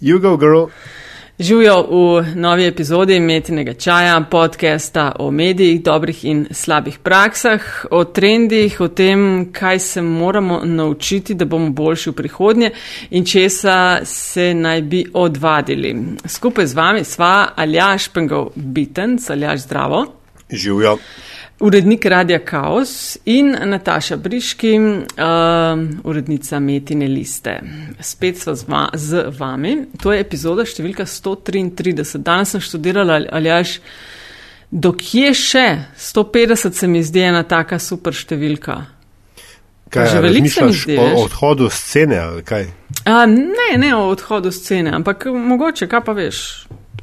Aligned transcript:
You 0.00 0.18
go, 0.18 0.36
girl. 0.36 0.64
Živijo 1.38 1.86
v 1.90 2.24
novi 2.34 2.66
epizodi 2.66 3.20
Metinega 3.20 3.74
čaja, 3.74 4.24
podcasta 4.30 5.12
o 5.18 5.30
medijih, 5.30 5.82
dobrih 5.82 6.24
in 6.24 6.46
slabih 6.50 6.98
praksah, 6.98 7.86
o 7.90 8.04
trendih, 8.04 8.80
o 8.80 8.88
tem, 8.88 9.48
kaj 9.52 9.78
se 9.78 10.02
moramo 10.02 10.60
naučiti, 10.64 11.34
da 11.34 11.44
bomo 11.44 11.70
boljši 11.70 12.10
v 12.10 12.12
prihodnje 12.12 12.70
in 13.10 13.24
česa 13.24 14.00
se 14.04 14.54
naj 14.54 14.82
bi 14.82 15.04
odvadili. 15.14 15.96
Skupaj 16.24 16.66
z 16.66 16.74
vami 16.74 17.04
sva 17.04 17.48
Aljaš 17.56 18.08
Pengov 18.08 18.48
Bitenc, 18.54 19.30
Aljaš 19.30 19.60
zdravo. 19.60 20.06
Živijo. 20.50 20.96
Urednik 21.60 22.06
Radia 22.06 22.38
Chaos 22.50 23.18
in 23.24 23.56
Nataša 23.64 24.16
Briški, 24.16 24.78
uh, 24.78 26.04
urednica 26.04 26.58
Metine 26.60 27.08
liste. 27.08 27.60
Spet 28.00 28.38
smo 28.38 28.54
z, 28.54 28.64
va 28.68 28.88
z 28.94 29.24
vami. 29.38 29.74
To 30.00 30.14
je 30.14 30.22
epizoda 30.24 30.64
številka 30.64 31.04
133. 31.04 32.16
Danes 32.24 32.54
sem 32.54 32.64
študirala, 32.64 33.20
ali 33.28 33.52
jaš, 33.52 33.74
dokje 34.72 35.34
še 35.36 35.66
150 36.00 36.80
se 36.80 36.88
mi 36.88 37.04
zdi 37.04 37.26
ena 37.28 37.44
taka 37.44 37.76
super 37.76 38.16
številka. 38.16 38.80
Kaj 39.92 40.12
že 40.14 40.24
veliko 40.24 40.54
se 40.54 40.64
mi 40.64 40.80
zdi? 40.80 40.96
O 40.96 41.24
odhodu 41.26 41.68
scene 41.68 42.24
ali 42.24 42.44
kaj? 42.46 42.68
A, 43.04 43.26
ne, 43.28 43.70
ne 43.76 43.94
o 43.98 44.06
odhodu 44.08 44.48
scene, 44.54 44.96
ampak 44.96 45.28
mogoče, 45.28 45.92
kaj 45.92 46.06
pa 46.08 46.16
veš, 46.16 46.44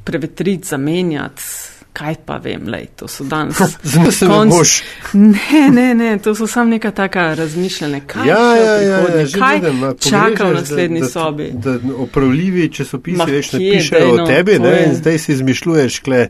prevetriti, 0.08 0.73
zamenjati 0.73 1.77
kaj 1.97 2.15
pa 2.25 2.37
vem, 2.37 2.67
lej, 2.69 2.87
to 2.95 3.07
so 3.09 3.25
danes. 3.25 3.57
Zamisel, 3.93 4.29
da 4.29 4.45
boš. 4.45 4.83
Ne, 5.13 5.63
ne, 5.71 5.88
ne, 5.95 6.11
to 6.21 6.35
so 6.35 6.47
samo 6.47 6.69
neka 6.69 6.91
taka 6.91 7.33
razmišljanja. 7.33 8.01
Kaj 8.07 8.27
ja, 8.27 8.38
ja, 8.55 8.75
ja, 8.81 8.99
ja, 8.99 9.25
kaj 9.39 9.59
vidim, 9.59 9.83
čaka 10.09 10.49
v 10.49 10.53
naslednji 10.53 11.02
da, 11.02 11.09
sobi? 11.09 11.49
Da, 11.53 11.77
da 11.77 11.95
opravljivi 12.05 12.69
časopisi 12.73 13.31
več 13.31 13.52
ne 13.53 13.59
pišejo 13.59 14.13
o 14.13 14.25
tebi, 14.27 14.59
ne, 14.59 14.73
in 14.85 14.95
zdaj 15.02 15.21
si 15.25 15.38
izmišljuješ, 15.39 15.99
kle. 16.05 16.27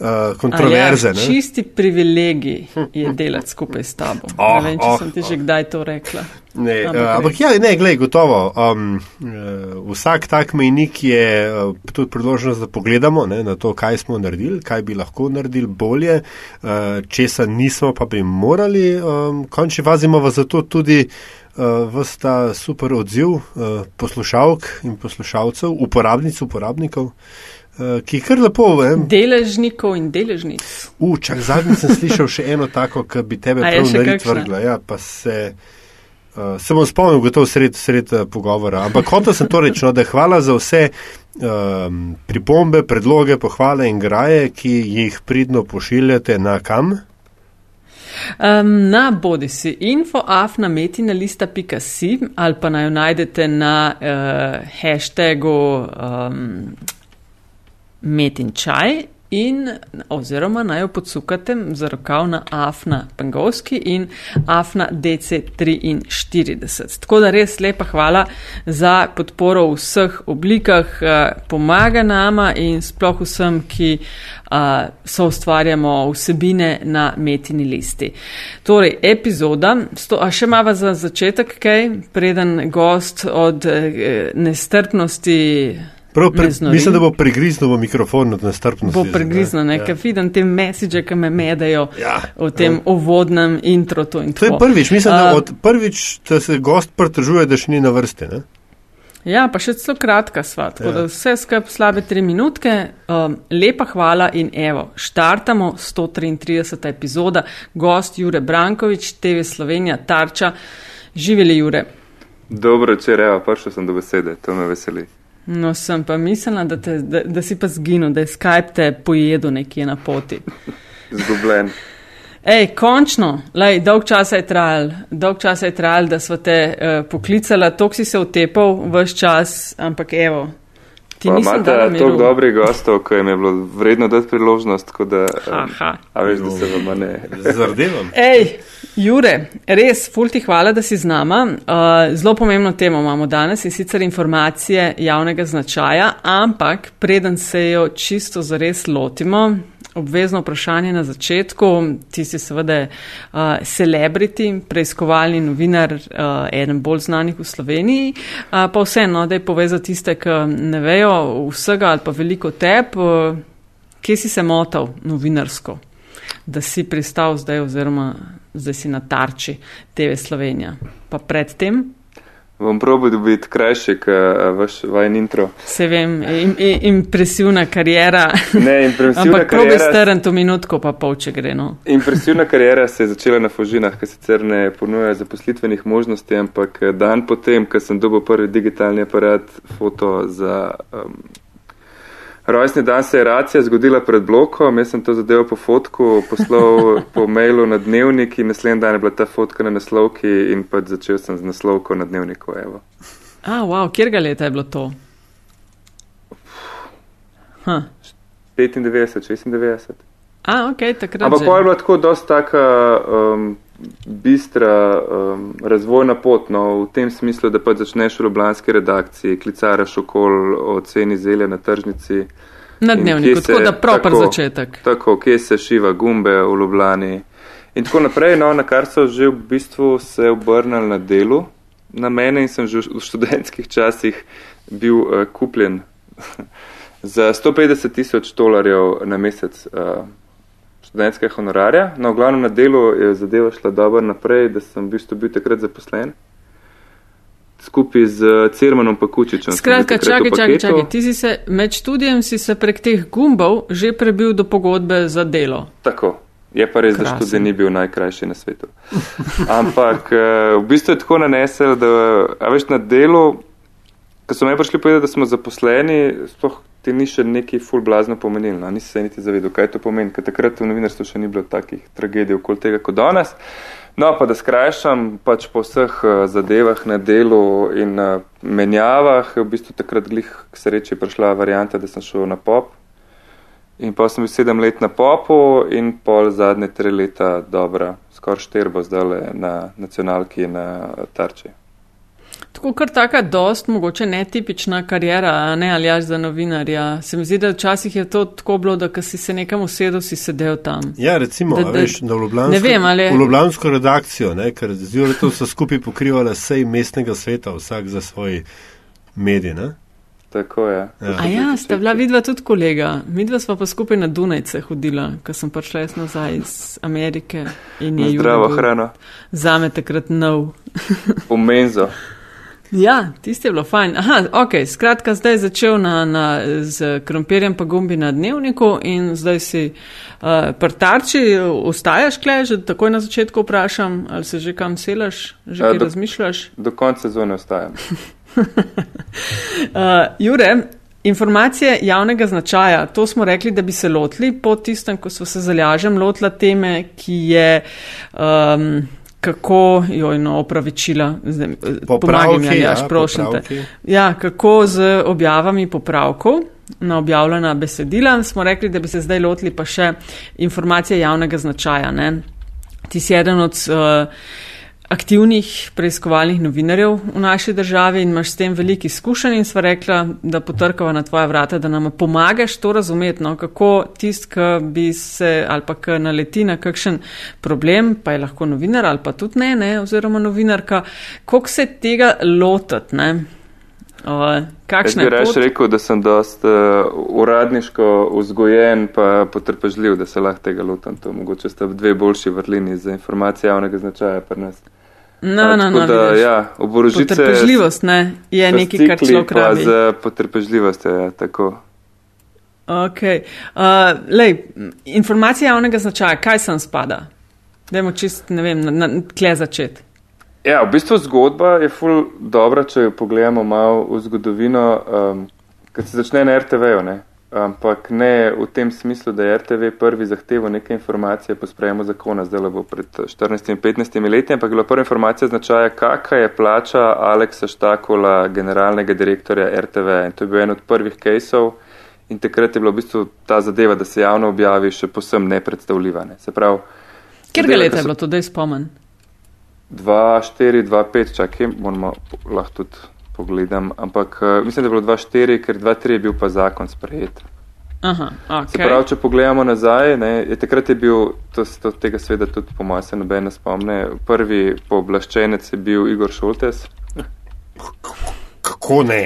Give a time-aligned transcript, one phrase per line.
[0.00, 1.08] Uh, kontroverze.
[1.08, 4.28] Ja, čisti privilegij je delati skupaj s tabo.
[4.36, 5.28] Oh, ne vem, če oh, sem ti oh.
[5.28, 6.24] že kdaj to rekla.
[6.52, 8.40] Ne, ampak, uh, ampak ja, ne, glej, gotovo.
[8.52, 14.02] Um, uh, vsak tak mejnik je uh, tudi priložnost, da pogledamo ne, na to, kaj
[14.04, 19.00] smo naredili, kaj bi lahko naredili bolje, uh, česa nismo, pa bi morali.
[19.00, 23.42] Um, končni fazi imamo zato tudi uh, vsta super odziv uh,
[23.96, 27.14] poslušalk in poslušalcev, uporabnic, uporabnikov.
[27.16, 28.68] Uh, ki je kar lepo.
[28.84, 28.94] Eh?
[29.08, 30.64] Deležnikov in deležnic.
[30.98, 34.60] Učak, zadnji sem slišal še eno tako, ki bi tebe prav naredil vrgla.
[34.64, 35.36] Ja, pa se,
[36.36, 38.86] uh, se bom spomnil, gotovo sred, sred uh, pogovora.
[38.88, 44.00] Ampak hotel sem to reči, no, da hvala za vse um, pripombe, predloge, pohvale in
[44.00, 46.96] graje, ki jih pridno pošiljate na kam.
[48.40, 55.84] Um, na bodi si infoafna metina lista.si ali pa naj jo najdete na uh, hashtagu
[55.84, 56.76] um,
[58.00, 59.70] metin čaj in
[60.08, 64.08] oziroma naj jo podsukate za rokav na afna pengovski in
[64.46, 67.00] afna DC43.
[67.00, 68.26] Tako da res lepa hvala
[68.66, 73.98] za podporo v vseh oblikah, eh, pomaga nama in sploh vsem, ki
[74.50, 74.56] uh,
[75.04, 78.12] so ustvarjamo vsebine na metini listi.
[78.62, 83.72] Torej, epizoda, sto, a še mava za začetek kaj, preden gost od uh,
[84.34, 85.78] nestrpnosti
[86.16, 88.96] Prav, pre, mislim, da bo pregriznil v mikrofon od nestrpnosti.
[88.96, 89.84] Bo pregriznil, ne, ja.
[89.84, 92.14] ker vidim te mesiče, ki me medajo ja.
[92.40, 92.84] v tem ja.
[92.88, 94.06] uvodnem intro.
[94.08, 97.74] To, in to je prvič, mislim, da od prvič, da se gost pritržuje, da še
[97.74, 98.28] ni na vrsti.
[98.30, 98.40] Ne?
[99.28, 100.94] Ja, pa še celo kratka sva, tako ja.
[100.96, 102.72] da vse skupaj slabe tri minutke.
[103.12, 106.80] Um, lepa hvala in evo, štartamo 133.
[106.94, 107.44] epizoda,
[107.74, 110.54] gost Jure Brankovič, TV Slovenija, Tarča.
[111.12, 111.84] Živeli Jure.
[112.48, 115.04] Dobro, če reja, prišel sem do besede, to me veseli.
[115.46, 118.92] No, sem pa mislila, da, te, da, da si pa zginil, da je Skype te
[119.04, 120.40] pojedel nekje na poti.
[121.10, 121.70] Zgubljen.
[122.46, 127.06] Ej, končno, lej, dolg čas je trajal, dolg čas je trajal, da smo te uh,
[127.10, 130.46] poklicala, tok si se utepal vse čas, ampak evo.
[131.18, 135.26] Ti nisi imel toliko dobrih gostov, ko jim je bilo vredno dati priložnost, tako da.
[135.26, 135.70] Um,
[136.12, 137.20] a veš, da se vam ne.
[137.52, 138.10] Zardevam.
[138.14, 138.58] Ej,
[138.96, 141.42] Jure, res, fulti hvala, da si z nama.
[141.44, 147.88] Uh, zelo pomembno temo imamo danes in sicer informacije javnega značaja, ampak preden se jo
[147.88, 149.58] čisto zares lotimo,
[149.94, 151.82] obvezno vprašanje na začetku.
[152.10, 158.80] Ti si seveda uh, celebrity, preiskovalni novinar, uh, eden bolj znanih v Sloveniji, uh, pa
[158.80, 161.12] vseeno, da je povezal tiste, ki ne vejo
[161.50, 163.36] vsega ali pa veliko tep, uh,
[164.00, 165.78] kje si se motal novinarsko,
[166.46, 168.08] da si pristal zdaj oziroma
[168.56, 169.56] zdaj si na tarči
[169.94, 170.76] TV Slovenija.
[171.08, 171.84] Pa predtem?
[172.58, 175.50] Bom probil dobiti krajši, kot vaš vajen intro.
[175.64, 178.30] Se vem, im, im, impresivna karijera.
[178.52, 179.74] Ne, impresivna Ampak karijera.
[179.74, 181.52] Ampak probi strn to minutko, pa pol, če gre.
[181.54, 181.76] No.
[181.84, 187.26] Impresivna karijera se je začela na Fožinah, ki sicer ne ponuja zaposlitvenih možnosti, ampak dan
[187.26, 190.70] potem, ko sem dobil prvi digitalni aparat, foto za.
[190.92, 191.20] Um,
[192.46, 197.00] Rojstni dan se je racija zgodila pred blokom, jaz sem to zadevo po fotku, poslal
[197.14, 200.80] po mailu na dnevnik in naslednji dan je bila ta fotka na naslovki in pa
[200.80, 202.52] začel sem z naslovko na dnevniku.
[202.62, 202.80] Evo.
[203.42, 204.92] A, wow, kjer ga leta je bilo to?
[207.64, 207.82] Huh.
[208.56, 209.92] 95, 96.
[210.42, 211.22] A, ok, takrat.
[211.22, 212.62] Ampak pa je bilo tako dosta taka.
[213.08, 213.56] Um,
[214.06, 219.98] bistra um, razvojna pot, no, v tem smislu, da pa začneš v ljubljanski redakciji, klicaraš
[219.98, 222.24] okol o ceni zelja na tržnici.
[222.80, 224.78] Na dnevniku, tako da proper tako, začetek.
[224.84, 227.20] Tako, kje se šiva gumbe v Ljubljani.
[227.74, 231.44] In tako naprej, no, na kar so že v bistvu se obrnili na delu
[231.92, 234.14] na mene in sem že v študentskih časih
[234.70, 235.80] bil uh, kupljen
[237.16, 240.04] za 150 tisoč dolarjev na mesec uh,
[240.86, 241.90] študentskega honorarja.
[241.98, 245.34] No, v glavnem na delu je zadeva šla dobro naprej, da sem v bistvu bil
[245.34, 246.14] takrat zaposlen
[247.66, 249.52] skupaj z Cermanom Pakučičem.
[249.52, 250.84] Skratka, čakaj, čakaj, čakaj.
[250.90, 255.24] Ti si se med študijem si se prek teh gumbov že prebil do pogodbe za
[255.24, 255.66] delo.
[255.82, 256.20] Tako.
[256.54, 257.12] Je pa res, Krasen.
[257.12, 258.66] da študij ni bil najkrajši na svetu.
[259.60, 263.42] Ampak eh, v bistvu je tako nanesel, da veš na delu,
[264.26, 268.16] ko so me prišli povedati, da smo zaposleni, sploh ti ni še neki full blazno
[268.18, 268.58] pomenil.
[268.58, 268.70] No?
[268.70, 271.82] Nisi se niti zavedel, kaj to pomeni, ker takrat v novinarstvu še ni bilo takih
[271.98, 273.34] tragedij okoli tega kot danes.
[273.96, 279.44] No, pa da skrajšam, pač po vseh uh, zadevah na delu in uh, menjavah, je
[279.44, 282.74] v bistvu takrat glih k sreči prišla varianta, da sem šel na pop.
[283.78, 288.44] In pa sem bil sedem let na popu in pol zadnje tri leta dobra, skoraj
[288.46, 290.66] štirbo zdaj na nacionalki na
[291.16, 291.52] tarči.
[292.56, 297.02] Tako kar taka dost mogoče netipična karijera, ne ali až za novinarja.
[297.02, 300.16] Se mi zdi, da včasih je to tako bilo, da si se nekam usedel, si
[300.16, 300.94] sedel tam.
[300.96, 303.10] Ja, recimo, da, da, veš, da v Ljubljansko, vem, ali...
[303.10, 308.00] v Ljubljansko redakcijo, ne, ker zjutraj to so skupaj pokrivali sej mestnega sveta, vsak za
[308.00, 308.42] svoj
[309.14, 309.54] medij.
[309.54, 309.74] Ne?
[310.32, 310.88] Tako je.
[311.00, 311.16] Ja.
[311.18, 313.00] A ja, sta bila vidva tudi kolega.
[313.08, 317.44] Midva sva pa skupaj na Dunajce hodila, ko sem prišla jaz nazaj iz Amerike.
[317.80, 318.90] Zdravo hrano.
[319.32, 320.54] Zame takrat nov.
[321.28, 321.90] v menzo.
[322.70, 323.96] Ja, tisti je bilo fajn.
[323.96, 329.16] Aha, ok, skratka, zdaj je začel na, na, z krompirjem pa gumbi na dnevniku in
[329.16, 330.28] zdaj si uh,
[330.58, 335.70] prtarči, ostajaš kle, že takoj na začetku vprašam, ali se že kam selaš, že ja,
[335.70, 336.50] kaj do, razmišljaš?
[336.56, 337.72] Do konca sezone ostajam.
[338.36, 338.44] uh,
[340.26, 340.56] Jure,
[341.04, 345.40] informacije javnega značaja, to smo rekli, da bi se lotili po tistem, ko smo se
[345.40, 347.60] zalažem lotila teme, ki je.
[348.12, 348.88] Um,
[349.26, 351.14] kako jo je no, opravičila,
[351.86, 353.64] pomagam jim, ja, prosim te.
[353.84, 356.34] Ja, kako z objavami popravkov
[356.80, 359.92] na objavljena besedila smo rekli, da bi se zdaj lotili pa še
[360.38, 361.90] informacije javnega značaja.
[361.90, 362.12] Ne?
[362.88, 364.14] Ti si eden od uh,
[364.88, 370.06] aktivnih preiskovalnih novinarjev v naši državi in imaš s tem veliko izkušenj in sva rekla,
[370.22, 374.92] da potrkava na tvoja vrata, da nam pomagaš to razumeti, no, kako tist, ki bi
[374.92, 376.98] se ali pa ki naleti na kakšen
[377.40, 380.82] problem, pa je lahko novinar ali pa tudi ne, ne oziroma novinarka,
[381.24, 383.35] koliko se tega lotati, ne.
[384.66, 385.36] Kakšne je pot?
[385.36, 386.50] rekel, da sem dost uh,
[386.94, 390.96] uradniško vzgojen pa potrpežljiv, da se lahko tega lotam.
[390.96, 394.62] To mogoče sta dve boljši vrlini za informacije javnega značaja pri nas.
[395.22, 399.64] No, no, no, da, ja, oborožice, potrpežljivost ne, je nekaj, kar človek rabi.
[399.64, 401.56] Za potrpežljivost je ja, tako.
[402.66, 403.22] Okay.
[403.54, 403.62] Uh,
[404.10, 404.36] lej,
[404.84, 407.06] informacija javnega značaja, kaj sem spada?
[407.70, 409.85] Dajmo čist, ne vem, na, na, kle začeti.
[410.46, 415.24] Ja, v bistvu zgodba je ful dobra, če jo pogledamo malo v zgodovino, um,
[415.74, 417.00] ker se začne na RTV-ju, ne?
[417.36, 422.24] ampak ne v tem smislu, da je RTV prvi zahteval neke informacije po sprejemu zakona,
[422.24, 426.30] zdaj bo pred 14 in 15 leti, ampak je bila prva informacija značaja, kakva je
[426.36, 429.98] plača Aleksa Štakola, generalnega direktorja RTV.
[430.06, 431.56] In to je bil en od prvih kejsov
[432.08, 436.04] in takrat je bila v bistvu ta zadeva, da se javno objavi, še posem nepredstavljiva.
[436.06, 436.22] Ne?
[436.22, 436.62] Se pravi,
[437.32, 438.70] Kjer ga leta je bilo to, da je spomen?
[439.70, 441.92] 2, 4, 2, 5, čakaj, moramo
[442.24, 442.76] lahko tudi
[443.16, 446.28] pogledam, ampak uh, mislim, da je bilo 2, 4, ker 2, 3 je bil pa
[446.28, 447.24] zakon sprejet.
[447.80, 448.46] Aha, okay.
[448.50, 452.54] Se pravi, če pogledamo nazaj, ne, je takrat je bil, to, to tega sveda tudi
[452.56, 456.64] po mojem se noben ne spomne, prvi pooblaščenec je bil Igor Šoltes.
[458.42, 459.02] Kako ne?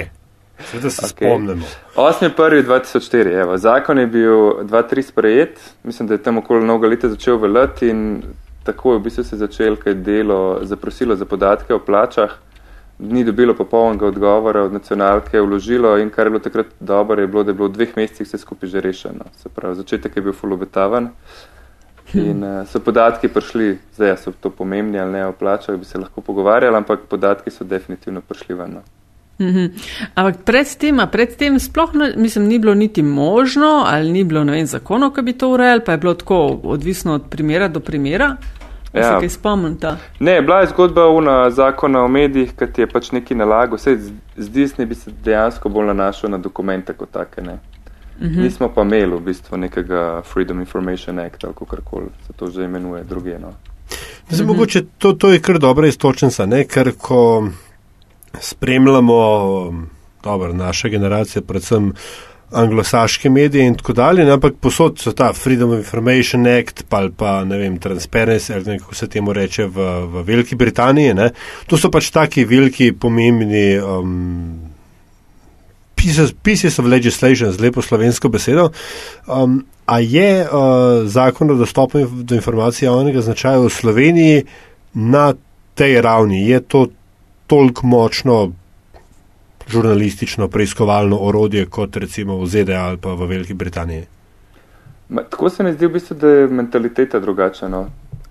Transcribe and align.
Sveda 0.69 0.89
se 0.89 1.01
okay. 1.05 1.27
spomnimo. 1.27 1.65
8.1.2004, 1.95 3.35
evo, 3.41 3.57
zakon 3.57 3.99
je 3.99 4.07
bil 4.07 4.37
2-3 4.63 5.01
sprejet, 5.01 5.59
mislim, 5.83 6.07
da 6.07 6.13
je 6.13 6.23
tam 6.23 6.37
okoli 6.37 6.63
mnogo 6.63 6.87
leta 6.87 7.09
začel 7.09 7.37
veljati 7.37 7.89
in 7.89 8.23
tako 8.63 8.93
je 8.93 8.99
v 8.99 9.03
bistvu 9.03 9.23
se 9.23 9.37
začel, 9.37 9.75
kaj 9.75 9.93
delo 9.93 10.59
zaprosilo 10.61 11.15
za 11.15 11.25
podatke 11.25 11.73
o 11.73 11.79
plačah, 11.79 12.37
ni 12.99 13.23
dobilo 13.23 13.53
popolnega 13.53 14.05
odgovora 14.07 14.61
od 14.63 14.73
nacionalke, 14.73 15.41
vložilo 15.41 15.97
in 15.97 16.09
kar 16.09 16.27
je 16.27 16.29
bilo 16.29 16.39
takrat 16.39 16.67
dobro, 16.79 17.21
je 17.21 17.27
bilo, 17.27 17.43
da 17.43 17.51
je 17.51 17.55
bilo 17.55 17.67
v 17.67 17.73
dveh 17.73 17.97
mesecih 17.97 18.27
vse 18.27 18.37
skupaj 18.37 18.69
že 18.69 18.81
rešeno. 18.81 19.25
Se 19.37 19.49
pravi, 19.49 19.75
začetek 19.75 20.15
je 20.15 20.21
bil 20.21 20.33
fulobetavan 20.33 21.09
in 22.13 22.43
uh, 22.43 22.67
so 22.67 22.79
podatki 22.79 23.27
prišli, 23.27 23.77
zdaj 23.95 24.17
so 24.17 24.31
to 24.31 24.49
pomembni 24.49 24.99
ali 24.99 25.11
ne 25.11 25.25
o 25.25 25.31
plačah, 25.33 25.75
bi 25.75 25.85
se 25.85 25.97
lahko 25.97 26.21
pogovarjali, 26.21 26.77
ampak 26.77 27.07
podatki 27.09 27.51
so 27.51 27.63
definitivno 27.63 28.21
prišli 28.21 28.55
ven. 28.55 28.81
No. 29.41 29.49
Mhm. 29.49 29.71
Ampak 30.15 30.43
pred 30.45 30.77
tem, 30.77 31.01
pred 31.11 31.35
tem 31.35 31.59
sploh 31.59 31.93
ne, 31.93 32.13
mislim, 32.17 32.45
ni 32.45 32.59
bilo 32.59 32.73
niti 32.73 33.01
možno 33.01 33.83
ali 33.87 34.11
ni 34.11 34.23
bilo 34.23 34.43
vem, 34.43 34.65
zakonov, 34.65 35.13
ki 35.13 35.21
bi 35.21 35.33
to 35.33 35.49
urejali, 35.49 35.81
pa 35.85 35.91
je 35.91 35.97
bilo 35.97 36.13
tako 36.13 36.59
odvisno 36.63 37.13
od 37.13 37.29
primera 37.29 37.67
do 37.67 37.79
primera. 37.79 38.37
Ja. 38.93 39.03
Se 39.03 39.19
kaj 39.19 39.29
spomnite? 39.29 39.91
Ne, 40.19 40.41
bila 40.41 40.59
je 40.59 40.67
zgodba 40.67 41.07
una 41.07 41.49
zakona 41.49 42.03
o 42.03 42.07
medijih, 42.07 42.51
ki 42.73 42.81
je 42.81 42.87
pač 42.87 43.11
neki 43.11 43.35
nalago. 43.35 43.75
Vse 43.75 43.97
se, 44.37 44.73
da 44.77 44.85
bi 44.85 44.95
se 44.95 45.11
dejansko 45.23 45.69
bolj 45.69 45.87
nanašal 45.87 46.31
na 46.31 46.37
dokumente 46.37 46.93
kot 46.93 47.11
take. 47.11 47.41
Ne. 47.41 47.59
Mhm. 48.21 48.41
Nismo 48.41 48.69
pa 48.75 48.81
imeli 48.81 49.15
v 49.15 49.19
bistvu 49.19 49.57
nekega 49.57 50.21
Freedom 50.33 50.59
Information 50.59 51.19
Act 51.19 51.43
ali 51.43 51.53
kako 51.53 51.75
koli 51.83 52.09
se 52.27 52.33
to 52.33 52.47
že 52.47 52.63
imenuje 52.63 53.03
druge. 53.03 53.39
No. 53.39 53.53
Zdaj, 54.29 54.45
mhm. 54.45 54.53
mogoče 54.53 54.83
to, 54.97 55.13
to 55.13 55.31
je 55.31 55.39
kar 55.39 55.59
dobra 55.59 55.87
istočnica, 55.87 56.45
ne? 56.45 56.63
ker 56.63 56.91
ko 56.97 57.47
spremljamo 58.39 59.17
dobro, 60.23 60.53
naše 60.53 60.89
generacije, 60.89 61.41
predvsem 61.41 61.93
anglosaške 62.51 63.29
medije 63.29 63.65
in 63.65 63.75
tako 63.75 63.93
dalje, 63.93 64.31
ampak 64.31 64.53
posod 64.59 64.99
so 64.99 65.11
ta 65.11 65.33
Freedom 65.33 65.71
of 65.71 65.77
Information 65.77 66.47
Act 66.47 66.83
pa, 66.89 67.07
pa 67.17 67.43
ne 67.43 67.57
vem, 67.57 67.79
Transparency, 67.79 68.53
ali 68.53 68.79
kako 68.79 68.95
se 68.95 69.07
temu 69.07 69.33
reče 69.33 69.65
v, 69.65 70.05
v 70.05 70.23
Veliki 70.23 70.55
Britaniji. 70.55 71.13
Ne? 71.13 71.29
To 71.67 71.77
so 71.77 71.91
pač 71.91 72.09
taki 72.11 72.45
veliki, 72.45 72.91
pomembni 72.91 73.79
um, 73.79 74.59
pieces, 75.95 76.33
pieces 76.43 76.79
of 76.79 76.85
legislation, 76.85 77.51
z 77.51 77.59
lepo 77.59 77.81
slovensko 77.81 78.29
besedo. 78.29 78.71
Um, 79.27 79.63
a 79.85 79.99
je 79.99 80.43
uh, 80.43 81.07
zakon 81.07 81.51
o 81.51 81.55
dostopu 81.55 82.03
do 82.03 82.35
informacij 82.35 82.85
javnega 82.85 83.21
značaja 83.21 83.59
v 83.59 83.69
Sloveniji 83.69 84.43
na 84.93 85.33
tej 85.75 86.01
ravni? 86.01 86.43
Je 86.47 86.59
to 86.59 86.87
toliko 87.51 87.87
močno 87.87 88.51
žurnalistično 89.67 90.47
preiskovalno 90.47 91.17
orodje 91.21 91.65
kot 91.65 91.97
recimo 91.99 92.37
v 92.39 92.47
ZDA 92.47 92.83
ali 92.85 92.97
pa 92.97 93.11
v 93.13 93.27
Veliki 93.27 93.53
Britaniji? 93.53 94.05
Ma, 95.09 95.23
tako 95.23 95.49
se 95.49 95.63
mi 95.63 95.73
zdi, 95.73 95.85
v 95.85 95.97
bistvu, 95.97 96.15
da 96.15 96.27
je 96.27 96.47
mentaliteta 96.47 97.19
drugačna. 97.19 97.67
No. 97.67 97.81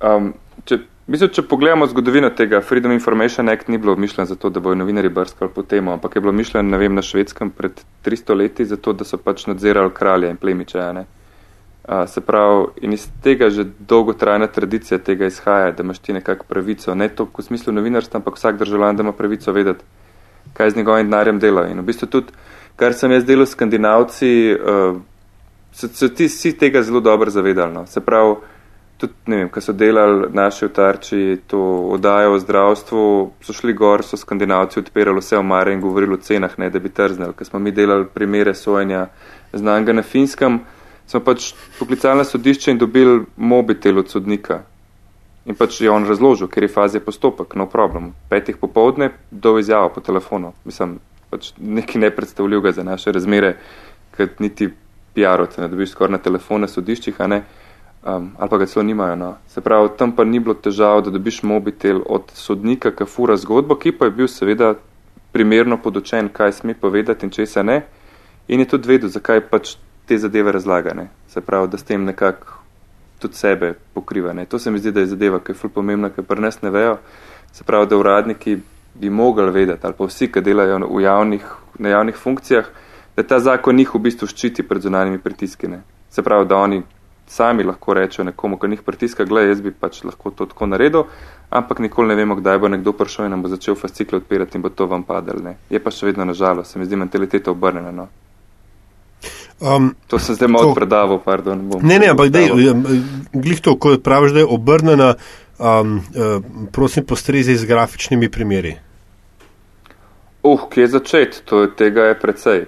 Um, 0.00 0.32
če, 0.64 0.78
mislim, 1.06 1.28
če 1.36 1.44
pogledamo 1.44 1.86
zgodovino 1.92 2.30
tega, 2.32 2.62
Freedom 2.64 2.96
Information 2.96 3.52
Act 3.52 3.68
ni 3.68 3.78
bilo 3.78 3.96
mišljen 3.96 4.26
zato, 4.32 4.48
da 4.50 4.60
bojo 4.64 4.80
novinari 4.80 5.12
brskali 5.12 5.52
po 5.54 5.62
temu, 5.62 5.92
ampak 5.92 6.16
je 6.16 6.24
bilo 6.24 6.32
mišljen, 6.32 6.72
ne 6.72 6.80
vem, 6.80 6.96
na 6.96 7.04
švedskem 7.04 7.52
pred 7.52 7.84
300 8.08 8.36
leti 8.40 8.64
zato, 8.64 8.96
da 8.96 9.04
so 9.04 9.20
pač 9.20 9.44
nadzirali 9.52 9.92
kralje 9.92 10.32
in 10.32 10.40
plemiče. 10.40 10.88
Uh, 11.90 12.06
se 12.06 12.20
pravi, 12.20 12.66
in 12.86 12.92
iz 12.92 13.08
tega 13.22 13.48
že 13.50 13.64
dolgotrajna 13.78 14.46
tradicija 14.46 14.98
tega 14.98 15.26
izhaja, 15.26 15.72
da 15.72 15.82
imaš 15.82 15.98
ti 15.98 16.12
nekako 16.12 16.46
pravico, 16.48 16.94
ne 16.94 17.08
to 17.08 17.26
v 17.38 17.42
smislu 17.42 17.72
novinarstva, 17.72 18.20
ampak 18.20 18.36
vsak 18.38 18.60
državljan, 18.60 18.96
da 18.96 19.02
ima 19.02 19.12
pravico 19.12 19.52
vedeti, 19.52 19.84
kaj 20.54 20.70
z 20.70 20.76
njegovim 20.76 21.10
denarjem 21.10 21.40
dela. 21.42 21.66
In 21.66 21.80
v 21.80 21.88
bistvu 21.90 22.06
tudi, 22.06 22.32
kar 22.76 22.94
sem 22.94 23.10
jaz 23.10 23.26
delal 23.26 23.46
s 23.46 23.56
skandinavci, 23.58 24.30
uh, 24.54 25.02
so, 25.72 25.90
so 25.90 26.08
ti 26.14 26.30
vsi 26.30 26.54
tega 26.62 26.82
zelo 26.82 27.00
dobro 27.00 27.30
zavedali. 27.30 27.74
No. 27.74 27.86
Se 27.90 28.00
pravi, 28.00 28.38
tudi, 29.00 29.14
ne 29.26 29.42
vem, 29.42 29.50
ko 29.50 29.60
so 29.60 29.72
delali 29.72 30.30
naši 30.30 30.70
otarči, 30.70 31.22
to 31.50 31.60
oddajo 31.98 32.36
o 32.36 32.38
zdravstvu, 32.38 33.04
so 33.42 33.52
šli 33.56 33.74
gor, 33.74 34.06
so 34.06 34.16
skandinavci 34.20 34.78
odpirali 34.78 35.18
vse 35.18 35.42
omare 35.42 35.74
in 35.74 35.80
govorili 35.80 36.14
o 36.14 36.22
cenah, 36.22 36.58
ne 36.58 36.70
da 36.70 36.78
bi 36.78 36.92
trznili. 36.92 37.34
Ker 37.34 37.50
smo 37.50 37.58
mi 37.58 37.72
delali 37.72 38.06
primere 38.14 38.54
sojenja 38.54 39.08
znanga 39.52 39.92
na 39.92 40.02
finskem, 40.02 40.60
smo 41.10 41.20
pač 41.20 41.52
poklicali 41.78 42.22
na 42.22 42.24
sodišče 42.24 42.70
in 42.70 42.78
dobili 42.78 43.24
mobitel 43.36 43.98
od 43.98 44.10
sodnika. 44.10 44.62
In 45.46 45.56
pač 45.58 45.80
je 45.80 45.90
on 45.90 46.06
razložil, 46.06 46.46
ker 46.52 46.62
je 46.62 46.70
fazi 46.70 47.00
postopek, 47.02 47.56
no 47.58 47.66
problem. 47.66 48.12
Petih 48.30 48.60
popovdne 48.60 49.10
do 49.30 49.56
izjava 49.58 49.88
po 49.90 50.00
telefonu. 50.04 50.52
Mislim, 50.64 51.00
pač 51.30 51.50
nekaj 51.58 52.04
nepredstavljivega 52.04 52.72
za 52.76 52.84
naše 52.86 53.12
razmere, 53.12 53.56
ker 54.14 54.30
niti 54.38 54.70
PR-ovce, 55.16 55.64
ne 55.64 55.68
dobiš 55.72 55.96
skoraj 55.96 56.14
na 56.18 56.22
telefone 56.22 56.68
sodiščih, 56.68 57.18
um, 57.18 58.30
ali 58.38 58.50
pa 58.50 58.58
ga 58.62 58.70
celo 58.70 58.86
nimajo. 58.86 59.16
No. 59.16 59.34
Se 59.48 59.60
pravi, 59.60 59.90
tam 59.98 60.14
pa 60.14 60.24
ni 60.24 60.38
bilo 60.38 60.54
težav, 60.54 61.02
da 61.02 61.10
dobiš 61.10 61.42
mobitel 61.42 62.04
od 62.06 62.30
sodnika, 62.34 62.94
ki 62.94 63.08
fura 63.10 63.36
zgodbo, 63.36 63.74
ki 63.74 63.96
pa 63.98 64.06
je 64.06 64.18
bil 64.22 64.28
seveda 64.30 64.74
primerno 65.32 65.78
podočen, 65.82 66.28
kaj 66.28 66.52
sme 66.60 66.74
povedati 66.74 67.26
in 67.26 67.34
česa 67.34 67.62
ne. 67.62 67.82
In 68.48 68.60
je 68.60 68.68
tudi 68.68 68.88
vedel, 68.88 69.10
zakaj 69.10 69.48
pač 69.50 69.78
te 70.10 70.18
zadeve 70.18 70.52
razlagane. 70.52 71.08
Se 71.28 71.40
pravi, 71.40 71.68
da 71.70 71.78
s 71.78 71.86
tem 71.86 72.04
nekako 72.04 72.46
tudi 73.18 73.36
sebe 73.38 73.74
pokriva. 73.94 74.32
Ne. 74.32 74.44
To 74.44 74.58
se 74.58 74.70
mi 74.70 74.78
zdi, 74.78 74.90
da 74.92 75.00
je 75.00 75.06
zadeva, 75.06 75.38
ki 75.38 75.52
je 75.52 75.58
ful 75.60 75.70
pomembna, 75.70 76.08
ker 76.10 76.24
pri 76.26 76.42
nas 76.42 76.62
ne 76.62 76.70
vejo. 76.74 76.96
Se 77.52 77.62
pravi, 77.64 77.86
da 77.86 77.98
uradniki 77.98 78.56
bi 78.94 79.10
mogli 79.10 79.50
vedeti, 79.54 79.86
ali 79.86 79.94
pa 79.94 80.08
vsi, 80.10 80.26
ki 80.32 80.42
delajo 80.42 80.80
javnih, 81.00 81.44
na 81.78 81.92
javnih 81.94 82.16
funkcijah, 82.18 82.66
da 83.16 83.22
ta 83.22 83.38
zakon 83.38 83.78
njih 83.78 83.94
v 83.94 84.00
bistvu 84.08 84.26
ščiti 84.26 84.66
pred 84.66 84.82
zunanjimi 84.82 85.22
pritiski. 85.22 85.70
Ne. 85.70 85.84
Se 86.10 86.26
pravi, 86.26 86.48
da 86.50 86.58
oni 86.58 86.82
sami 87.30 87.62
lahko 87.62 87.94
rečejo 87.94 88.26
nekomu, 88.26 88.58
ki 88.58 88.72
njih 88.72 88.82
pritiska, 88.82 89.24
gledaj, 89.24 89.52
jaz 89.52 89.62
bi 89.62 89.70
pač 89.70 90.02
lahko 90.04 90.32
to 90.34 90.48
tako 90.50 90.66
naredil, 90.72 91.04
ampak 91.50 91.78
nikoli 91.86 92.10
ne 92.10 92.18
vemo, 92.18 92.34
kdaj 92.40 92.58
bo 92.58 92.72
nekdo 92.74 92.96
prišel 92.98 93.28
in 93.28 93.36
nam 93.36 93.46
bo 93.46 93.52
začel 93.52 93.78
fascikle 93.78 94.18
odpirati 94.24 94.58
in 94.58 94.66
bo 94.66 94.74
to 94.74 94.90
vam 94.90 95.06
padel. 95.06 95.38
Ne. 95.44 95.54
Je 95.70 95.78
pa 95.78 95.94
še 95.94 96.10
vedno 96.10 96.26
nažalost, 96.26 96.74
se 96.74 96.82
mi 96.82 96.90
zdi 96.90 96.98
mentaliteta 96.98 97.54
obrnjena. 97.54 97.94
No. 97.94 98.08
Um, 99.60 99.94
to 100.08 100.18
sem 100.18 100.34
zdaj 100.34 100.48
malo 100.48 100.72
predaval, 100.74 101.20
pardon. 101.20 101.60
Ne, 101.82 101.98
ne, 102.00 102.08
ampak 102.10 102.32
dej, 102.32 102.48
glih 103.32 103.60
to, 103.60 103.76
ko 103.76 103.98
praviš, 104.00 104.32
da 104.32 104.40
je 104.40 104.48
obrnjena, 104.48 105.14
um, 105.60 106.00
uh, 106.00 106.40
prosim, 106.72 107.04
postrezi 107.04 107.56
z 107.60 107.68
grafičnimi 107.68 108.30
primeri. 108.32 108.78
Uh, 110.42 110.64
kje 110.70 110.88
začeti? 110.96 111.44
Tega 111.76 112.08
je 112.08 112.18
precej. 112.20 112.64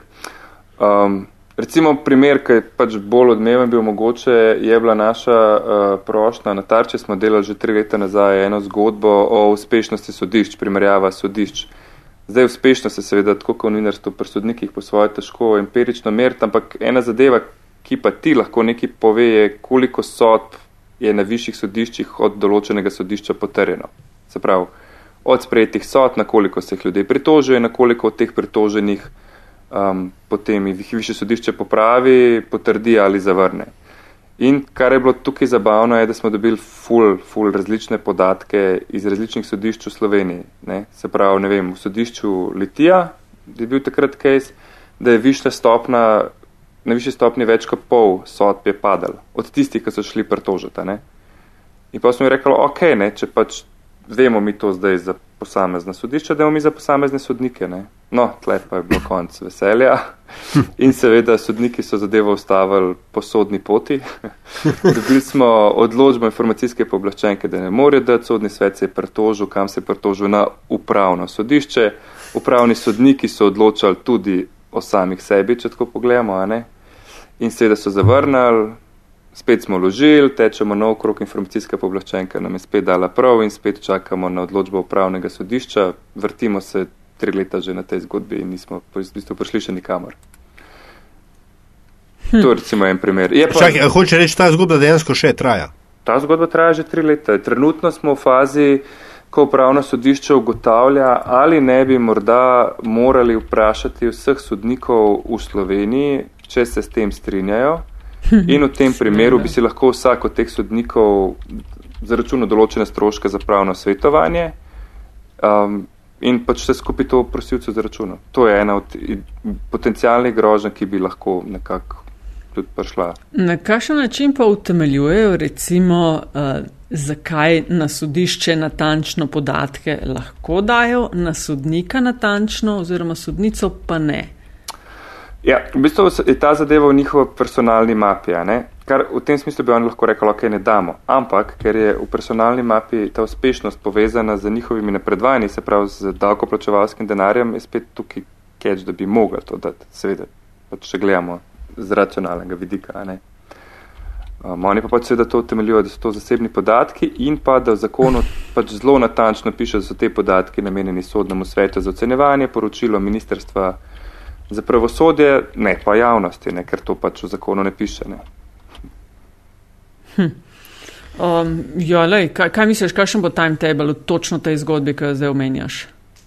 Um, 0.76 1.26
recimo 1.56 1.94
primer, 2.04 2.42
ki 2.44 2.61
je 2.61 2.64
pač 2.76 2.99
bolj 3.00 3.38
odmeven 3.38 3.70
bil 3.72 3.80
mogoče, 3.82 4.61
je 4.61 4.80
bila 4.80 4.94
naša 4.94 5.38
uh, 5.40 5.99
prošnja. 6.04 6.52
Na 6.52 6.62
tarči 6.62 7.00
smo 7.00 7.16
delali 7.16 7.49
že 7.49 7.56
tri 7.56 7.72
leta 7.72 7.96
nazaj 7.96 8.44
eno 8.44 8.61
zgodbo 8.61 9.08
o 9.08 9.49
uspešnosti 9.56 10.12
sodišč, 10.12 10.61
primerjava 10.61 11.12
sodišč. 11.12 11.66
Zdaj 12.33 12.45
uspešnost 12.45 12.99
je 12.99 13.03
seveda 13.05 13.35
tako 13.35 13.53
kot 13.61 13.73
novinarstvo 13.75 14.12
pri 14.17 14.29
sodnikih 14.29 14.71
po 14.73 14.81
svoje 14.81 15.11
težko 15.12 15.59
empirično 15.59 16.11
meriti, 16.11 16.45
ampak 16.47 16.77
ena 16.81 17.03
zadeva, 17.05 17.43
ki 17.85 17.99
pa 18.01 18.11
ti 18.11 18.33
lahko 18.35 18.62
nekaj 18.65 18.89
pove, 19.01 19.27
je 19.27 19.51
koliko 19.61 20.03
sodb 20.03 20.57
je 21.01 21.12
na 21.12 21.27
višjih 21.29 21.59
sodiščih 21.59 22.15
od 22.25 22.39
določenega 22.41 22.89
sodišča 22.91 23.37
potrjeno. 23.37 23.91
Se 24.33 24.41
pravi, 24.41 24.65
od 25.25 25.45
sprejetih 25.45 25.85
sodb, 25.85 26.17
na 26.17 26.25
koliko 26.25 26.65
se 26.65 26.75
jih 26.75 26.87
ljudje 26.87 27.05
pritožuje, 27.05 27.61
na 27.61 27.69
koliko 27.69 28.09
od 28.09 28.17
teh 28.17 28.33
pritoženih 28.33 29.05
um, 29.69 30.09
potem 30.29 30.73
jih 30.73 30.95
više 31.03 31.15
sodišče 31.15 31.53
popravi, 31.53 32.41
potrdi 32.51 32.97
ali 32.99 33.21
zavrne. 33.21 33.69
In 34.39 34.62
kar 34.75 34.93
je 34.93 35.01
bilo 35.01 35.12
tukaj 35.12 35.47
zabavno, 35.47 35.97
je, 35.97 36.07
da 36.07 36.15
smo 36.15 36.31
dobili 36.31 36.57
ful, 36.57 37.17
ful 37.19 37.53
različne 37.53 37.99
podatke 37.99 38.83
iz 38.89 39.07
različnih 39.07 39.47
sodišč 39.47 39.87
v 39.87 39.91
Sloveniji. 39.91 40.45
Ne? 40.67 40.85
Se 40.93 41.09
pravi, 41.09 41.43
ne 41.43 41.49
vem, 41.49 41.73
v 41.73 41.79
sodišču 41.79 42.53
Litija 42.57 43.12
je 43.59 43.67
bil 43.67 43.83
takrat 43.85 44.17
case, 44.23 44.55
da 44.99 45.12
je 45.12 45.19
višja 45.19 45.51
stopna, 45.51 46.25
na 46.85 46.95
višji 46.95 47.12
stopni 47.12 47.45
več 47.45 47.67
kot 47.67 47.85
pol 47.89 48.23
sodb 48.27 48.67
je 48.67 48.75
padal 48.75 49.21
od 49.35 49.51
tistih, 49.51 49.83
ki 49.85 49.93
so 49.93 50.03
šli 50.03 50.25
pretožiti. 50.25 50.97
In 51.93 52.01
pa 52.01 52.12
smo 52.12 52.27
jim 52.27 52.33
rekli, 52.33 52.53
ok, 52.57 52.81
ne, 52.97 53.11
če 53.15 53.29
pač 53.29 53.62
vemo 54.12 54.40
mi 54.40 54.52
to 54.52 54.73
zdaj 54.73 54.99
za 54.99 55.14
posamezna 55.38 55.92
sodišča, 55.92 56.35
da 56.35 56.42
imamo 56.42 56.54
mi 56.54 56.61
za 56.61 56.71
posamezne 56.71 57.19
sodnike. 57.19 57.69
Ne? 57.69 57.85
No, 58.11 58.31
tle 58.45 58.59
pa 58.71 58.76
je 58.76 58.83
bilo 58.83 59.00
konc 59.09 59.40
veselja. 59.40 59.99
In 60.85 60.92
seveda 60.92 61.38
sodniki 61.38 61.83
so 61.83 61.99
zadevo 61.99 62.33
ustavili 62.33 62.95
po 63.12 63.23
sodni 63.23 63.59
poti. 63.59 64.00
Dobili 64.97 65.21
smo 65.21 65.47
odločbo 65.85 66.26
informacijske 66.26 66.85
pooblaščenke, 66.85 67.49
da 67.49 67.61
ne 67.61 67.71
morejo 67.71 68.04
dati 68.04 68.26
sodni 68.26 68.49
svet 68.49 68.76
se 68.78 68.85
je 68.85 68.95
pretožil, 68.95 69.47
kam 69.47 69.69
se 69.69 69.81
je 69.81 69.85
pretožil 69.85 70.31
na 70.31 70.47
upravno 70.69 71.28
sodišče. 71.28 71.90
Upravni 72.35 72.75
sodniki 72.75 73.28
so 73.28 73.47
odločali 73.47 73.97
tudi 74.04 74.47
o 74.73 74.81
samih 74.81 75.23
sebi, 75.23 75.59
če 75.59 75.69
tako 75.69 75.87
pogledamo, 75.87 76.38
in 77.38 77.50
seveda 77.50 77.76
so 77.76 77.90
zavrnili, 77.90 78.73
spet 79.35 79.62
smo 79.62 79.79
vložili, 79.79 80.35
tečemo 80.37 80.75
nov 80.75 80.95
krok 81.01 81.21
informacijska 81.21 81.77
povlaščenka, 81.77 82.41
nam 82.41 82.55
je 82.55 82.65
spet 82.65 82.85
dala 82.85 83.09
prav 83.09 83.43
in 83.43 83.51
spet 83.51 83.81
čakamo 83.81 84.29
na 84.29 84.43
odločbo 84.43 84.81
upravnega 84.81 85.29
sodišča. 85.29 85.93
Vrtimo 86.15 86.61
se 86.61 86.87
tri 87.17 87.33
leta 87.33 87.61
že 87.61 87.75
na 87.75 87.83
tej 87.83 88.01
zgodbi 88.01 88.41
in 88.43 88.51
nismo 88.51 88.81
v 88.95 89.05
bistvu 89.15 89.37
prišli 89.37 89.61
še 89.61 89.73
nikamor. 89.73 90.17
Hm. 92.31 92.43
To 92.43 92.55
recimo 92.55 92.87
en 92.87 92.99
primer. 92.99 93.31
Pa, 93.53 93.59
Čakaj, 93.59 93.89
hoče 93.89 94.19
reči, 94.19 94.37
ta 94.37 94.51
zgodba 94.53 94.79
dejansko 94.81 95.15
še 95.15 95.33
traja? 95.37 95.71
Ta 96.05 96.19
zgodba 96.19 96.49
traja 96.51 96.81
že 96.81 96.85
tri 96.89 97.03
leta. 97.03 97.39
Trenutno 97.39 97.93
smo 97.93 98.15
v 98.17 98.21
fazi, 98.21 98.69
ko 99.33 99.47
upravno 99.47 99.83
sodišče 99.83 100.35
ugotavlja, 100.35 101.23
ali 101.25 101.61
ne 101.61 101.85
bi 101.85 101.99
morda 101.99 102.75
morali 102.83 103.37
vprašati 103.37 104.11
vseh 104.12 104.41
sodnikov 104.41 105.23
v 105.25 105.39
Sloveniji, 105.41 106.25
če 106.49 106.67
se 106.67 106.83
s 106.83 106.91
tem 106.93 107.12
strinjajo, 107.12 107.79
In 108.31 108.64
v 108.64 108.73
tem 108.73 108.93
primeru 108.93 109.38
bi 109.38 109.49
si 109.49 109.61
lahko 109.61 109.91
vsak 109.93 110.25
od 110.25 110.35
teh 110.35 110.50
sodnikov 110.50 111.35
zaračunal 112.02 112.49
določene 112.49 112.87
stroške 112.87 113.29
za 113.29 113.38
pravno 113.38 113.75
svetovanje 113.75 114.47
um, 115.43 115.83
in 116.23 116.38
pač 116.47 116.62
vse 116.64 116.79
skupaj 116.79 117.09
to 117.09 117.25
prosilcu 117.31 117.75
zaračunal. 117.75 118.19
To 118.33 118.47
je 118.49 118.61
ena 118.61 118.79
od 118.79 118.97
potencijalnih 119.71 120.35
groženj, 120.35 120.75
ki 120.75 120.87
bi 120.87 121.02
lahko 121.02 121.43
nekako 121.47 122.02
tudi 122.55 122.69
prišla. 122.76 123.14
Na 123.33 123.57
kakšen 123.57 123.97
način 123.97 124.35
pa 124.37 124.47
utemeljujejo 124.47 125.37
recimo, 125.37 126.23
uh, 126.35 126.67
zakaj 126.91 127.64
na 127.69 127.88
sodišče 127.88 128.57
natančno 128.57 129.26
podatke 129.26 129.99
lahko 130.07 130.61
dajo, 130.61 131.09
na 131.12 131.35
sodnika 131.35 132.00
natančno 132.00 132.79
oziroma 132.79 133.14
sodnico 133.14 133.71
pa 133.87 133.99
ne? 133.99 134.29
Ja, 135.42 135.58
v 135.75 135.82
bistvu 135.82 136.06
je 136.26 136.38
ta 136.38 136.54
zadeva 136.54 136.87
v 136.88 136.94
njihovi 136.94 137.26
personalni 137.38 137.94
mapi, 137.94 138.32
kar 138.87 139.04
v 139.11 139.20
tem 139.26 139.38
smislu 139.38 139.64
bi 139.64 139.72
oni 139.72 139.88
lahko 139.88 140.06
rekli, 140.06 140.28
ok, 140.28 140.42
ne 140.42 140.58
damo. 140.58 140.94
Ampak, 141.06 141.56
ker 141.58 141.76
je 141.76 141.96
v 141.99 142.06
personalni 142.06 142.62
mapi 142.62 143.11
ta 143.11 143.22
uspešnost 143.22 143.82
povezana 143.82 144.37
z 144.37 144.50
njihovimi 144.50 144.92
napredovanji, 144.92 145.49
se 145.49 145.61
pravi 145.61 145.88
z 145.88 146.12
davkoplačevalskim 146.12 147.06
denarjem, 147.06 147.54
je 147.54 147.61
spet 147.61 147.90
tukaj 147.94 148.22
keč, 148.58 148.87
da 148.87 148.92
bi 148.92 149.06
mogli 149.06 149.42
to 149.44 149.56
dati, 149.56 149.87
seveda, 149.90 150.30
pač 150.70 150.87
če 150.90 150.99
gledamo 150.99 151.40
z 151.76 151.92
racionalnega 151.92 152.54
vidika. 152.54 153.02
Um, 153.02 154.64
oni 154.64 154.82
pa 154.82 154.88
pač 154.88 155.11
seveda 155.11 155.26
to 155.26 155.42
utemeljujo, 155.42 155.82
da 155.82 155.90
so 155.90 155.99
to 156.06 156.12
zasebni 156.12 156.49
podatki 156.49 157.11
in 157.26 157.37
pa 157.38 157.58
da 157.58 157.75
v 157.75 157.82
zakonu 157.82 158.22
pač 158.54 158.76
zelo 158.78 158.99
natančno 158.99 159.50
piše, 159.52 159.82
da 159.82 159.90
so 159.90 159.94
te 159.99 160.11
podatki 160.11 160.62
namenjeni 160.62 161.02
sodnemu 161.02 161.44
svetu 161.44 161.80
za 161.80 161.90
ocenevanje, 161.90 162.46
poročilo 162.46 163.00
ministerstva 163.00 163.72
Za 164.52 164.62
pravosodje 164.62 165.54
ne, 165.56 165.76
pa 165.85 165.97
javnosti, 165.97 166.52
ne, 166.52 166.64
ker 166.68 166.80
to 166.85 166.94
pač 166.94 167.23
v 167.25 167.32
zakonu 167.32 167.64
ne 167.64 167.73
piše. 167.73 168.04
Ne. 168.09 168.18
Hm. 170.16 170.32
Um, 171.18 171.56
ja, 171.76 172.06
lej, 172.09 172.30
kaj, 172.37 172.50
kaj 172.52 172.68
misliš, 172.68 172.92
kakšen 172.97 173.25
bo 173.25 173.32
timetable 173.32 173.92
v 173.92 174.04
točno 174.09 174.38
tej 174.44 174.61
zgodbi, 174.61 174.97
ki 174.97 175.11
jo 175.11 175.16
zdaj 175.16 175.32
omenjaš? 175.32 175.82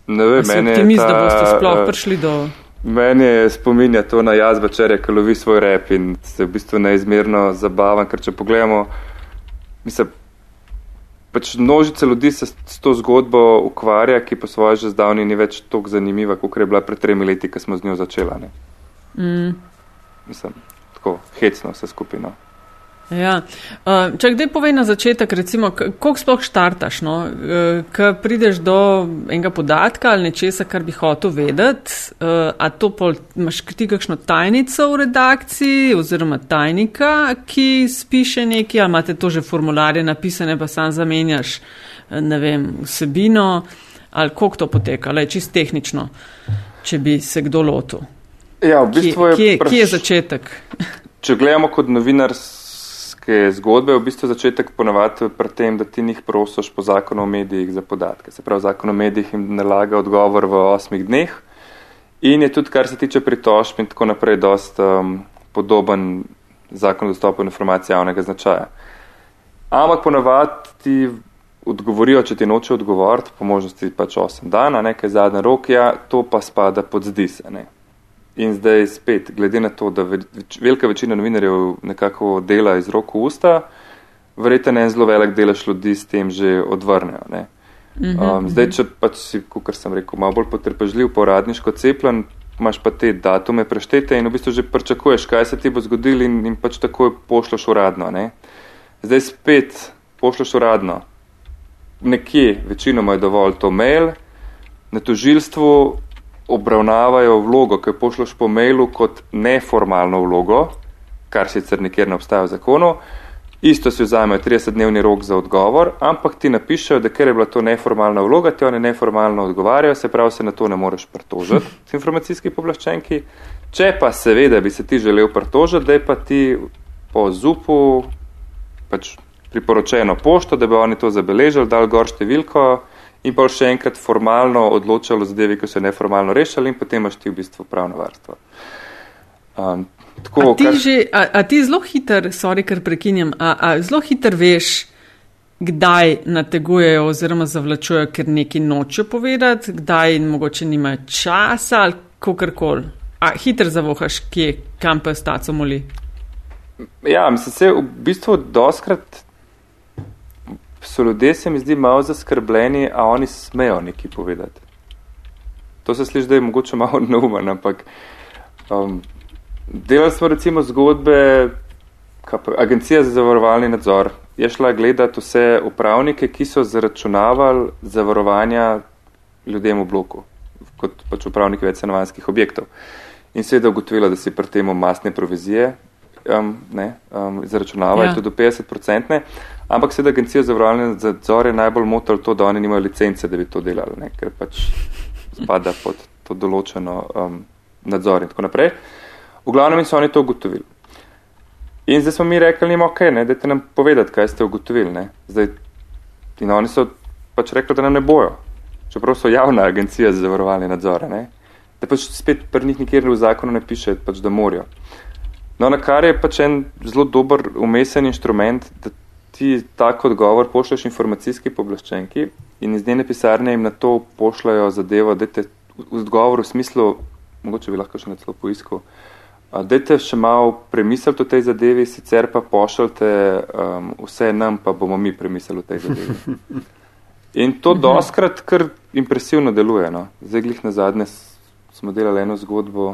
Ne 0.07 0.25
vem, 0.29 0.45
meni 0.47 0.69
je. 0.69 0.75
Optimist, 0.77 1.01
ta, 1.01 1.09
da 1.09 1.23
boste 1.23 1.45
sploh 1.57 1.79
uh, 1.81 1.85
prišli 1.89 2.17
do. 2.21 2.33
Meni 2.85 3.25
je 3.25 3.49
spominja 3.49 4.03
to 4.05 4.21
na 4.21 4.35
jaz 4.37 4.59
večer, 4.61 4.93
ki 5.01 5.11
lovi 5.11 5.35
svoj 5.35 5.59
rep 5.59 5.91
in 5.91 6.13
se 6.23 6.45
v 6.45 6.53
bistvu 6.53 6.79
neizmerno 6.79 7.47
zabavam, 7.57 8.05
ker 8.05 8.21
če 8.21 8.33
pogledamo, 8.37 8.85
mislim, 9.85 10.13
pač 11.35 11.55
množica 11.59 12.05
ljudi 12.07 12.31
se 12.31 12.45
s 12.45 12.79
to 12.79 12.93
zgodbo 12.95 13.59
ukvarja, 13.67 14.21
ki 14.23 14.39
po 14.39 14.47
svoje 14.47 14.79
že 14.85 14.93
zdavni 14.95 15.25
ni 15.27 15.35
več 15.35 15.59
tako 15.67 15.91
zanimiva, 15.91 16.39
kot 16.39 16.55
je 16.57 16.65
bila 16.65 16.79
pred 16.81 16.99
tremi 16.99 17.27
leti, 17.27 17.51
ko 17.51 17.59
smo 17.59 17.75
z 17.77 17.83
njo 17.83 17.95
začela. 17.99 18.39
Mm. 19.19 19.51
Mislim, 20.27 20.55
tako 20.95 21.19
hecno 21.39 21.75
vse 21.75 21.91
skupino. 21.91 22.31
Ja. 23.13 23.35
Uh, 23.85 24.15
če 24.17 24.31
kdaj 24.33 24.47
povej 24.49 24.73
na 24.73 24.81
začetek, 24.87 25.29
recimo, 25.37 25.69
koliko 25.75 26.17
sploh 26.17 26.41
štartaš, 26.41 27.03
no? 27.05 27.15
uh, 27.29 27.83
ko 27.93 28.09
prideš 28.17 28.57
do 28.65 28.77
enega 29.29 29.51
podatka 29.53 30.15
ali 30.15 30.31
nečesa, 30.31 30.65
kar 30.65 30.81
bi 30.83 30.95
hotel 30.95 31.29
vedeti, 31.35 31.93
uh, 32.17 32.49
a 32.57 32.69
to 32.73 32.89
pol, 32.97 33.13
imaš 33.37 33.61
ti 33.77 33.85
kakšno 33.91 34.17
tajnico 34.25 34.89
v 34.89 35.03
redakciji 35.03 35.93
oziroma 35.93 36.41
tajnika, 36.41 37.35
ki 37.45 37.85
spiše 37.93 38.47
nekaj, 38.49 38.81
ali 38.81 38.95
imate 38.95 39.17
to 39.21 39.29
že 39.29 39.45
formularje 39.45 40.03
napisane, 40.03 40.57
pa 40.57 40.67
sam 40.67 40.89
zamenjaš, 40.91 41.59
ne 42.09 42.41
vem, 42.41 42.67
vsebino, 42.89 43.47
ali 44.17 44.33
koliko 44.33 44.65
to 44.65 44.71
poteka, 44.73 45.13
le 45.13 45.27
čist 45.29 45.53
tehnično, 45.53 46.09
če 46.81 47.03
bi 47.05 47.19
se 47.21 47.45
kdo 47.45 47.61
lotil. 47.69 48.01
Ja, 48.65 48.81
v 48.81 48.95
bistvu 48.97 49.33
kje, 49.35 49.45
je 49.45 49.57
kje, 49.57 49.69
kje 49.69 49.79
je 49.79 49.87
začetek? 49.93 50.53
Če 51.21 51.35
gledamo 51.37 51.69
kot 51.69 51.89
novinar, 51.91 52.33
medijske 53.27 53.51
zgodbe 53.51 53.91
je 53.91 53.99
v 53.99 54.03
bistvu 54.03 54.27
začetek 54.27 54.71
ponovati 54.77 55.29
pri 55.29 55.49
tem, 55.49 55.77
da 55.77 55.85
ti 55.85 56.01
njih 56.01 56.21
prosiš 56.21 56.69
po 56.69 56.81
zakonu 56.81 57.23
o 57.23 57.25
medijih 57.25 57.73
za 57.73 57.81
podatke. 57.81 58.31
Se 58.31 58.41
pravi, 58.41 58.61
zakon 58.61 58.89
o 58.89 58.93
medijih 58.93 59.33
jim 59.33 59.55
nalaga 59.55 59.97
odgovor 59.97 60.45
v 60.45 60.53
osmih 60.73 61.05
dneh 61.05 61.31
in 62.21 62.41
je 62.41 62.51
tudi, 62.53 62.69
kar 62.69 62.87
se 62.87 62.97
tiče 62.97 63.19
pritožb 63.19 63.79
in 63.79 63.85
tako 63.85 64.05
naprej, 64.05 64.37
dost 64.37 64.79
um, 64.79 65.23
podoben 65.53 66.23
zakon 66.71 67.07
o 67.07 67.11
dostopu 67.11 67.43
informacij 67.43 67.93
javnega 67.93 68.21
značaja. 68.21 68.67
Ampak 69.69 70.03
ponovati 70.03 70.69
ti 70.83 71.09
odgovorijo, 71.65 72.21
če 72.23 72.35
ti 72.35 72.45
noče 72.45 72.73
odgovoriti, 72.73 73.31
po 73.39 73.45
možnosti 73.45 73.89
pač 73.89 74.17
8 74.17 74.49
dana, 74.49 74.81
nekaj 74.81 75.09
zadnja 75.09 75.41
rok, 75.41 75.69
ja, 75.69 75.93
to 76.09 76.23
pa 76.23 76.41
spada 76.41 76.81
pod 76.83 77.03
zdi 77.03 77.27
se. 77.27 77.43
Ne. 77.49 77.65
In 78.35 78.53
zdaj 78.53 78.87
spet, 78.87 79.31
glede 79.35 79.59
na 79.63 79.69
to, 79.71 79.89
da 79.95 80.03
več, 80.03 80.57
velika 80.59 80.89
večina 80.91 81.15
novinarjev 81.15 81.77
nekako 81.87 82.41
dela 82.43 82.75
iz 82.77 82.89
roko 82.91 83.21
usta, 83.23 83.61
verjetno 84.35 84.81
en 84.81 84.89
zelo 84.91 85.07
velik 85.07 85.35
delež 85.37 85.63
ljudi 85.67 85.95
s 85.95 86.05
tem 86.05 86.29
že 86.29 86.59
odvrnejo. 86.61 87.23
Mhm, 87.95 88.19
um, 88.19 88.49
zdaj, 88.51 88.65
mhm. 88.67 88.73
če 88.75 88.83
pač 88.99 89.21
si, 89.21 89.41
kot 89.47 89.75
sem 89.75 89.93
rekel, 89.95 90.19
malo 90.19 90.35
bolj 90.35 90.49
potrpežljiv, 90.51 91.13
poradniško 91.15 91.71
cepljen, 91.79 92.25
imaš 92.59 92.79
pa 92.83 92.91
te 92.91 93.13
datume 93.13 93.63
preštete 93.67 94.19
in 94.19 94.27
v 94.27 94.35
bistvu 94.35 94.51
že 94.51 94.63
pričakuješ, 94.63 95.27
kaj 95.31 95.45
se 95.45 95.59
ti 95.59 95.71
bo 95.71 95.83
zgodilo 95.83 96.23
in, 96.23 96.41
in 96.47 96.55
pač 96.59 96.79
takoj 96.79 97.13
pošloš 97.27 97.67
uradno. 97.71 98.11
Ne? 98.11 98.29
Zdaj 99.03 99.21
spet 99.31 99.91
pošloš 100.19 100.53
uradno. 100.59 101.01
Nekje, 102.01 102.63
večinoma 102.67 103.15
je 103.15 103.23
dovolj 103.23 103.55
to 103.59 103.71
mail, 103.71 104.11
na 104.91 104.99
tožilstvu 104.99 105.99
obravnavajo 106.47 107.39
vlogo, 107.39 107.77
ki 107.81 107.89
jo 107.89 107.99
pošloš 107.99 108.33
po 108.37 108.47
mailu, 108.47 108.87
kot 108.93 109.23
neformalno 109.31 110.21
vlogo, 110.21 110.67
kar 111.29 111.49
sicer 111.49 111.81
nikjer 111.81 112.07
ne 112.07 112.15
obstaja 112.15 112.45
v 112.45 112.53
zakonu. 112.53 112.95
Isto 113.65 113.89
si 113.91 114.03
vzamejo 114.03 114.43
30-dnevni 114.45 115.01
rok 115.01 115.23
za 115.23 115.37
odgovor, 115.37 115.95
ampak 115.99 116.35
ti 116.39 116.49
napišejo, 116.53 116.99
da 116.99 117.09
ker 117.09 117.27
je 117.27 117.33
bila 117.33 117.45
to 117.49 117.61
neformalna 117.65 118.21
vloga, 118.21 118.51
ti 118.51 118.65
oni 118.65 118.79
neformalno 118.79 119.43
odgovarjajo, 119.43 119.95
se 119.95 120.07
pravi, 120.07 120.31
se 120.31 120.43
na 120.43 120.51
to 120.51 120.67
ne 120.67 120.75
moreš 120.75 121.05
pritožiti 121.05 121.65
s 121.89 121.93
informacijski 121.93 122.49
povlaščenki. 122.49 123.23
Če 123.71 123.95
pa 123.99 124.11
seveda 124.13 124.61
bi 124.61 124.69
se 124.69 124.85
ti 124.87 124.99
želel 124.99 125.31
pritožiti, 125.33 125.85
da 125.85 125.93
je 125.93 126.05
pa 126.05 126.15
ti 126.15 126.57
po 127.13 127.31
zupu 127.31 128.03
pač 128.89 129.15
priporočeno 129.51 130.15
pošto, 130.15 130.55
da 130.55 130.67
bi 130.67 130.75
oni 130.75 130.95
to 130.95 131.09
zabeležili, 131.09 131.67
dal 131.67 131.87
gor 131.87 132.11
številko 132.11 132.65
in 133.25 133.35
pa 133.35 133.47
še 133.49 133.71
enkrat 133.73 133.97
formalno 133.97 134.67
odločalo 134.77 135.25
zadevi, 135.25 135.57
ki 135.59 135.69
so 135.69 135.81
neformalno 135.83 136.33
rešili 136.33 136.71
in 136.71 136.79
potem 136.79 137.03
imaš 137.03 137.19
ti 137.21 137.29
v 137.29 137.37
bistvu 137.41 137.65
pravno 137.69 137.97
varstvo. 137.97 138.37
Um, 139.57 139.85
tako, 140.23 140.51
a, 140.51 140.55
ti 140.59 140.67
kar... 140.67 140.79
že, 140.83 140.95
a, 141.11 141.23
a 141.39 141.43
ti 141.43 141.63
zelo 141.63 141.81
hiter, 141.81 142.29
sorry, 142.35 142.65
ker 142.67 142.83
prekinjam, 142.85 143.33
a, 143.39 143.55
a 143.55 143.71
zelo 143.81 144.01
hiter 144.05 144.35
veš, 144.37 144.73
kdaj 145.65 146.17
nategujejo 146.25 147.05
oziroma 147.07 147.47
zavlačujejo, 147.47 148.11
ker 148.13 148.29
neki 148.29 148.59
nočejo 148.59 149.07
povedati, 149.09 149.73
kdaj 149.73 150.15
in 150.15 150.27
mogoče 150.29 150.67
nimajo 150.67 151.05
časa 151.07 151.85
ali 151.87 151.99
kakorkoli. 152.19 152.83
A 153.19 153.31
hiter 153.39 153.69
zavohaš, 153.71 154.19
kje, 154.29 154.51
kam 154.79 154.99
pa 154.99 155.15
je 155.15 155.21
staco 155.21 155.53
moli? 155.53 155.79
Ja, 157.07 157.29
mislim, 157.31 157.53
se 157.53 157.71
v 157.71 157.81
bistvu 157.81 158.37
doskrat 158.37 159.24
so 160.85 161.03
ljudje, 161.03 161.33
se 161.33 161.49
mi 161.49 161.59
zdi, 161.59 161.75
malo 161.75 162.01
zaskrbljeni, 162.03 162.89
a 162.93 163.05
oni 163.05 163.27
smejo 163.27 163.81
nekaj 163.81 164.11
povedati. 164.15 164.61
To 165.83 165.95
se 165.95 166.05
sliši, 166.05 166.27
da 166.27 166.35
je 166.35 166.41
mogoče 166.41 166.75
malo 166.75 166.99
neumen, 167.09 167.49
ampak 167.49 167.85
um, 168.69 169.01
delali 169.67 170.11
smo 170.11 170.27
recimo 170.27 170.61
zgodbe, 170.61 171.49
agencija 172.57 173.03
za 173.03 173.09
zavarovalni 173.09 173.69
nadzor 173.69 174.09
je 174.37 174.49
šla 174.49 174.71
gledati 174.73 175.19
vse 175.19 175.61
upravnike, 175.63 176.27
ki 176.27 176.45
so 176.45 176.63
zaračunavali 176.63 177.69
zavarovanja 177.81 178.79
ljudem 179.45 179.81
v 179.81 179.85
bloku, 179.85 180.23
kot 180.77 180.91
pač 181.09 181.25
upravniki 181.25 181.65
večstanovanskih 181.65 182.29
objektov. 182.29 182.65
In 183.33 183.43
seveda 183.43 183.69
ugotovila, 183.69 184.09
da 184.09 184.15
si 184.15 184.31
pri 184.31 184.47
tem 184.47 184.65
masne 184.65 185.11
provizije 185.11 185.75
um, 186.25 186.55
ne, 186.73 186.93
um, 187.11 187.41
zaračunavajo 187.45 188.09
ja. 188.09 188.13
tudi 188.15 188.29
do 188.29 188.35
50%. 188.35 189.19
Ampak 189.67 189.93
seveda 189.93 190.13
agencija 190.13 190.43
za 190.43 190.53
vrvalne 190.53 190.91
nadzore 190.93 191.53
najbolj 191.53 191.85
motil 191.85 192.17
to, 192.17 192.33
da 192.33 192.45
oni 192.45 192.59
nimajo 192.59 192.83
licence, 192.85 193.27
da 193.27 193.37
bi 193.37 193.45
to 193.45 193.61
delali, 193.61 193.97
ne, 193.97 194.11
ker 194.19 194.29
pač 194.29 194.67
spada 195.33 195.73
pod 195.83 195.95
to 196.23 196.33
določeno 196.37 196.95
um, 197.15 197.39
nadzor 197.85 198.23
in 198.23 198.29
tako 198.29 198.45
naprej. 198.45 198.71
V 199.45 199.53
glavnem 199.53 199.85
so 199.85 199.97
oni 199.97 200.09
to 200.09 200.21
ugotovili. 200.21 200.63
In 201.85 202.01
zdaj 202.01 202.17
smo 202.17 202.25
mi 202.25 202.39
rekli, 202.39 202.69
nima 202.69 202.85
ok, 202.85 202.99
ne, 203.13 203.25
dajte 203.25 203.47
nam 203.47 203.61
povedati, 203.75 204.11
kaj 204.11 204.27
ste 204.27 204.45
ugotovili. 204.45 204.91
Ne. 204.91 205.09
Zdaj, 205.27 205.51
in 206.41 206.51
oni 206.51 206.69
so 206.69 206.87
pač 207.37 207.53
rekli, 207.53 207.75
da 207.77 207.85
nam 207.85 207.93
ne 207.93 208.01
bojo, 208.01 208.31
čeprav 208.93 209.17
so 209.17 209.29
javna 209.29 209.67
agencija 209.69 210.11
za 210.11 210.23
zavarovalne 210.25 210.69
nadzore. 210.69 211.09
Ne. 211.09 211.27
Da 211.81 211.89
pač 211.89 212.07
spet 212.09 212.47
pri 212.51 212.65
njih 212.65 212.79
nikjer 212.81 213.09
v 213.09 213.17
zakonu 213.21 213.53
ne 213.53 213.61
piše, 213.61 213.97
pač, 214.01 214.21
da 214.21 214.33
morajo. 214.33 214.65
No, 215.59 215.69
na 215.69 215.77
kar 215.77 216.03
je 216.03 216.15
pač 216.19 216.39
en 216.43 216.63
zelo 216.83 217.05
dober 217.05 217.45
umesen 217.55 218.09
inštrument, 218.09 218.65
da 218.81 218.89
ti 219.37 219.63
tak 219.75 220.05
odgovor 220.05 220.47
pošlješ 220.51 220.85
informacijski 220.85 221.49
poblaščenki 221.49 222.29
in 222.63 222.75
iz 222.75 222.87
njene 222.87 223.03
pisarne 223.07 223.51
jim 223.51 223.65
na 223.67 223.69
to 223.69 223.99
pošljajo 224.17 224.69
zadevo, 224.71 225.15
da 225.15 225.27
te 225.27 225.43
odgovor 225.91 226.39
v 226.39 226.47
smislu, 226.47 226.85
mogoče 227.43 227.71
bi 227.71 227.81
lahko 227.81 227.99
še 227.99 228.13
na 228.13 228.15
celo 228.21 228.33
poiskal, 228.33 228.79
da 229.51 229.79
te 229.79 229.97
še 229.99 230.15
malo 230.15 230.53
premisliti 230.71 231.23
o 231.23 231.27
tej 231.27 231.43
zadevi, 231.49 231.85
sicer 231.85 232.29
pa 232.31 232.41
pošljate 232.41 233.09
um, 233.43 233.91
vse 234.07 234.31
nam, 234.33 234.57
pa 234.63 234.73
bomo 234.73 234.97
mi 234.97 235.11
premislili 235.15 235.59
o 235.59 235.67
tej 235.67 235.83
zadevi. 235.83 236.37
In 237.43 237.57
to 237.59 237.73
doskrat 237.75 238.39
kar 238.47 238.69
impresivno 238.95 239.51
deluje. 239.51 239.89
No. 239.91 240.07
Zdaj, 240.23 240.41
glih 240.41 240.63
na 240.63 240.71
zadnje 240.71 241.09
smo 241.75 241.91
delali 241.91 242.21
eno 242.23 242.37
zgodbo 242.39 242.93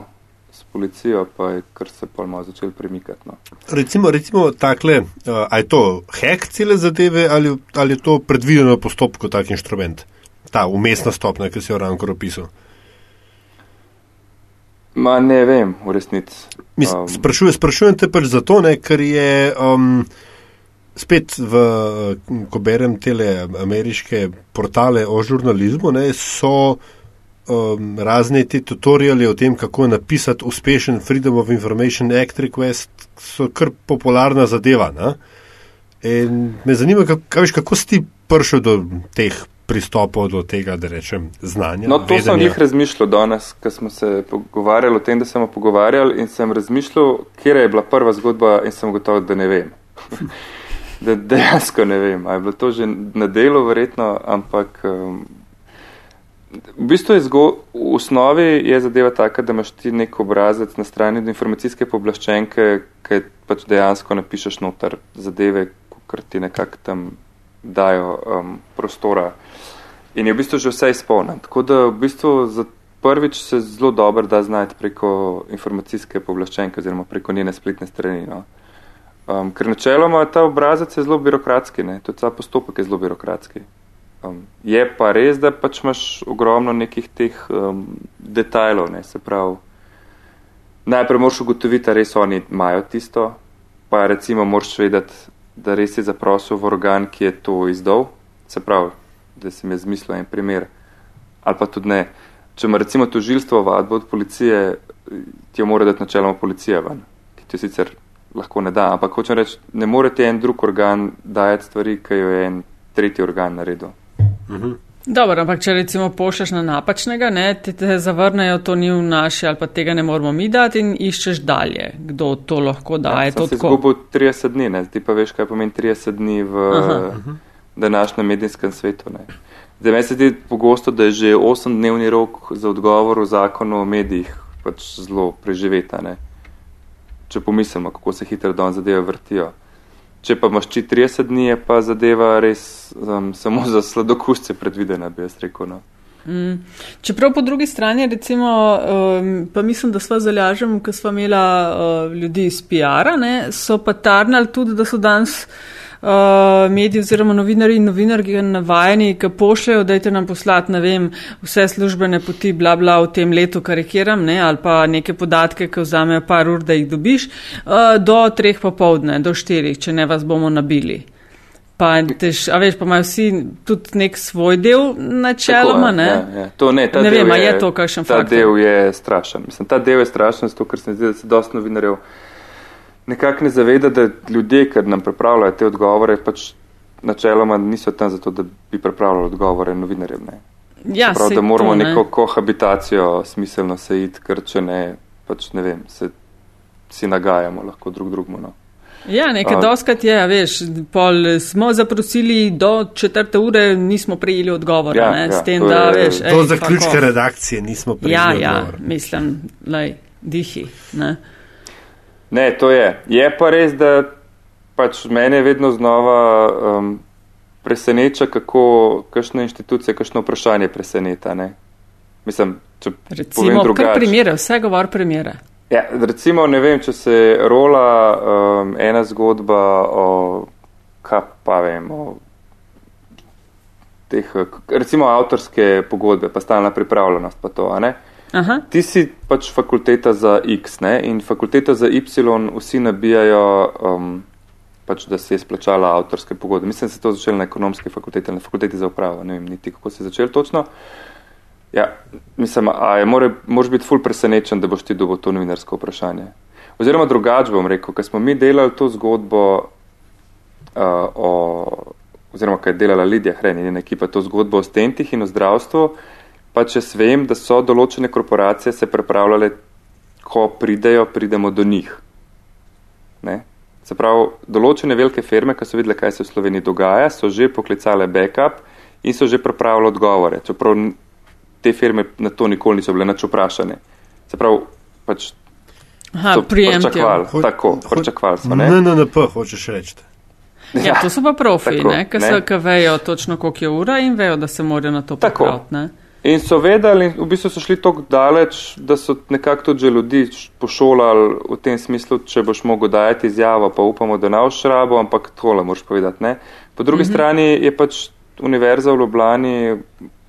s 0.62 0.70
policijo, 0.74 1.26
pa 1.38 1.52
je 1.52 1.62
kar 1.74 1.90
se 1.90 2.06
pa 2.06 2.26
malo 2.26 2.44
začel 2.44 2.72
premikati. 2.72 3.26
No. 3.26 3.38
Recimo, 3.70 4.12
recimo 4.12 4.52
takle, 4.52 5.02
uh, 5.02 5.46
a 5.50 5.58
je 5.58 5.68
to 5.68 6.02
hek 6.22 6.48
cele 6.48 6.78
zadeve 6.78 7.28
ali, 7.30 7.56
ali 7.74 7.98
je 7.98 8.04
to 8.06 8.20
predvideno 8.20 8.78
postopko, 8.78 9.30
tak 9.30 9.50
inštrument, 9.50 10.06
ta 10.52 10.68
umestna 10.68 11.12
stopnja, 11.12 11.50
ki 11.50 11.62
si 11.62 11.74
jo 11.74 11.82
ravno 11.82 11.98
opisal? 12.14 12.52
Ma 14.96 15.20
ne 15.20 15.46
vem, 15.46 15.76
v 15.86 15.96
resnici. 15.96 16.36
Um, 16.76 17.08
sprašujem, 17.08 17.54
sprašujem 17.56 17.98
te 17.98 18.12
pač 18.12 18.28
zato, 18.28 18.60
ne, 18.62 18.76
ker 18.76 19.00
je 19.02 19.54
um, 19.56 20.04
spet, 21.00 21.38
v, 21.40 21.62
ko 22.52 22.60
berem 22.60 22.98
tele 23.00 23.48
ameriške 23.48 24.28
portale 24.54 25.06
o 25.08 25.22
žurnalizmu, 25.24 25.94
ne, 25.96 26.10
so 26.14 26.76
um, 27.52 28.00
razne 28.00 28.46
te 28.46 28.62
tutoriale 28.62 29.28
o 29.30 29.34
tem, 29.34 29.56
kako 29.56 29.88
napisati 29.88 30.46
uspešen 30.46 31.00
Freedom 31.00 31.38
of 31.38 31.50
Information 31.50 32.12
Act 32.12 32.40
request, 32.40 32.90
so 33.18 33.50
kar 33.54 33.70
popularna 33.86 34.46
zadeva. 34.48 34.92
Ne? 34.92 35.14
In 36.04 36.54
me 36.66 36.76
zanima, 36.76 37.06
kako, 37.06 37.46
kako 37.54 37.76
si 37.76 37.88
ti 37.88 38.04
prišel 38.28 38.60
do 38.60 38.84
teh 39.16 39.36
pristopov 39.72 40.28
do 40.28 40.44
tega, 40.44 40.76
da 40.76 40.88
rečem, 40.92 41.30
znanja. 41.42 41.88
No, 41.88 42.00
to 42.00 42.14
vedenja. 42.14 42.34
sem 42.34 42.42
jih 42.42 42.58
razmišljal 42.60 43.10
danes, 43.10 43.54
ko 43.64 43.70
smo 43.70 43.90
se 43.90 44.24
pogovarjali 44.30 44.96
o 44.96 45.00
tem, 45.00 45.20
da 45.20 45.26
smo 45.26 45.48
pogovarjali 45.48 46.20
in 46.22 46.28
sem 46.28 46.52
razmišljal, 46.52 47.18
kje 47.44 47.56
je 47.56 47.70
bila 47.70 47.84
prva 47.84 48.14
zgodba 48.14 48.62
in 48.66 48.72
sem 48.72 48.92
gotov, 48.92 49.22
da 49.26 49.36
ne 49.36 49.48
vem. 49.48 49.72
da 51.06 51.16
dejansko 51.16 51.86
ne 51.86 51.98
vem, 51.98 52.28
ali 52.28 52.36
je 52.36 52.40
bilo 52.40 52.52
to 52.52 52.72
že 52.72 52.86
na 53.14 53.28
delu 53.28 53.64
verjetno, 53.66 54.20
ampak 54.26 54.84
um, 54.84 55.26
v 56.52 56.86
bistvu 56.88 57.16
je 57.16 57.22
v 57.30 57.96
osnovi 57.96 58.62
je 58.68 58.80
zadeva 58.80 59.10
taka, 59.10 59.42
da 59.42 59.54
imaš 59.54 59.72
ti 59.72 59.92
nek 59.92 60.20
obrazec 60.20 60.78
na 60.78 60.84
strani 60.84 61.24
informacijske 61.24 61.86
poblaščenke, 61.86 62.84
ki 63.08 63.22
pač 63.48 63.66
dejansko 63.68 64.16
napišeš 64.16 64.60
noter 64.62 64.98
zadeve, 65.16 65.70
kar 66.08 66.22
ti 66.22 66.40
nekako 66.40 66.78
tam 66.84 67.12
dajo 67.64 68.18
um, 68.18 68.60
prostora. 68.76 69.32
In 70.16 70.28
je 70.28 70.34
v 70.34 70.38
bistvu 70.38 70.60
že 70.60 70.74
vse 70.74 70.92
izpolnjeno. 70.92 71.40
Tako 71.48 71.62
da 71.64 71.76
v 71.88 71.98
bistvu 72.04 72.48
za 72.48 72.66
prvič 73.02 73.42
se 73.42 73.60
zelo 73.60 73.92
dobro 73.92 74.28
da 74.28 74.44
znati 74.44 74.76
preko 74.80 75.46
informacijske 75.50 76.20
povlaščenke 76.20 76.80
oziroma 76.80 77.04
preko 77.04 77.34
njene 77.34 77.54
spletne 77.54 77.88
strani. 77.88 78.28
No. 78.28 78.44
Um, 79.28 79.52
ker 79.56 79.68
načeloma 79.68 80.26
ta 80.26 80.44
obrazec 80.44 80.98
je 80.98 81.04
zelo 81.04 81.18
birokratski, 81.18 81.84
ne. 81.84 82.00
tudi 82.04 82.20
ta 82.20 82.30
postopek 82.30 82.78
je 82.78 82.84
zelo 82.84 82.98
birokratski. 82.98 83.62
Um, 84.24 84.44
je 84.64 84.82
pa 84.98 85.12
res, 85.18 85.40
da 85.42 85.50
pač 85.50 85.80
imaš 85.82 86.22
ogromno 86.30 86.74
nekih 86.78 87.08
teh 87.10 87.38
um, 87.50 87.86
detajlov, 88.20 88.92
ne. 88.94 89.04
se 89.04 89.20
pravi. 89.20 89.56
Najprej 90.86 91.20
moraš 91.20 91.42
ugotoviti, 91.42 91.86
da 91.86 91.94
res 91.98 92.16
oni 92.16 92.42
imajo 92.52 92.84
tisto, 92.90 93.32
pa 93.90 94.06
recimo 94.08 94.46
moraš 94.46 94.76
vedeti, 94.80 95.14
da 95.56 95.74
res 95.78 95.98
je 95.98 96.04
zaprosil 96.06 96.58
v 96.58 96.70
organ, 96.70 97.08
ki 97.10 97.26
je 97.26 97.32
to 97.48 97.56
izdal, 97.70 98.08
se 98.48 98.62
pravi, 98.62 98.92
da 99.42 99.50
mi 99.64 99.74
je 99.74 99.84
zmislil 99.86 100.18
en 100.18 100.26
primer, 100.26 100.68
ali 101.44 101.58
pa 101.58 101.66
tudi 101.66 101.90
ne. 101.90 102.06
Če 102.56 102.68
ima 102.68 102.78
recimo 102.78 103.06
tožilstvo 103.10 103.64
vadbo 103.66 103.96
od 103.96 104.06
policije, 104.10 104.78
ti 105.52 105.62
jo 105.62 105.66
mora 105.66 105.86
dati 105.86 106.04
načeloma 106.04 106.38
policija 106.38 106.82
ven, 106.86 107.02
ki 107.36 107.48
ti 107.48 107.58
jo 107.58 107.64
sicer 107.66 107.96
lahko 108.36 108.62
ne 108.62 108.72
da, 108.72 108.92
ampak 108.94 109.18
hočem 109.18 109.40
reči, 109.42 109.58
ne 109.74 109.86
morete 109.86 110.30
en 110.30 110.40
drug 110.40 110.64
organ 110.64 111.10
dajati 111.24 111.66
stvari, 111.66 111.98
ki 112.04 112.22
jo 112.22 112.30
je 112.30 112.46
en 112.46 112.62
tretji 112.94 113.24
organ 113.24 113.58
naredil. 113.60 113.92
Mhm. 114.52 114.72
Dobro, 115.06 115.42
ampak 115.42 115.64
če 115.66 115.74
recimo 115.74 116.12
pošljaš 116.14 116.52
na 116.54 116.62
napačnega, 116.62 117.32
ne, 117.34 117.46
te, 117.58 117.74
te 117.74 117.96
zavrnejo, 118.00 118.60
to 118.62 118.76
ni 118.78 118.92
v 118.92 119.00
naši 119.02 119.48
ali 119.50 119.58
pa 119.58 119.66
tega 119.68 119.96
ne 119.98 120.04
moramo 120.06 120.32
mi 120.32 120.46
dati 120.50 120.80
in 120.80 120.92
iščeš 120.94 121.40
dalje, 121.42 121.88
kdo 122.12 122.36
to 122.36 122.60
lahko 122.62 123.00
da. 123.02 123.16
Ja, 123.18 123.24
je 123.26 123.32
to 123.32 123.48
tako? 123.48 123.56
izgubil 123.56 123.96
30 124.14 124.54
dni, 124.54 124.70
ne? 124.70 124.84
ti 124.86 125.02
pa 125.02 125.16
veš, 125.18 125.34
kaj 125.34 125.50
pomeni 125.50 125.74
30 125.74 126.20
dni 126.20 126.44
v 126.44 126.68
Aha. 126.78 127.00
današnjem 127.76 128.28
medijskem 128.28 128.72
svetu. 128.72 129.10
Ne? 129.10 129.26
Zdaj, 129.80 129.92
meni 129.92 130.04
se 130.04 130.14
zdi 130.14 130.36
pogosto, 130.50 130.92
da 130.92 131.10
je 131.10 131.12
že 131.12 131.34
8-dnevni 131.36 132.10
rok 132.10 132.52
za 132.52 132.70
odgovor 132.70 133.20
v 133.20 133.26
zakonu 133.26 133.82
o 133.82 133.86
medijih 133.86 134.30
pač 134.64 135.02
zelo 135.02 135.32
preživeta. 135.32 136.02
Ne? 136.06 136.16
Če 137.28 137.42
pomislimo, 137.42 137.90
kako 137.90 138.14
se 138.14 138.26
hitro 138.30 138.54
dan 138.54 138.74
zadeve 138.74 139.02
vrtijo. 139.02 139.50
Če 140.22 140.36
pa 140.38 140.52
imaš 140.52 140.68
či 140.70 140.84
30 140.86 141.30
dni, 141.32 141.48
je 141.48 141.58
pa 141.66 141.80
zadeva 141.82 142.36
res 142.40 142.94
um, 142.94 143.34
samo 143.34 143.66
za 143.66 143.82
sladokusce 143.82 144.54
predvidena, 144.54 145.10
bi 145.10 145.26
jaz 145.26 145.40
rekel. 145.42 145.70
No. 145.70 145.82
Mm. 146.26 146.60
Čeprav 147.02 147.34
po 147.34 147.42
drugi 147.42 147.66
strani, 147.68 148.06
recimo, 148.08 148.52
um, 148.78 149.50
pa 149.54 149.62
mislim, 149.62 149.92
da 149.92 150.00
sva 150.00 150.20
zalažem, 150.20 150.80
ko 150.80 150.94
sva 150.94 151.10
imela 151.10 151.46
uh, 151.74 152.14
ljudi 152.14 152.46
iz 152.46 152.62
PR-a, 152.62 153.18
so 153.52 153.80
pa 153.82 153.94
tarnali 153.94 154.52
tudi, 154.54 154.78
da 154.78 154.86
so 154.86 155.02
danes 155.02 155.48
uh, 156.02 156.72
mediji 156.72 157.00
oziroma 157.00 157.34
novinari 157.34 157.76
in 157.76 157.86
novinarki 157.86 158.42
navajeni, 158.42 159.14
ki 159.20 159.30
pošljajo, 159.38 159.84
dajte 159.84 160.12
nam 160.12 160.28
poslati, 160.28 160.72
ne 160.72 160.82
vem, 160.82 161.12
vse 161.42 161.68
službene 161.68 162.20
poti, 162.20 162.54
bla 162.54 162.76
bla 162.76 163.00
v 163.02 163.12
tem 163.16 163.32
letu, 163.34 163.62
karikiram, 163.62 164.26
ne, 164.26 164.40
ali 164.42 164.58
pa 164.64 164.86
neke 164.88 165.14
podatke, 165.14 165.70
ki 165.72 165.86
vzamejo 165.86 166.26
par 166.28 166.50
ur, 166.50 166.64
da 166.64 166.74
jih 166.74 166.90
dobiš, 166.90 167.30
uh, 167.66 167.96
do 168.00 168.22
treh 168.36 168.60
popovdne, 168.60 169.20
do 169.20 169.34
štirih, 169.34 169.80
če 169.80 169.94
ne 169.94 170.06
vas 170.06 170.26
bomo 170.26 170.50
nabili. 170.50 171.04
Pa, 171.82 171.96
tež, 172.06 172.44
a 172.54 172.60
veš, 172.62 172.76
pa 172.78 172.86
imajo 172.86 173.02
vsi 173.02 173.24
tudi 173.66 173.98
nek 173.98 174.18
svoj 174.18 174.60
del 174.62 174.92
načeloma, 174.98 175.88
Tako, 175.88 175.96
ne? 175.98 176.06
Ja, 176.06 176.42
ja. 176.42 176.50
To, 176.58 176.70
ne, 176.72 176.86
Ne 176.94 177.10
vem, 177.10 177.32
a 177.32 177.38
je 177.42 177.56
to 177.60 177.72
kakšen 177.74 178.06
ta 178.06 178.20
faktor? 178.20 178.38
del 178.38 178.58
je 178.62 178.94
strašen. 178.94 179.48
Mislim, 179.48 179.68
ta 179.68 179.80
del 179.82 180.04
je 180.04 180.06
strašen, 180.06 180.52
zato 180.54 180.68
ker 180.70 180.80
se 180.80 180.92
mi 180.92 180.96
zdi, 180.98 181.06
da 181.10 181.14
se 181.14 181.28
dosti 181.28 181.58
novinarjev 181.58 181.96
nekako 183.06 183.44
ne 183.44 183.50
zaveda, 183.50 183.90
da 183.90 184.08
ljudje, 184.30 184.70
ki 184.70 184.80
nam 184.82 185.02
pripravljajo 185.02 185.52
te 185.52 185.66
odgovore, 185.66 186.18
pač 186.18 186.52
načeloma 187.02 187.58
niso 187.58 187.92
tam 187.92 188.10
zato, 188.10 188.32
da 188.32 188.44
bi 188.72 188.80
pripravljali 188.80 189.26
odgovore 189.26 189.76
novinarjem. 189.76 190.22
Ne. 190.26 190.40
Ja, 190.96 191.12
Prav, 191.16 191.30
da 191.30 191.42
moramo 191.42 191.72
to, 191.72 191.76
ne. 191.76 191.84
neko 191.84 192.04
kohabitacijo 192.06 193.24
smiselno 193.26 193.78
se 193.78 194.04
iti, 194.04 194.20
ker 194.22 194.42
če 194.44 194.62
ne, 194.62 194.96
pač 195.28 195.54
ne 195.54 195.62
vem, 195.62 195.84
se 195.88 196.10
si 196.90 197.08
nagajamo 197.08 197.62
lahko 197.64 197.90
drug 197.90 198.10
drugmu. 198.12 198.38
No. 198.40 198.54
Ja, 199.08 199.32
nekaj 199.34 199.56
A- 199.56 199.62
doskrat 199.62 200.04
je, 200.04 200.22
a 200.22 200.26
veš, 200.26 200.60
pol 200.92 201.14
smo 201.40 201.74
zaprosili 201.74 202.52
do 202.52 202.86
četrte 202.94 203.38
ure, 203.38 203.76
nismo 203.76 204.16
prejeli 204.16 204.52
odgovora, 204.52 205.02
Ja, 205.02 205.12
ne, 205.12 205.22
ja, 205.22 205.32
s 205.32 205.44
tem, 205.44 205.62
to 205.62 205.68
da, 205.68 205.76
je- 205.76 206.06
veš, 206.06 206.20
Do 206.20 206.42
ej, 206.42 206.48
zaključka 206.48 207.00
redakcije 207.00 207.62
nismo 207.62 207.94
Ja, 207.94 207.98
prejeli 207.98 208.42
ja, 208.42 208.52
odgovora. 208.52 208.78
mislim, 208.88 209.42
lej, 209.68 209.94
dihi, 210.22 210.66
ne. 210.94 211.16
Ne, 212.32 212.52
to 212.58 212.72
je. 212.72 213.02
Je 213.08 213.28
pa 213.38 213.50
res, 213.50 213.74
da 213.76 214.04
pač 214.76 215.04
mene 215.06 215.42
vedno 215.42 215.72
znova 215.72 216.20
um, 216.48 216.92
preseneča, 217.64 218.26
kako 218.32 218.64
kakšna 219.12 219.44
inštitucija, 219.44 219.96
kakšno 219.96 220.24
vprašanje 220.24 220.68
preseneta. 220.68 221.36
Ne? 221.36 221.52
Mislim, 222.26 222.58
če 222.80 222.94
Recimo, 223.10 223.64
drugače. 223.64 223.94
primere, 224.00 224.34
vse 224.40 224.60
govor 224.60 224.88
primere. 224.88 225.34
Ja, 225.70 225.86
recimo, 225.92 226.48
ne 226.48 226.60
vem, 226.60 226.80
če 226.84 226.94
se 226.94 227.18
rola 227.48 227.86
um, 228.16 228.74
ena 228.80 229.04
zgodba 229.08 229.62
o, 229.88 230.08
kaj 231.08 231.22
pa 231.48 231.62
vem, 231.64 231.88
o 231.92 232.16
teh, 234.12 234.34
recimo 234.68 235.08
avtorske 235.08 235.84
pogodbe, 235.90 236.28
pa 236.30 236.44
stalna 236.44 236.74
pripravljenost, 236.76 237.38
pa 237.42 237.50
to, 237.50 237.70
a 237.72 237.80
ne? 237.80 237.94
Aha, 238.32 238.62
Ti 238.70 238.82
si 238.82 239.06
pač 239.28 239.50
fakulteta 239.52 240.14
za 240.14 240.40
X 240.40 240.80
ne? 240.80 241.02
in 241.04 241.20
fakulteta 241.20 241.74
za 241.76 241.88
Y 241.88 242.02
vsi 242.56 242.80
nabijajo, 242.80 243.72
um, 243.84 244.24
pač, 244.86 245.06
da 245.12 245.18
se 245.18 245.34
je 245.34 245.40
splačala 245.40 245.98
avtorske 245.98 246.36
pogodbe. 246.36 246.68
Mislim, 246.68 246.88
da 246.88 246.92
se 246.92 246.98
je 246.98 247.02
to 247.02 247.12
začelo 247.12 247.38
na 247.38 247.44
ekonomski 247.44 247.90
fakulteti 247.90 248.32
na 248.32 248.40
fakulteti 248.40 248.78
za 248.78 248.88
upravo, 248.88 249.24
ne 249.24 249.34
vem 249.34 249.46
niti 249.46 249.72
kako 249.72 249.90
se 249.90 250.04
je 250.04 250.08
začelo 250.10 250.28
točno. 250.28 250.66
Ja, 251.74 251.96
mislim, 252.38 252.70
a 252.70 252.98
je 252.98 253.06
more, 253.06 253.30
moraš 253.48 253.72
biti 253.72 253.88
ful 253.88 254.00
presenečen, 254.04 254.62
da 254.62 254.68
boš 254.68 254.84
ti 254.84 254.94
dobil 254.94 255.18
to 255.18 255.32
novinarsko 255.32 255.76
vprašanje. 255.76 256.26
Oziroma 256.80 257.06
drugače 257.06 257.52
bom 257.52 257.68
rekel, 257.68 257.94
ker 257.94 258.06
smo 258.06 258.20
mi 258.20 258.36
delali 258.36 258.72
to 258.76 258.90
zgodbo 258.90 259.44
uh, 259.58 259.62
o, 261.16 261.94
oziroma 262.34 262.58
kaj 262.58 262.74
je 262.74 262.78
delala 262.78 263.04
Lidija 263.04 263.36
Hren 263.40 263.60
in 263.60 263.78
ekipa, 263.78 264.08
to 264.08 264.22
zgodbo 264.22 264.58
o 264.58 264.64
stentih 264.64 265.14
in 265.14 265.22
o 265.22 265.28
zdravstvu, 265.28 265.90
pa 266.54 266.64
če 266.66 266.82
vem, 266.96 267.26
da 267.26 267.36
so 267.36 267.62
določene 267.62 268.08
korporacije 268.08 268.74
se 268.74 268.86
pripravljale, 268.86 269.52
ko 270.24 270.48
pridejo, 270.50 271.06
pridemo 271.06 271.52
do 271.52 271.64
njih. 271.64 271.92
Ne? 273.22 273.44
Se 273.84 273.96
pravi, 273.96 274.28
določene 274.48 274.96
velike 274.96 275.22
firme, 275.22 275.56
ki 275.56 275.66
so 275.66 275.78
videle, 275.78 275.96
kaj 275.96 276.12
se 276.12 276.24
v 276.24 276.28
Sloveniji 276.28 276.62
dogaja, 276.62 277.10
so 277.10 277.30
že 277.30 277.50
poklicale 277.50 278.08
backup 278.08 278.62
in 279.04 279.14
so 279.14 279.28
že 279.28 279.38
pripravile 279.38 279.88
odgovore, 279.88 280.40
čeprav 280.40 280.78
te 281.62 281.74
firme 281.74 282.06
na 282.18 282.30
to 282.30 282.48
nikoli 282.48 282.76
niso 282.78 282.94
bile 282.94 283.06
nač 283.06 283.24
vprašane. 283.24 283.78
Se 284.28 284.38
pravi, 284.38 284.62
pač 285.06 285.32
aha 286.14 286.34
so 286.34 286.42
preemptive. 286.44 286.92
pričakovali, 286.92 287.26
Ho- 287.26 287.42
tako, 287.42 287.70
ho- 287.76 287.90
pričakovali 287.90 288.38
so, 288.38 288.56
ne? 288.56 288.70
NNP, 288.82 289.16
hočeš 289.34 289.68
reči. 289.68 289.96
Ja, 290.76 290.96
to 291.02 291.10
so 291.10 291.22
pa 291.22 291.34
profi, 291.34 291.78
Tako, 291.78 291.90
ne, 291.90 292.06
ki 292.10 292.18
ne. 292.18 292.60
vejo 292.60 292.98
točno, 292.98 293.38
koliko 293.38 293.66
je 293.66 293.70
ura 293.70 294.00
in 294.00 294.16
vejo, 294.16 294.38
da 294.38 294.48
se 294.48 294.64
morajo 294.64 294.92
na 294.92 295.02
to 295.02 295.16
Tako. 295.16 295.44
pripraviti, 295.44 295.74
ne. 295.74 295.90
In 296.24 296.40
so 296.40 296.60
vedeli, 296.62 297.06
in 297.06 297.14
v 297.18 297.26
bistvu 297.26 297.50
so 297.50 297.62
šli 297.64 297.80
tako 297.82 298.04
daleč, 298.10 298.76
da 298.78 298.94
so 298.98 299.16
nekako 299.30 299.64
tudi 299.64 299.80
že 299.80 299.90
ljudi 299.90 300.20
pošolali 300.62 301.40
v 301.50 301.58
tem 301.58 301.80
smislu, 301.82 302.20
če 302.30 302.44
boš 302.46 302.62
mogel 302.64 302.92
dajati 302.94 303.28
izjavo, 303.28 303.72
pa 303.74 303.82
upamo, 303.82 304.20
da 304.22 304.30
ne 304.30 304.38
boš 304.38 304.62
rabo, 304.70 305.00
ampak 305.02 305.32
tole 305.42 305.64
moraš 305.64 305.82
povedati. 305.84 306.24
Ne? 306.24 306.36
Po 306.76 306.84
drugi 306.84 307.04
mm 307.04 307.06
-hmm. 307.06 307.14
strani 307.14 307.48
je 307.66 307.78
pač 307.78 308.10
univerza 308.40 308.92
v 308.92 309.00
Ljubljani, 309.00 309.78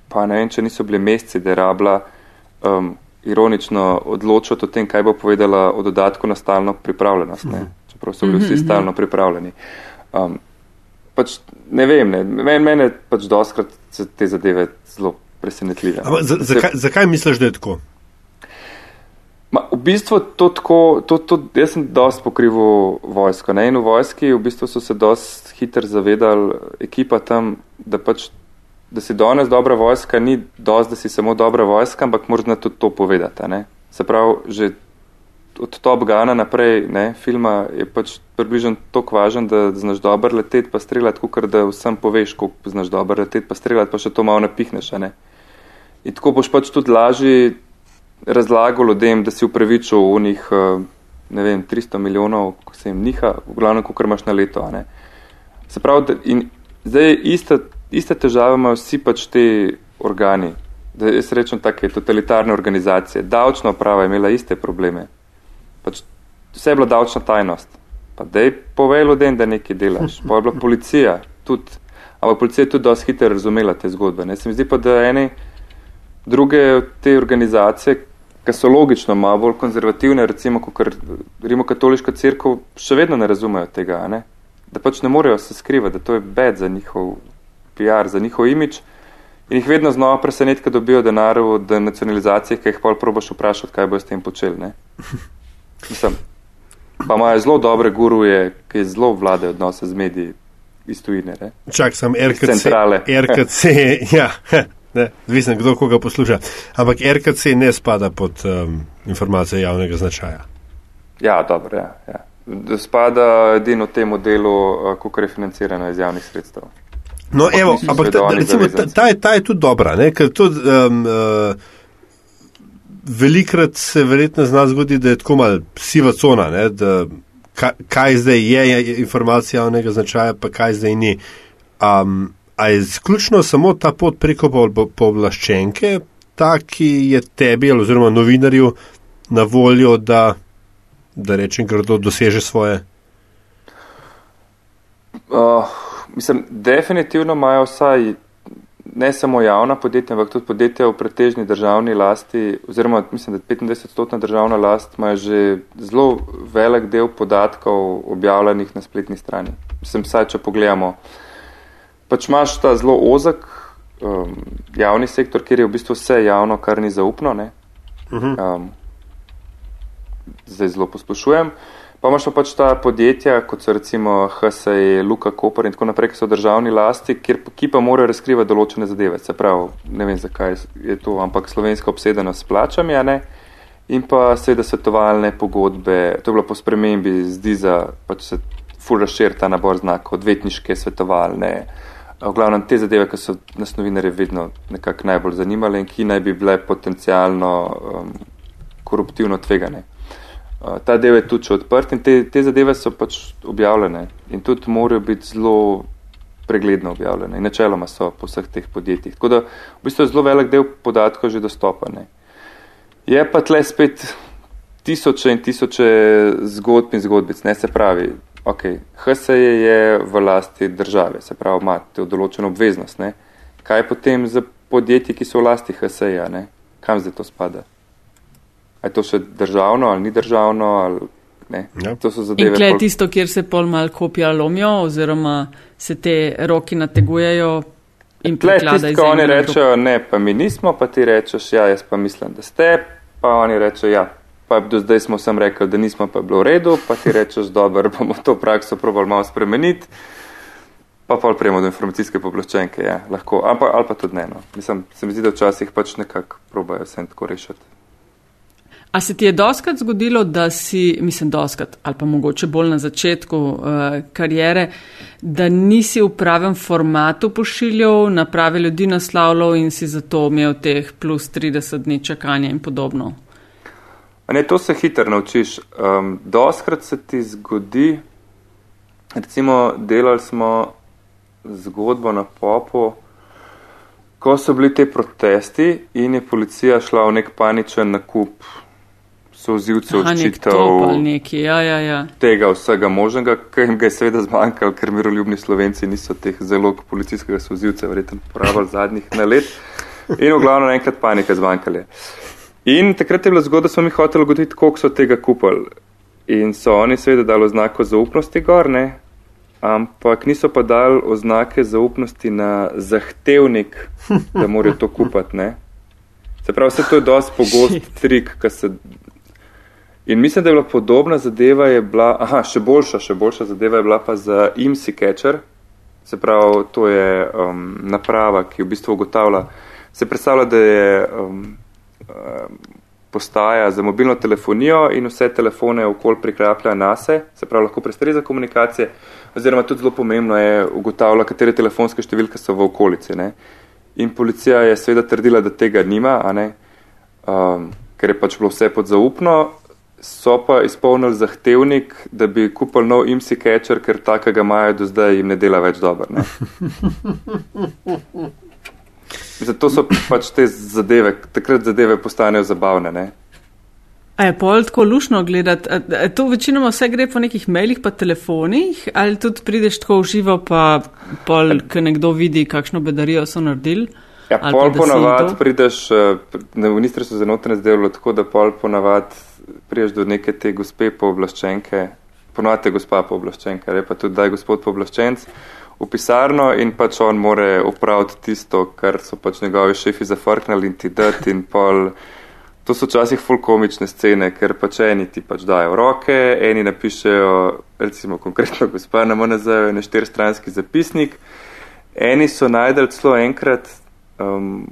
pa 0.09 0.25
ne 0.25 0.35
vem, 0.35 0.49
če 0.49 0.61
niso 0.61 0.83
bili 0.83 0.99
meseci, 0.99 1.39
da 1.39 1.49
je 1.49 1.55
rabila 1.55 2.01
um, 2.61 2.97
ironično 3.23 4.01
odločiti 4.05 4.65
o 4.65 4.67
tem, 4.67 4.87
kaj 4.87 5.03
bo 5.03 5.13
povedala 5.13 5.71
o 5.71 5.81
dodatku 5.81 6.27
na 6.27 6.35
stalno 6.35 6.73
pripravljenost, 6.73 7.45
ne? 7.45 7.65
čeprav 7.91 8.13
so 8.13 8.25
bili 8.25 8.39
vsi 8.39 8.57
stalno 8.57 8.93
pripravljeni. 8.93 9.51
Um, 10.13 10.39
pač 11.15 11.39
ne 11.71 11.85
vem, 11.85 12.09
ne. 12.09 12.23
meni 12.23 12.65
men 12.65 12.91
pač 13.09 13.21
doskrat 13.29 13.67
se 13.91 14.07
te 14.07 14.27
zadeve 14.27 14.67
zelo 14.85 15.15
presenetljive. 15.43 16.03
Ampak 16.05 16.23
za- 16.23 16.39
Zakaj, 16.39 16.71
zakaj 16.85 17.09
misliš, 17.11 17.41
da 17.43 17.51
je 17.51 17.57
tako? 17.59 17.77
Ma, 19.53 19.67
v 19.71 19.77
bistvu 19.85 20.17
to 20.39 20.47
tako, 20.49 20.77
to, 21.05 21.19
to, 21.21 21.37
jaz 21.53 21.75
sem 21.75 21.83
dosti 21.93 22.23
pokrival 22.25 23.03
vojsko. 23.03 23.53
Ne? 23.53 23.67
In 23.69 23.77
v 23.77 23.83
vojski 23.85 24.31
v 24.33 24.39
bistvu 24.41 24.65
so 24.71 24.81
se 24.81 24.95
dosti 24.97 25.53
hitro 25.59 25.85
zavedali 25.85 26.55
ekipa 26.81 27.19
tam, 27.21 27.59
da 27.77 27.99
pač 28.01 28.31
da 28.93 29.01
si 29.01 29.13
danes 29.13 29.49
dobra 29.49 29.75
vojska, 29.75 30.19
ni 30.19 30.39
dosti, 30.57 30.91
da 30.91 30.95
si 30.95 31.09
samo 31.09 31.33
dobra 31.33 31.63
vojska, 31.63 32.05
ampak 32.05 32.29
moraš 32.29 32.59
tudi 32.61 32.75
to 32.77 32.89
povedati. 32.89 33.47
Ne? 33.47 33.65
Se 33.91 34.03
pravi, 34.03 34.35
že 34.47 34.71
od 35.59 35.79
Top 35.79 36.03
Gana 36.03 36.33
naprej, 36.33 36.87
ne, 36.89 37.13
filma 37.13 37.65
je 37.77 37.85
pač 37.85 38.17
približno 38.35 38.75
tako 38.91 39.15
važen, 39.15 39.47
da 39.47 39.71
znaš 39.71 39.97
dobro 40.01 40.35
leteti, 40.37 40.69
pa 40.69 40.79
streljati, 40.79 41.19
kot 41.21 41.45
da 41.45 41.65
vsem 41.65 41.95
poveš, 41.95 42.33
kako 42.33 42.69
znaš 42.69 42.87
dobro 42.87 43.21
leteti, 43.21 43.47
pa 43.47 43.55
streljati, 43.55 43.91
pa 43.91 43.97
še 43.97 44.09
to 44.09 44.23
malo 44.23 44.39
napihneš. 44.45 44.91
Ne. 44.97 45.11
In 46.03 46.13
tako 46.13 46.31
boš 46.31 46.51
pač 46.51 46.69
tudi 46.73 46.91
lažje 46.91 47.53
razlagal 48.27 48.87
ljudem, 48.87 49.23
da 49.23 49.31
si 49.31 49.45
upravičil 49.45 49.99
v 49.99 50.19
njih, 50.21 50.47
eh, 50.51 50.83
ne 51.29 51.43
vem, 51.43 51.63
300 51.63 51.99
milijonov, 51.99 52.53
ko 52.65 52.75
se 52.75 52.89
jim 52.89 53.01
niha, 53.03 53.35
v 53.47 53.55
glavnem, 53.55 53.83
koliko 53.83 54.03
imaš 54.03 54.25
na 54.25 54.33
leto. 54.33 54.67
Se 55.67 55.79
pravi, 55.79 56.05
da, 56.07 56.13
in 56.23 56.49
zdaj 56.85 57.17
iste, 57.23 57.57
iste 57.91 58.15
težave 58.15 58.55
imajo 58.55 58.75
vsi 58.75 58.97
pač 58.97 59.27
te 59.27 59.77
organi. 59.99 60.53
Da 60.93 61.09
jaz 61.09 61.31
rečem 61.33 61.59
take 61.59 61.89
totalitarne 61.89 62.53
organizacije. 62.53 63.23
Davčna 63.23 63.71
uprava 63.73 64.03
je 64.03 64.11
imela 64.11 64.29
iste 64.29 64.55
probleme 64.55 65.07
pač 65.83 66.01
vse 66.55 66.71
je 66.71 66.75
bila 66.75 66.87
davčna 66.87 67.21
tajnost. 67.21 67.67
Pa 68.15 68.25
dej 68.25 68.51
povej 68.75 69.05
ljudem, 69.05 69.37
da 69.37 69.45
nekaj 69.45 69.75
delaš. 69.75 70.21
Pa 70.27 70.35
je 70.35 70.41
bila 70.41 70.55
policija 70.61 71.19
tudi, 71.43 71.71
ampak 72.19 72.39
policija 72.39 72.63
je 72.63 72.69
tudi 72.69 72.83
dosti 72.83 73.11
hitro 73.11 73.29
razumela 73.29 73.73
te 73.73 73.89
zgodbe. 73.89 74.25
Ne? 74.25 74.35
Se 74.35 74.49
mi 74.49 74.55
zdi 74.55 74.65
pa, 74.69 74.77
da 74.77 75.01
ene 75.03 75.29
druge 76.25 76.81
te 77.01 77.17
organizacije, 77.17 77.95
ki 78.45 78.53
so 78.53 78.69
logično 78.69 79.15
malo 79.15 79.37
bolj 79.37 79.53
konzervativne, 79.59 80.25
recimo 80.27 80.61
kot 80.61 80.95
Rimokatoliška 81.43 82.11
crkva, 82.11 82.57
še 82.75 82.95
vedno 82.99 83.17
ne 83.17 83.27
razumejo 83.27 83.69
tega, 83.71 84.03
ne? 84.07 84.23
da 84.73 84.81
pač 84.81 85.03
ne 85.03 85.09
morejo 85.09 85.37
se 85.37 85.53
skrivati, 85.53 85.99
da 85.99 86.03
to 86.03 86.17
je 86.17 86.19
bed 86.19 86.57
za 86.57 86.67
njihov 86.67 87.15
PR, 87.77 88.07
za 88.09 88.19
njihov 88.19 88.47
imič. 88.47 88.79
In 89.49 89.57
jih 89.59 89.67
vedno 89.67 89.91
znova 89.91 90.17
preseneti, 90.21 90.63
ko 90.63 90.69
dobijo 90.69 91.01
denar 91.01 91.39
od 91.39 91.71
nacionalizacije, 91.71 92.57
ki 92.57 92.69
jih 92.69 92.79
pol 92.81 92.95
probaš 92.99 93.31
vprašati, 93.31 93.73
kaj 93.73 93.87
bo 93.87 93.99
s 93.99 94.07
tem 94.09 94.21
počeli. 94.21 94.57
Mislim, 95.89 96.15
pa 97.07 97.15
imajo 97.15 97.39
zelo 97.39 97.57
dobre 97.57 97.91
guruje, 97.91 98.53
ki 98.71 98.85
zelo 98.85 99.13
vladajo 99.13 99.53
odnose 99.53 99.85
z 99.85 99.93
mediji 99.93 100.33
iz 100.87 101.03
tujine. 101.03 101.35
Čak 101.71 101.95
sem 101.95 102.15
RKC. 102.15 102.65
RKC, 103.07 103.63
ja. 104.11 104.31
Zvisno, 105.27 105.55
kdo 105.55 105.75
koga 105.75 105.99
posluša. 105.99 106.39
Ampak 106.75 106.97
RKC 107.01 107.45
ne 107.55 107.73
spada 107.73 108.09
pod 108.09 108.31
um, 108.45 108.81
informacije 109.05 109.61
javnega 109.61 109.97
značaja. 109.97 110.45
Ja, 111.19 111.43
dobro, 111.43 111.77
ja. 111.77 111.97
ja. 112.07 112.25
Spada 112.77 113.53
edino 113.55 113.87
temu 113.87 114.17
delu, 114.17 114.71
uh, 114.71 114.97
kako 115.03 115.21
je 115.21 115.27
financirano 115.27 115.89
iz 115.89 115.97
javnih 115.97 116.23
sredstev. 116.23 116.63
No, 117.31 117.49
evo, 117.53 117.77
ampak 117.87 118.11
ta, 118.11 118.27
recimo, 118.31 118.67
ta, 118.67 118.85
ta, 118.85 119.07
je, 119.07 119.21
ta 119.21 119.33
je 119.33 119.43
tudi 119.43 119.59
dobra, 119.59 119.95
ne? 119.95 120.11
ker 120.13 120.29
tudi 120.29 120.59
um, 120.69 121.05
uh, 121.05 121.55
velikrat 123.03 123.75
se 123.75 124.03
verjetno 124.03 124.45
zna 124.45 124.67
zgodi, 124.67 124.97
da 124.97 125.09
je 125.09 125.17
tako 125.17 125.35
mal 125.35 125.59
siva 125.75 126.11
cona, 126.11 126.49
ne, 126.49 126.69
da 126.69 127.05
kaj, 127.55 127.71
kaj 127.89 128.17
zdaj 128.17 128.53
je, 128.53 128.69
je 128.69 128.97
informacija 129.01 129.63
javnega 129.63 129.91
značaja, 129.91 130.33
pa 130.33 130.49
kaj 130.49 130.73
zdaj 130.73 130.95
ni. 130.95 131.17
Um, 131.81 132.33
a 132.63 132.67
je 132.67 132.77
izključno 132.77 133.43
samo 133.43 133.73
ta 133.73 133.91
pot 133.91 134.19
preko 134.19 134.49
povlaščenke, 134.95 135.99
ta, 136.35 136.55
ki 136.59 136.87
je 137.11 137.21
tebi 137.35 137.71
oziroma 137.71 138.09
novinarju 138.09 138.71
na 139.29 139.43
voljo, 139.43 139.97
da, 139.97 140.35
da 141.15 141.35
rečem, 141.35 141.67
grdo 141.67 141.97
doseže 141.97 142.41
svoje? 142.41 142.85
Uh, 145.29 145.67
mislim, 146.15 146.45
definitivno 146.49 147.33
imajo 147.33 147.63
vsaj 147.63 148.13
ne 148.95 149.13
samo 149.13 149.41
javna 149.41 149.75
podjetja, 149.75 150.15
ampak 150.15 150.31
tudi 150.31 150.45
podjetja 150.45 150.87
v 150.87 150.95
pretežni 150.97 151.45
državni 151.45 151.93
lasti, 151.93 152.59
oziroma 152.67 153.03
mislim, 153.11 153.37
da 153.37 153.55
25-stotna 153.55 154.17
državna 154.17 154.55
last 154.55 154.97
ima 154.97 155.15
že 155.15 155.57
zelo 155.75 156.19
velik 156.53 156.83
del 156.83 157.07
podatkov 157.07 158.03
objavljenih 158.11 158.75
na 158.75 158.81
spletni 158.81 159.17
strani. 159.17 159.49
Mislim, 159.81 160.05
saj, 160.05 160.27
če 160.27 160.37
pogledamo, 160.37 160.93
pač 162.13 162.29
imaš 162.29 162.59
ta 162.61 162.75
zelo 162.77 162.93
ozek 163.09 163.41
um, 164.01 164.37
javni 164.77 165.09
sektor, 165.09 165.41
kjer 165.41 165.63
je 165.63 165.67
v 165.67 165.73
bistvu 165.73 165.97
vse 165.97 166.21
javno, 166.27 166.59
kar 166.61 166.81
ni 166.81 166.93
zaupno. 166.93 167.33
Mhm. 168.13 168.35
Um, 168.37 168.69
zdaj 170.45 170.75
zelo 170.77 170.87
posplošujem. 170.87 171.49
Pa 172.03 172.09
imaš 172.11 172.25
pa 172.27 172.31
pač 172.35 172.49
ta 172.51 172.73
podjetja, 172.75 173.37
kot 173.47 173.61
so 173.63 173.73
recimo 173.73 174.27
HSE, 174.27 175.03
Luka 175.07 175.31
Koper 175.31 175.65
in 175.65 175.71
tako 175.71 175.87
naprej, 175.87 176.11
ki 176.11 176.19
so 176.19 176.27
državni 176.27 176.71
lasti, 176.71 177.15
kjer, 177.15 177.39
ki 177.55 177.69
pa 177.71 177.79
morajo 177.79 178.09
razkrivati 178.11 178.49
določene 178.49 178.89
zadeve. 178.89 179.21
Se 179.23 179.31
pravi, 179.33 179.69
ne 179.87 180.07
vem 180.09 180.19
zakaj 180.19 180.57
je 180.83 180.97
to, 180.99 181.15
ampak 181.23 181.47
slovenska 181.47 181.87
obsedena 181.93 182.33
s 182.35 182.43
plačami, 182.43 182.97
a 182.99 183.05
ne. 183.07 183.21
In 183.95 184.03
pa 184.03 184.33
seveda 184.35 184.65
svetovalne 184.67 185.31
pogodbe, 185.39 186.19
to 186.19 186.31
je 186.31 186.35
bilo 186.35 186.43
po 186.47 186.59
spremembi 186.59 187.21
zdi 187.31 187.55
za, 187.63 187.77
pač 188.07 188.27
se 188.27 188.41
ful 188.83 188.99
razšir 188.99 189.39
ta 189.39 189.47
nabor 189.47 189.79
znakov, 189.79 190.19
odvetniške, 190.19 190.75
svetovalne, 190.75 191.53
v 192.23 192.33
glavnem 192.33 192.61
te 192.67 192.77
zadeve, 192.77 193.07
ki 193.09 193.17
so 193.17 193.35
nas 193.59 193.75
novinarje 193.77 194.11
vedno 194.11 194.49
nekako 194.71 195.07
najbolj 195.07 195.33
zanimale 195.41 195.79
in 195.79 195.85
ki 195.85 196.05
naj 196.05 196.19
bi 196.19 196.33
bile 196.33 196.57
potencialno 196.57 197.49
um, 197.67 198.13
koruptivno 198.83 199.37
tvegane 199.37 199.83
ta 200.83 200.97
del 200.97 201.15
je 201.15 201.27
tudi 201.27 201.53
odprt 201.53 201.91
in 201.91 201.99
te, 202.03 202.23
te 202.31 202.43
zadeve 202.43 202.73
so 202.75 202.91
pač 202.95 203.17
objavljene 203.43 204.07
in 204.31 204.41
tudi 204.41 204.71
morajo 204.71 205.03
biti 205.03 205.27
zelo 205.35 205.83
pregledno 206.47 206.91
objavljene 206.91 207.37
in 207.37 207.43
načeloma 207.43 207.87
so 207.87 208.11
po 208.11 208.27
vseh 208.27 208.47
teh 208.51 208.67
podjetjih. 208.73 209.15
Tako 209.15 209.29
da 209.29 209.39
v 209.43 209.83
bistvu 209.83 210.03
je 210.03 210.11
zelo 210.11 210.23
velik 210.23 210.51
del 210.51 210.63
podatkov 210.63 211.29
že 211.29 211.43
dostopane. 211.43 212.07
Je 213.07 213.23
pa 213.31 213.41
tle 213.41 213.63
spet 213.63 214.05
tisoče 214.83 215.31
in 215.31 215.41
tisoče 215.43 215.87
zgodb 216.55 216.93
in 216.93 217.01
zgodbic, 217.01 217.43
ne 217.43 217.55
se 217.55 217.67
pravi. 217.67 218.13
Ok, 218.45 218.63
HSE 219.05 219.37
je 219.37 219.99
v 220.03 220.19
lasti 220.19 220.67
države, 220.67 221.21
se 221.21 221.35
pravi, 221.35 221.61
imate 221.61 222.05
določeno 222.05 222.49
obveznost. 222.51 222.99
Ne? 222.99 223.13
Kaj 223.63 223.87
potem 223.87 224.27
za 224.27 224.43
podjetje, 224.69 225.15
ki 225.15 225.25
so 225.25 225.39
v 225.39 225.47
lasti 225.47 225.75
HSE-ja, 225.77 226.27
kam 226.83 226.99
zdaj 226.99 227.15
to 227.15 227.23
spada? 227.23 227.63
je 228.83 228.89
to 228.89 229.03
še 229.03 229.19
državno 229.19 229.87
ali 229.87 230.01
ni 230.01 230.11
državno. 230.11 230.65
Ali, 230.65 230.99
ja. 231.83 231.95
To 231.95 232.11
so 232.11 232.23
zadeve. 232.23 232.55
Je 232.59 232.69
pol... 232.71 232.79
tisto, 232.79 233.07
kjer 233.07 233.29
se 233.29 233.43
pol 233.43 233.67
mal 233.69 233.89
kopija 233.89 234.31
lomijo 234.31 234.71
oziroma 234.87 235.47
se 235.77 235.95
te 235.95 236.35
roki 236.39 236.75
nategujejo. 236.75 237.61
In 238.23 238.37
tle 238.39 238.55
tisto, 238.59 238.93
ko 238.95 239.09
oni 239.11 239.25
rečejo, 239.27 239.75
ne, 239.75 239.97
pa 240.09 240.19
mi 240.19 240.33
nismo, 240.33 240.71
pa 240.79 240.87
ti 240.87 241.03
rečeš, 241.05 241.49
ja, 241.53 241.65
jaz 241.67 241.81
pa 241.83 241.97
mislim, 241.99 242.31
da 242.37 242.41
ste, 242.41 242.77
pa 243.21 243.33
oni 243.43 243.57
rečejo, 243.59 243.91
ja, 243.91 244.05
pa 244.53 244.59
do 244.59 244.79
zdaj 244.79 244.99
smo 244.99 245.17
sem 245.17 245.39
rekel, 245.39 245.67
da 245.67 245.77
nismo, 245.77 246.07
pa 246.07 246.21
bilo 246.21 246.39
v 246.39 246.43
redu, 246.43 246.77
pa 246.87 246.95
ti 246.95 247.11
rečeš, 247.11 247.49
dobro, 247.49 247.89
bomo 247.89 248.13
to 248.23 248.35
prakso 248.35 248.75
probali 248.75 249.07
malo 249.07 249.23
spremeniti. 249.23 249.87
Pa 251.07 251.17
pa 251.17 251.33
prejmo 251.39 251.61
do 251.61 251.67
informacijske 251.67 252.19
poblaščenke, 252.19 252.83
ja, 252.85 252.99
lahko, 253.09 253.41
ali 253.45 253.59
pa, 253.59 253.71
ali 253.73 253.87
pa 253.87 253.97
tudi 253.97 254.15
ne. 254.15 254.27
No. 254.29 254.43
Mislim, 254.55 254.85
se 254.95 255.05
mi 255.05 255.13
zdi, 255.13 255.25
da 255.25 255.33
včasih 255.33 255.71
pač 255.71 255.97
nekako 255.97 256.37
probajo 256.51 256.85
vse 256.85 257.05
tako 257.09 257.27
rešiti. 257.27 257.59
A 258.91 259.01
se 259.01 259.17
ti 259.17 259.25
je 259.25 259.31
doskrat 259.31 259.77
zgodilo, 259.81 260.23
da 260.23 260.49
si, 260.49 260.99
mislim, 261.01 261.29
doskrat 261.29 261.77
ali 261.83 261.95
pa 261.99 262.05
mogoče 262.05 262.47
bolj 262.47 262.69
na 262.69 262.77
začetku 262.77 263.37
uh, 263.37 263.59
karijere, 264.13 264.69
da 265.21 265.49
nisi 265.49 266.01
v 266.01 266.09
pravem 266.09 266.55
formatu 266.55 267.29
pošiljal, 267.29 268.13
na 268.13 268.25
prave 268.25 268.59
ljudi 268.59 268.87
naslavljal 268.87 269.55
in 269.55 269.71
si 269.71 269.87
zato 269.87 270.27
imel 270.27 270.53
teh 270.61 270.93
plus 270.99 271.31
30 271.31 271.77
dni 271.77 272.03
čakanja 272.03 272.49
in 272.49 272.59
podobno? 272.59 273.13
Ne, 274.31 274.43
to 274.43 274.57
se 274.57 274.73
hitro 274.73 275.09
naučiš. 275.09 275.59
Um, 275.59 276.19
doskrat 276.25 276.83
se 276.83 276.97
ti 276.97 277.23
zgodi, 277.23 277.99
recimo, 279.15 279.73
delali 279.77 280.19
smo 280.19 280.73
zgodbo 281.43 282.11
na 282.11 282.23
popu. 282.23 282.93
Ko 284.19 284.37
so 284.37 284.53
bili 284.53 284.73
te 284.73 284.85
protesti 284.91 285.85
in 285.93 286.13
je 286.13 286.21
policija 286.21 286.79
šla 286.81 287.07
v 287.07 287.11
nek 287.11 287.31
paničen 287.35 287.91
nakup 287.91 288.43
sozivcev 289.43 289.99
odčitev 289.99 290.53
ja, 291.31 291.61
ja, 291.61 291.79
ja. 291.79 292.05
tega 292.19 292.51
vsega 292.53 292.87
možnega, 292.87 293.35
ker 293.51 293.67
jim 293.67 293.77
ga 293.77 293.89
je 293.89 293.95
seveda 293.97 294.21
zmanjkalo, 294.23 294.71
ker 294.77 294.91
miroljubni 294.95 295.37
slovenci 295.37 295.87
niso 295.87 296.13
teh 296.13 296.39
zelo 296.39 296.75
policijskega 296.89 297.39
sozivca 297.43 297.87
verjetno 297.87 298.21
porabili 298.33 298.71
zadnjih 298.71 299.09
na 299.17 299.25
let 299.25 299.49
in 300.17 300.31
v 300.33 300.39
glavno 300.39 300.71
enkrat 300.71 301.01
panika 301.01 301.35
zmanjkali. 301.35 301.83
In 302.65 302.93
takrat 302.93 303.25
je 303.25 303.31
bila 303.31 303.41
zgodba, 303.41 303.69
smo 303.69 303.83
mi 303.83 303.89
hoteli 303.89 304.23
ugotoviti, 304.23 304.55
koliko 304.55 304.79
so 304.79 304.89
tega 304.89 305.21
kupali. 305.21 305.65
In 306.27 306.53
so 306.53 306.73
oni 306.79 306.97
seveda 306.97 307.23
dali 307.23 307.43
oznako 307.43 307.83
zaupnosti 307.83 308.41
gor, 308.41 308.69
ne? 308.69 308.99
ampak 309.63 310.25
niso 310.25 310.49
pa 310.49 310.61
dali 310.61 310.99
oznake 311.05 311.63
zaupnosti 311.63 312.29
na 312.29 312.69
zahtevnik, 312.75 313.87
da 314.33 314.47
morajo 314.47 314.75
to 314.79 314.87
kupati. 314.87 315.37
Ne? 315.37 315.55
Se 316.45 316.53
pravi, 316.53 316.69
vse 316.69 316.83
to 316.89 316.95
je 316.95 317.01
dosti 317.01 317.31
pogost 317.37 318.01
trik, 318.01 318.35
ki 318.41 318.49
se 318.49 318.69
In 320.05 320.19
mislim, 320.19 320.43
da 320.43 320.49
je 320.49 320.53
bila 320.53 320.67
podobna 320.67 321.17
zadeva, 321.17 321.67
je 321.67 321.81
bila, 321.81 322.17
aha, 322.19 322.41
še 322.43 322.59
boljša, 322.59 322.99
še 322.99 323.13
boljša 323.15 323.45
zadeva 323.45 323.77
je 323.79 323.83
bila 323.83 323.99
pa 324.03 324.15
za 324.15 324.49
IMSI 324.55 324.91
Catcher, 324.99 325.37
Se 326.05 326.17
pravi, 326.17 326.63
to 326.71 326.87
je 326.87 327.29
um, 327.31 327.77
naprava, 327.83 328.43
ki 328.43 328.63
v 328.63 328.67
bistvu 328.67 328.93
ugotavlja, 328.93 329.45
se 329.93 330.05
predstavlja, 330.05 330.45
da 330.45 330.57
je 330.57 331.07
um, 331.19 331.45
postaja 333.13 333.71
za 333.71 333.81
mobilno 333.81 334.15
telefonijo 334.15 334.89
in 334.91 335.07
vse 335.07 335.29
telefone 335.29 335.85
okol 335.85 336.15
prikraplja 336.21 336.73
na 336.73 336.95
se, 336.95 337.21
se 337.35 337.45
pravi, 337.45 337.67
lahko 337.67 337.81
prestreza 337.81 338.21
komunikacije, 338.21 338.89
oziroma 339.35 339.63
tudi 339.63 339.79
zelo 339.79 339.91
pomembno 339.91 340.37
je 340.37 340.65
ugotavlja, 340.65 341.23
katere 341.29 341.53
telefonske 341.55 342.01
številke 342.01 342.41
so 342.41 342.55
v 342.57 342.65
okolici. 342.65 343.13
Ne? 343.17 343.31
In 344.01 344.09
policija 344.17 344.63
je 344.65 344.77
seveda 344.77 345.05
trdila, 345.07 345.41
da 345.45 345.53
tega 345.53 345.83
nima, 345.85 346.17
um, 347.27 347.69
ker 347.97 348.09
je 348.09 348.19
pač 348.19 348.39
bilo 348.39 348.49
vse 348.49 348.69
pod 348.73 348.89
zaupno, 348.89 349.35
so 350.03 350.39
pa 350.47 350.63
izpolnili 350.65 351.15
zahtevnik, 351.15 351.93
da 352.11 352.27
bi 352.27 352.49
kupili 352.53 352.89
nov 352.89 353.07
IMSI 353.07 353.37
catcher, 353.39 353.79
ker 353.79 354.01
takega 354.03 354.41
imajo 354.41 354.73
do 354.81 354.85
zdaj 354.89 355.15
jim 355.19 355.27
ne 355.31 355.37
dela 355.37 355.61
več 355.63 355.77
dobro. 355.79 356.09
Zato 359.43 359.69
so 359.69 359.83
pač 360.09 360.31
te 360.35 360.47
zadeve, 360.47 361.15
takrat 361.33 361.65
zadeve 361.65 361.97
postanejo 362.01 362.43
zabavne. 362.47 362.91
Ne? 362.91 363.11
A 364.17 364.27
je 364.29 364.33
pol 364.37 364.63
tako 364.63 364.83
lušno 364.83 365.23
gledati? 365.23 365.69
To 366.15 366.27
večinoma 366.29 366.69
vse 366.69 366.87
gre 366.93 367.07
po 367.09 367.19
nekih 367.19 367.47
mailih, 367.49 367.79
pa 367.83 367.91
telefonih, 367.91 368.87
ali 368.93 369.17
tudi 369.17 369.41
prideš 369.45 369.79
tako 369.81 370.01
v 370.01 370.09
živo, 370.11 370.37
pa 370.45 370.81
pol, 371.25 371.57
ko 371.69 371.81
nekdo 371.81 372.11
vidi, 372.13 372.45
kakšno 372.45 372.79
bedarijo 372.79 373.25
so 373.25 373.41
naredili? 373.41 373.87
Ja, 374.29 374.37
pol 374.51 374.71
ponavad 374.73 375.33
prideš, 375.39 375.79
eh, 375.91 376.37
na 376.53 376.69
ministrstvu 376.69 377.17
za 377.17 377.25
notranje 377.25 377.61
zdelo 377.61 377.89
tako, 377.89 378.13
da 378.13 378.23
pol 378.23 378.53
ponavad 378.61 379.15
priješ 379.69 379.91
do 379.97 380.05
neke 380.05 380.31
te 380.31 380.51
gospe 380.53 380.91
pooblaščenke, 380.91 381.87
ponovate 382.33 382.71
gospa 382.71 383.01
pooblaščenka, 383.09 383.71
ali 383.71 383.81
pa 383.85 383.97
tudi 383.97 384.15
daj 384.15 384.29
gospod 384.37 384.61
pooblaščenc 384.63 385.25
v 385.79 385.87
pisarno 385.89 386.51
in 386.53 386.73
pač 386.77 386.99
on 387.01 387.17
more 387.17 387.61
upraviti 387.65 388.19
tisto, 388.21 388.65
kar 388.75 388.99
so 389.01 389.17
pač 389.17 389.41
njegovi 389.41 389.75
šefi 389.75 390.05
zafrknali 390.05 390.67
in 390.67 390.73
ti 390.73 390.89
dati 390.89 391.31
in 391.31 391.43
pol. 391.43 391.89
To 392.63 392.71
so 392.71 392.87
včasih 392.87 393.19
fulkomične 393.19 393.89
scene, 393.91 394.29
ker 394.31 394.53
pač 394.55 394.79
eni 394.85 395.09
ti 395.11 395.19
pač 395.21 395.43
dajo 395.43 395.75
roke, 395.75 396.15
eni 396.47 396.63
napišejo, 396.63 397.33
recimo 397.79 398.17
konkretno 398.17 398.69
gospa 398.71 399.03
na 399.03 399.17
MNZ, 399.19 399.73
na 399.75 399.83
štirstranski 399.83 400.51
zapisnik, 400.51 401.17
eni 401.95 402.29
so 402.31 402.47
najdel 402.47 402.87
celo 402.95 403.17
enkrat 403.19 403.67
um, 404.15 404.63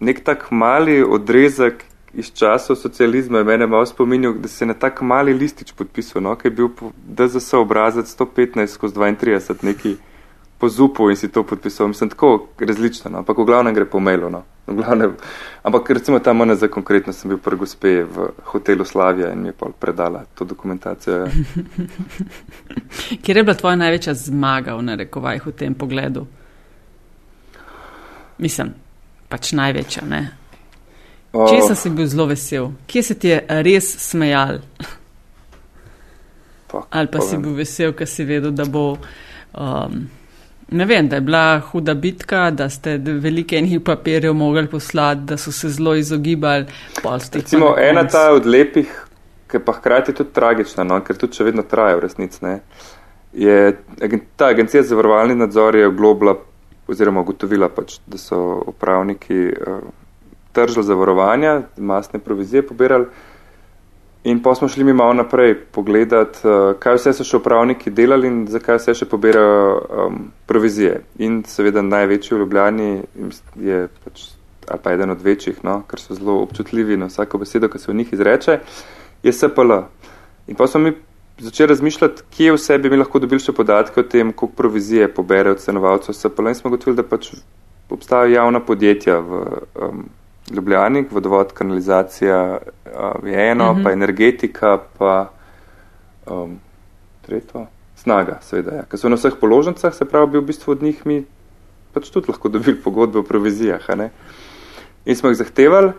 nek 0.00 0.24
tak 0.24 0.48
mali 0.50 1.02
odrezek 1.04 1.84
iz 2.14 2.30
časov 2.32 2.76
socializma, 2.76 3.42
mene 3.44 3.66
malo 3.66 3.86
spominjal, 3.86 4.38
da 4.40 4.48
se 4.48 4.64
je 4.64 4.68
na 4.68 4.74
tak 4.74 5.02
mali 5.02 5.34
listič 5.34 5.72
podpisal, 5.72 6.22
no, 6.22 6.36
ki 6.38 6.48
je 6.48 6.50
bil 6.50 6.68
DZS 6.94 7.58
obrazec 7.58 8.08
115 8.08 8.66
skozi 8.66 8.94
32 8.94 9.64
neki 9.64 9.96
po 10.64 10.68
zupu 10.68 11.10
in 11.10 11.16
si 11.16 11.28
to 11.28 11.42
podpisal. 11.42 11.88
Mislim, 11.88 12.10
tako 12.10 12.48
različno, 12.58 13.10
no? 13.10 13.18
ampak 13.18 13.38
v 13.38 13.44
glavnem 13.44 13.74
gre 13.74 13.84
po 13.84 14.00
mailu. 14.00 14.30
No? 14.30 14.42
Glavnem, 14.66 15.12
ampak 15.62 15.90
recimo 15.90 16.18
tam 16.18 16.38
mene 16.40 16.54
za 16.56 16.68
konkretno 16.68 17.12
sem 17.12 17.28
bil 17.28 17.38
prvi 17.38 17.60
gospe 17.60 17.92
v 18.04 18.30
hotelu 18.44 18.84
Slavija 18.84 19.32
in 19.32 19.42
mi 19.42 19.48
je 19.48 19.52
pa 19.52 19.68
predala 19.80 20.24
to 20.34 20.44
dokumentacijo. 20.44 21.16
Ja. 21.16 21.26
Kje 23.22 23.36
je 23.36 23.42
bila 23.42 23.54
tvoja 23.54 23.76
največja 23.76 24.14
zmaga 24.14 24.78
v 24.80 24.88
narekovajih 24.88 25.46
v 25.46 25.52
tem 25.52 25.74
pogledu? 25.74 26.24
Mislim, 28.38 28.72
pač 29.28 29.52
največja, 29.52 30.08
ne? 30.08 30.24
Če 31.34 31.60
sem 31.68 31.76
si 31.76 31.90
bil 31.92 32.08
zelo 32.08 32.30
vesel, 32.32 32.72
kje 32.86 33.02
se 33.02 33.20
ti 33.20 33.34
je 33.34 33.44
res 33.68 33.92
smejal? 34.00 34.62
Ali 36.90 37.08
pa 37.12 37.20
si 37.20 37.36
bil 37.36 37.52
vesel, 37.52 37.92
ker 37.92 38.08
si 38.08 38.24
vedel, 38.24 38.54
da 38.56 38.64
bo. 38.64 38.94
Um, 39.52 40.06
Ne 40.70 40.84
vem, 40.84 41.08
da 41.08 41.16
je 41.16 41.20
bila 41.20 41.60
huda 41.60 41.94
bitka, 41.94 42.50
da 42.50 42.68
ste 42.70 42.96
velike 42.98 43.56
enih 43.56 43.80
papirjev 43.84 44.34
mogli 44.34 44.66
poslati, 44.66 45.20
da 45.20 45.36
so 45.36 45.52
se 45.52 45.68
zelo 45.68 45.94
izogibali. 45.94 46.66
Recimo, 47.32 47.74
ena 47.78 48.06
ta 48.08 48.30
od 48.32 48.46
lepih, 48.46 48.90
ki 49.50 49.58
pa 49.58 49.72
hkrati 49.72 50.14
tudi 50.14 50.32
tragična, 50.32 50.84
no, 50.84 51.00
ker 51.04 51.16
tudi 51.20 51.36
še 51.36 51.44
vedno 51.50 51.62
traja 51.62 51.98
v 51.98 52.06
resnici, 52.06 52.40
ne, 52.44 52.58
je 53.32 53.76
ta 54.36 54.46
agencija 54.54 54.82
za 54.82 54.96
varovalni 54.96 55.34
nadzor 55.34 55.76
je 55.76 55.86
oglobila 55.86 56.36
oziroma 56.88 57.20
ugotovila 57.20 57.68
pač, 57.68 57.98
da 58.06 58.18
so 58.18 58.38
upravniki 58.66 59.46
uh, 59.52 59.78
tržili 60.52 60.84
zavarovanja, 60.84 61.62
masne 61.76 62.18
provizije 62.18 62.66
pobirali. 62.66 63.06
In 64.24 64.42
pa 64.42 64.54
smo 64.54 64.68
šli 64.68 64.84
mi 64.84 64.92
malo 64.92 65.12
naprej 65.12 65.54
pogledati, 65.72 66.38
uh, 66.48 66.72
kaj 66.80 66.96
vse 66.96 67.12
so 67.12 67.26
še 67.28 67.36
upravniki 67.42 67.90
delali 67.92 68.30
in 68.30 68.38
zakaj 68.48 68.78
vse 68.80 68.94
še 68.96 69.08
pobirajo 69.10 69.58
um, 70.06 70.16
provizije. 70.48 71.02
In 71.20 71.42
seveda 71.44 71.82
največji 71.84 72.32
v 72.32 72.38
Ljubljani 72.40 72.88
je 73.60 73.82
pač, 74.04 74.22
ali 74.64 74.80
pa 74.80 74.94
eden 74.96 75.12
od 75.12 75.20
večjih, 75.20 75.60
no, 75.68 75.82
ker 75.90 76.00
so 76.00 76.16
zelo 76.16 76.38
občutljivi 76.46 76.96
na 76.96 77.10
vsako 77.12 77.42
besedo, 77.44 77.68
ki 77.68 77.82
se 77.82 77.92
v 77.92 77.98
njih 78.00 78.16
izreče, 78.16 78.58
je 79.28 79.32
SPL. 79.32 79.76
In 80.48 80.56
pa 80.56 80.72
smo 80.72 80.86
mi 80.86 80.96
začeli 81.44 81.74
razmišljati, 81.74 82.24
kje 82.32 82.56
vse 82.56 82.80
bi 82.80 82.90
mi 82.90 83.02
lahko 83.04 83.20
dobili 83.20 83.44
še 83.44 83.52
podatke 83.52 84.00
o 84.00 84.08
tem, 84.08 84.32
koliko 84.32 84.56
provizije 84.56 85.12
poberajo 85.12 85.60
cenovalcev 85.60 86.16
SPL. 86.16 86.48
In 86.48 86.56
smo 86.56 86.72
gotovili, 86.72 87.02
da 87.02 87.04
pač 87.04 87.34
obstajajo 87.92 88.38
javna 88.40 88.64
podjetja 88.64 89.20
v. 89.20 89.46
Um, 89.76 90.04
Ljubljani, 90.50 91.06
vodovod, 91.10 91.52
kanalizacija 91.52 92.58
uh, 92.58 93.28
je 93.28 93.50
eno, 93.50 93.70
uh 93.70 93.76
-huh. 93.76 93.84
pa 93.84 93.92
energetika, 93.92 94.78
pa 94.98 95.30
um, 96.26 96.58
tretjo, 97.26 97.66
snaga, 97.96 98.38
seveda. 98.42 98.76
Ja. 98.76 98.82
Ker 98.82 98.98
so 98.98 99.08
na 99.08 99.16
vseh 99.16 99.32
položnicah, 99.40 99.94
se 99.94 100.04
pravi, 100.04 100.30
bi 100.32 100.38
v 100.38 100.46
bistvu 100.52 100.72
od 100.72 100.82
njih 100.82 101.06
mi 101.06 101.24
pač 101.94 102.10
tudi 102.10 102.28
lahko 102.28 102.48
dobili 102.48 102.76
pogodbe 102.82 103.18
o 103.18 103.22
provizijah. 103.22 103.86
In 105.04 105.16
smo 105.16 105.28
jih 105.28 105.38
zahtevali, 105.38 105.92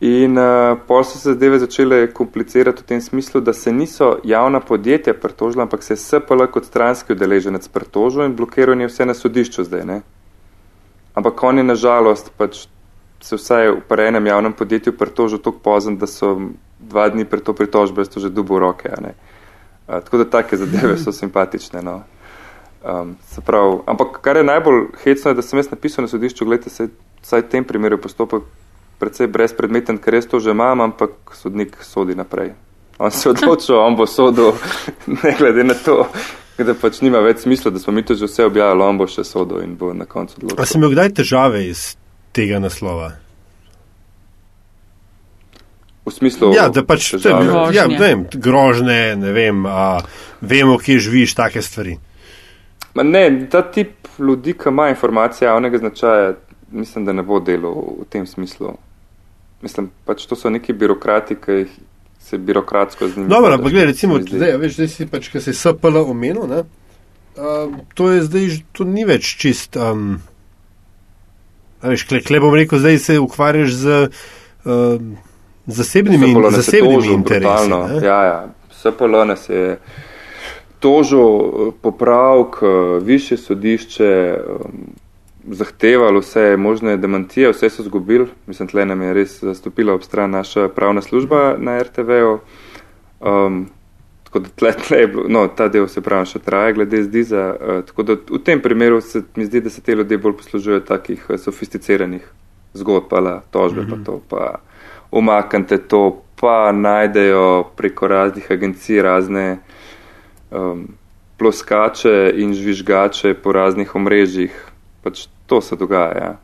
in 0.00 0.38
uh, 0.38 0.78
pol 0.86 1.04
so 1.04 1.18
se 1.18 1.30
zadeve 1.30 1.58
začele 1.58 2.06
komplicirati 2.10 2.82
v 2.82 2.86
tem 2.86 3.00
smislu, 3.00 3.40
da 3.40 3.52
se 3.52 3.72
niso 3.72 4.16
javna 4.24 4.60
podjetja 4.60 5.14
pritožila, 5.14 5.62
ampak 5.62 5.82
se 5.82 5.92
je 5.92 5.96
SPL 5.96 6.46
kot 6.50 6.64
stranski 6.64 7.12
udeleženec 7.12 7.68
pritožil 7.68 8.24
in 8.24 8.36
blokiral 8.36 8.80
je 8.80 8.88
vse 8.90 9.06
na 9.06 9.14
sodišču 9.14 9.64
zdaj. 9.64 9.84
Ne? 9.84 10.00
Ampak 11.14 11.42
on 11.42 11.58
je 11.58 11.64
nažalost 11.64 12.32
pač 12.36 12.66
se 13.22 13.36
vsaj 13.36 13.70
v 13.88 14.00
enem 14.00 14.26
javnem 14.26 14.52
podjetju 14.52 14.92
pritožil 14.98 15.38
tako 15.38 15.58
pozem, 15.58 15.96
da 15.98 16.06
so 16.06 16.36
dva 16.78 17.08
dni 17.08 17.24
pred 17.24 17.42
to 17.42 17.54
pritožbo 17.54 18.00
jaz 18.00 18.08
to 18.08 18.20
že 18.20 18.30
dubo 18.30 18.58
roke. 18.58 18.90
A, 18.90 20.00
tako 20.00 20.18
da 20.18 20.24
take 20.24 20.56
zadeve 20.56 20.98
so 20.98 21.12
simpatične. 21.12 21.82
No. 21.82 22.02
Um, 22.82 23.16
prav, 23.46 23.82
ampak 23.86 24.18
kar 24.20 24.36
je 24.36 24.44
najbolj 24.44 24.86
hecno, 25.04 25.30
je, 25.30 25.34
da 25.34 25.42
sem 25.42 25.58
jaz 25.58 25.70
napisal 25.70 26.02
na 26.02 26.08
sodišču, 26.08 26.44
gledajte, 26.44 26.70
se 26.70 26.88
vsaj 27.22 27.46
v 27.46 27.48
tem 27.48 27.64
primeru 27.64 27.98
postopek 27.98 28.42
predvsej 28.98 29.30
brezpredmeten, 29.30 29.98
ker 30.02 30.18
jaz 30.18 30.26
to 30.26 30.40
že 30.42 30.50
imam, 30.50 30.80
ampak 30.80 31.34
sodnik 31.38 31.78
sodi 31.82 32.14
naprej. 32.18 32.54
On 32.98 33.10
se 33.10 33.30
odločil, 33.30 33.78
on 33.78 33.96
bo 33.96 34.06
sodil, 34.06 34.52
ne 35.22 35.34
glede 35.38 35.64
na 35.64 35.74
to, 35.74 36.06
da 36.58 36.74
pač 36.74 37.00
nima 37.02 37.22
več 37.22 37.46
smisla, 37.46 37.70
da 37.70 37.78
smo 37.78 37.94
mi 37.94 38.02
to 38.06 38.14
že 38.14 38.26
vse 38.26 38.50
objavili, 38.50 38.82
on 38.82 38.98
bo 38.98 39.06
še 39.06 39.24
sodil 39.26 39.62
in 39.62 39.78
bo 39.78 39.94
na 39.94 40.06
koncu 40.06 40.38
odločil. 40.38 40.62
A 40.62 40.66
si 40.66 40.78
imel 40.78 40.94
kdaj 40.94 41.14
težave 41.22 41.64
iz 41.70 41.94
tega 42.32 42.58
naslova. 42.58 43.12
V 46.04 46.10
smislu, 46.10 46.50
ja, 46.56 46.66
da 46.68 46.82
pač 46.82 47.12
te, 47.22 47.30
ja, 47.74 47.84
vem, 47.86 48.24
grožne, 48.34 49.14
ne 49.16 49.30
vem, 49.32 49.60
a, 49.70 50.00
vemo, 50.42 50.74
kje 50.82 50.98
živiš, 50.98 51.36
take 51.38 51.62
stvari. 51.62 51.94
Ma 52.98 53.04
ne, 53.06 53.22
ta 53.50 53.62
tip 53.62 54.08
ljudi, 54.18 54.56
ki 54.58 54.68
ima 54.68 54.88
informacije 54.90 55.46
javnega 55.46 55.78
značaja, 55.78 56.32
mislim, 56.72 57.04
da 57.06 57.14
ne 57.14 57.22
bo 57.22 57.38
delal 57.40 57.78
v 58.00 58.08
tem 58.10 58.26
smislu. 58.26 58.74
Mislim, 59.62 59.92
pač 60.04 60.26
to 60.26 60.36
so 60.36 60.50
neki 60.50 60.74
birokrati, 60.74 61.38
ki 61.38 61.64
se 62.18 62.38
birokratsko 62.38 63.08
z 63.08 63.16
njimi. 63.16 63.30
Dobro, 63.30 63.54
ampak 63.54 63.70
gledaj, 63.70 63.92
recimo, 63.94 64.18
zdaj, 64.18 64.56
veš, 64.58 64.74
zdaj 64.80 64.88
si 64.88 65.06
pač, 65.06 65.30
ki 65.30 65.40
se 65.40 65.54
je 65.54 65.60
SPL 65.60 66.02
omenil, 66.02 66.50
ne, 66.50 66.64
uh, 67.38 67.78
to 67.94 68.10
je 68.10 68.26
zdaj, 68.26 68.50
to 68.74 68.84
ni 68.84 69.06
več 69.06 69.36
čist. 69.38 69.78
Um, 69.78 70.18
Veš, 71.82 72.06
kle, 72.08 72.20
kle 72.22 72.40
bom 72.40 72.54
rekel, 72.54 72.78
zdaj 72.78 72.98
se 72.98 73.18
ukvarjaš 73.18 73.72
z 73.72 74.08
uh, 74.64 74.72
zasebnimi, 75.66 76.30
in, 76.30 76.50
zasebnimi 76.50 77.12
interesi. 77.12 77.70
Ja, 78.04 78.24
ja. 78.24 78.48
SPL 78.70 79.24
nas 79.26 79.48
je 79.48 79.78
tožil 80.82 81.20
eh, 81.20 81.70
popravk, 81.82 82.56
eh, 82.62 82.66
više 83.02 83.36
sodišče, 83.36 84.38
um, 84.46 84.86
zahtevalo 85.50 86.20
vse 86.20 86.56
možne 86.56 86.96
demantije, 86.96 87.50
vse 87.50 87.70
so 87.70 87.82
zgubili. 87.82 88.26
Mislim, 88.46 88.68
tle 88.68 88.86
nam 88.86 89.02
je 89.02 89.14
res 89.14 89.40
zastopila 89.42 89.94
ob 89.94 90.02
stran 90.02 90.30
naša 90.30 90.68
pravna 90.68 91.02
služba 91.02 91.54
na 91.58 91.78
RTV-u. 91.82 92.38
Um, 93.20 93.68
Tako 94.32 94.44
da 94.46 94.48
tle, 94.56 94.72
tle, 94.72 95.00
no, 95.28 95.42
ta 95.48 95.66
del 95.68 95.84
se 95.92 96.00
pravi 96.00 96.30
še 96.30 96.38
traja, 96.40 96.72
glede 96.72 97.02
zdi 97.04 97.20
za. 97.28 97.42
Uh, 97.52 97.82
tako 97.84 98.02
da 98.08 98.16
v 98.16 98.38
tem 98.40 98.62
primeru 98.64 99.02
se 99.04 99.20
mi 99.36 99.44
zdi, 99.44 99.60
da 99.60 99.70
se 99.70 99.82
te 99.84 99.92
ljudje 99.92 100.18
bolj 100.18 100.38
poslužujejo 100.38 100.80
takih 100.88 101.26
uh, 101.28 101.36
sofisticiranih 101.36 102.24
zgodb, 102.72 103.10
pa 103.10 103.42
tožbe, 103.50 103.82
mm 103.82 103.86
-hmm. 103.86 104.04
pa 104.04 104.04
to, 104.04 104.20
pa 104.28 104.60
umaknite 105.10 105.78
to, 105.78 106.22
pa 106.40 106.72
najdejo 106.72 107.64
preko 107.76 108.08
raznih 108.08 108.46
agencij 108.50 109.02
razne 109.02 109.58
um, 110.50 110.88
ploskače 111.36 112.32
in 112.36 112.54
žvižgače 112.54 113.34
po 113.34 113.52
raznih 113.52 113.94
omrežjih. 113.94 114.64
Pač 115.02 115.26
to 115.46 115.60
se 115.60 115.76
dogaja. 115.76 116.16
Ja. 116.16 116.38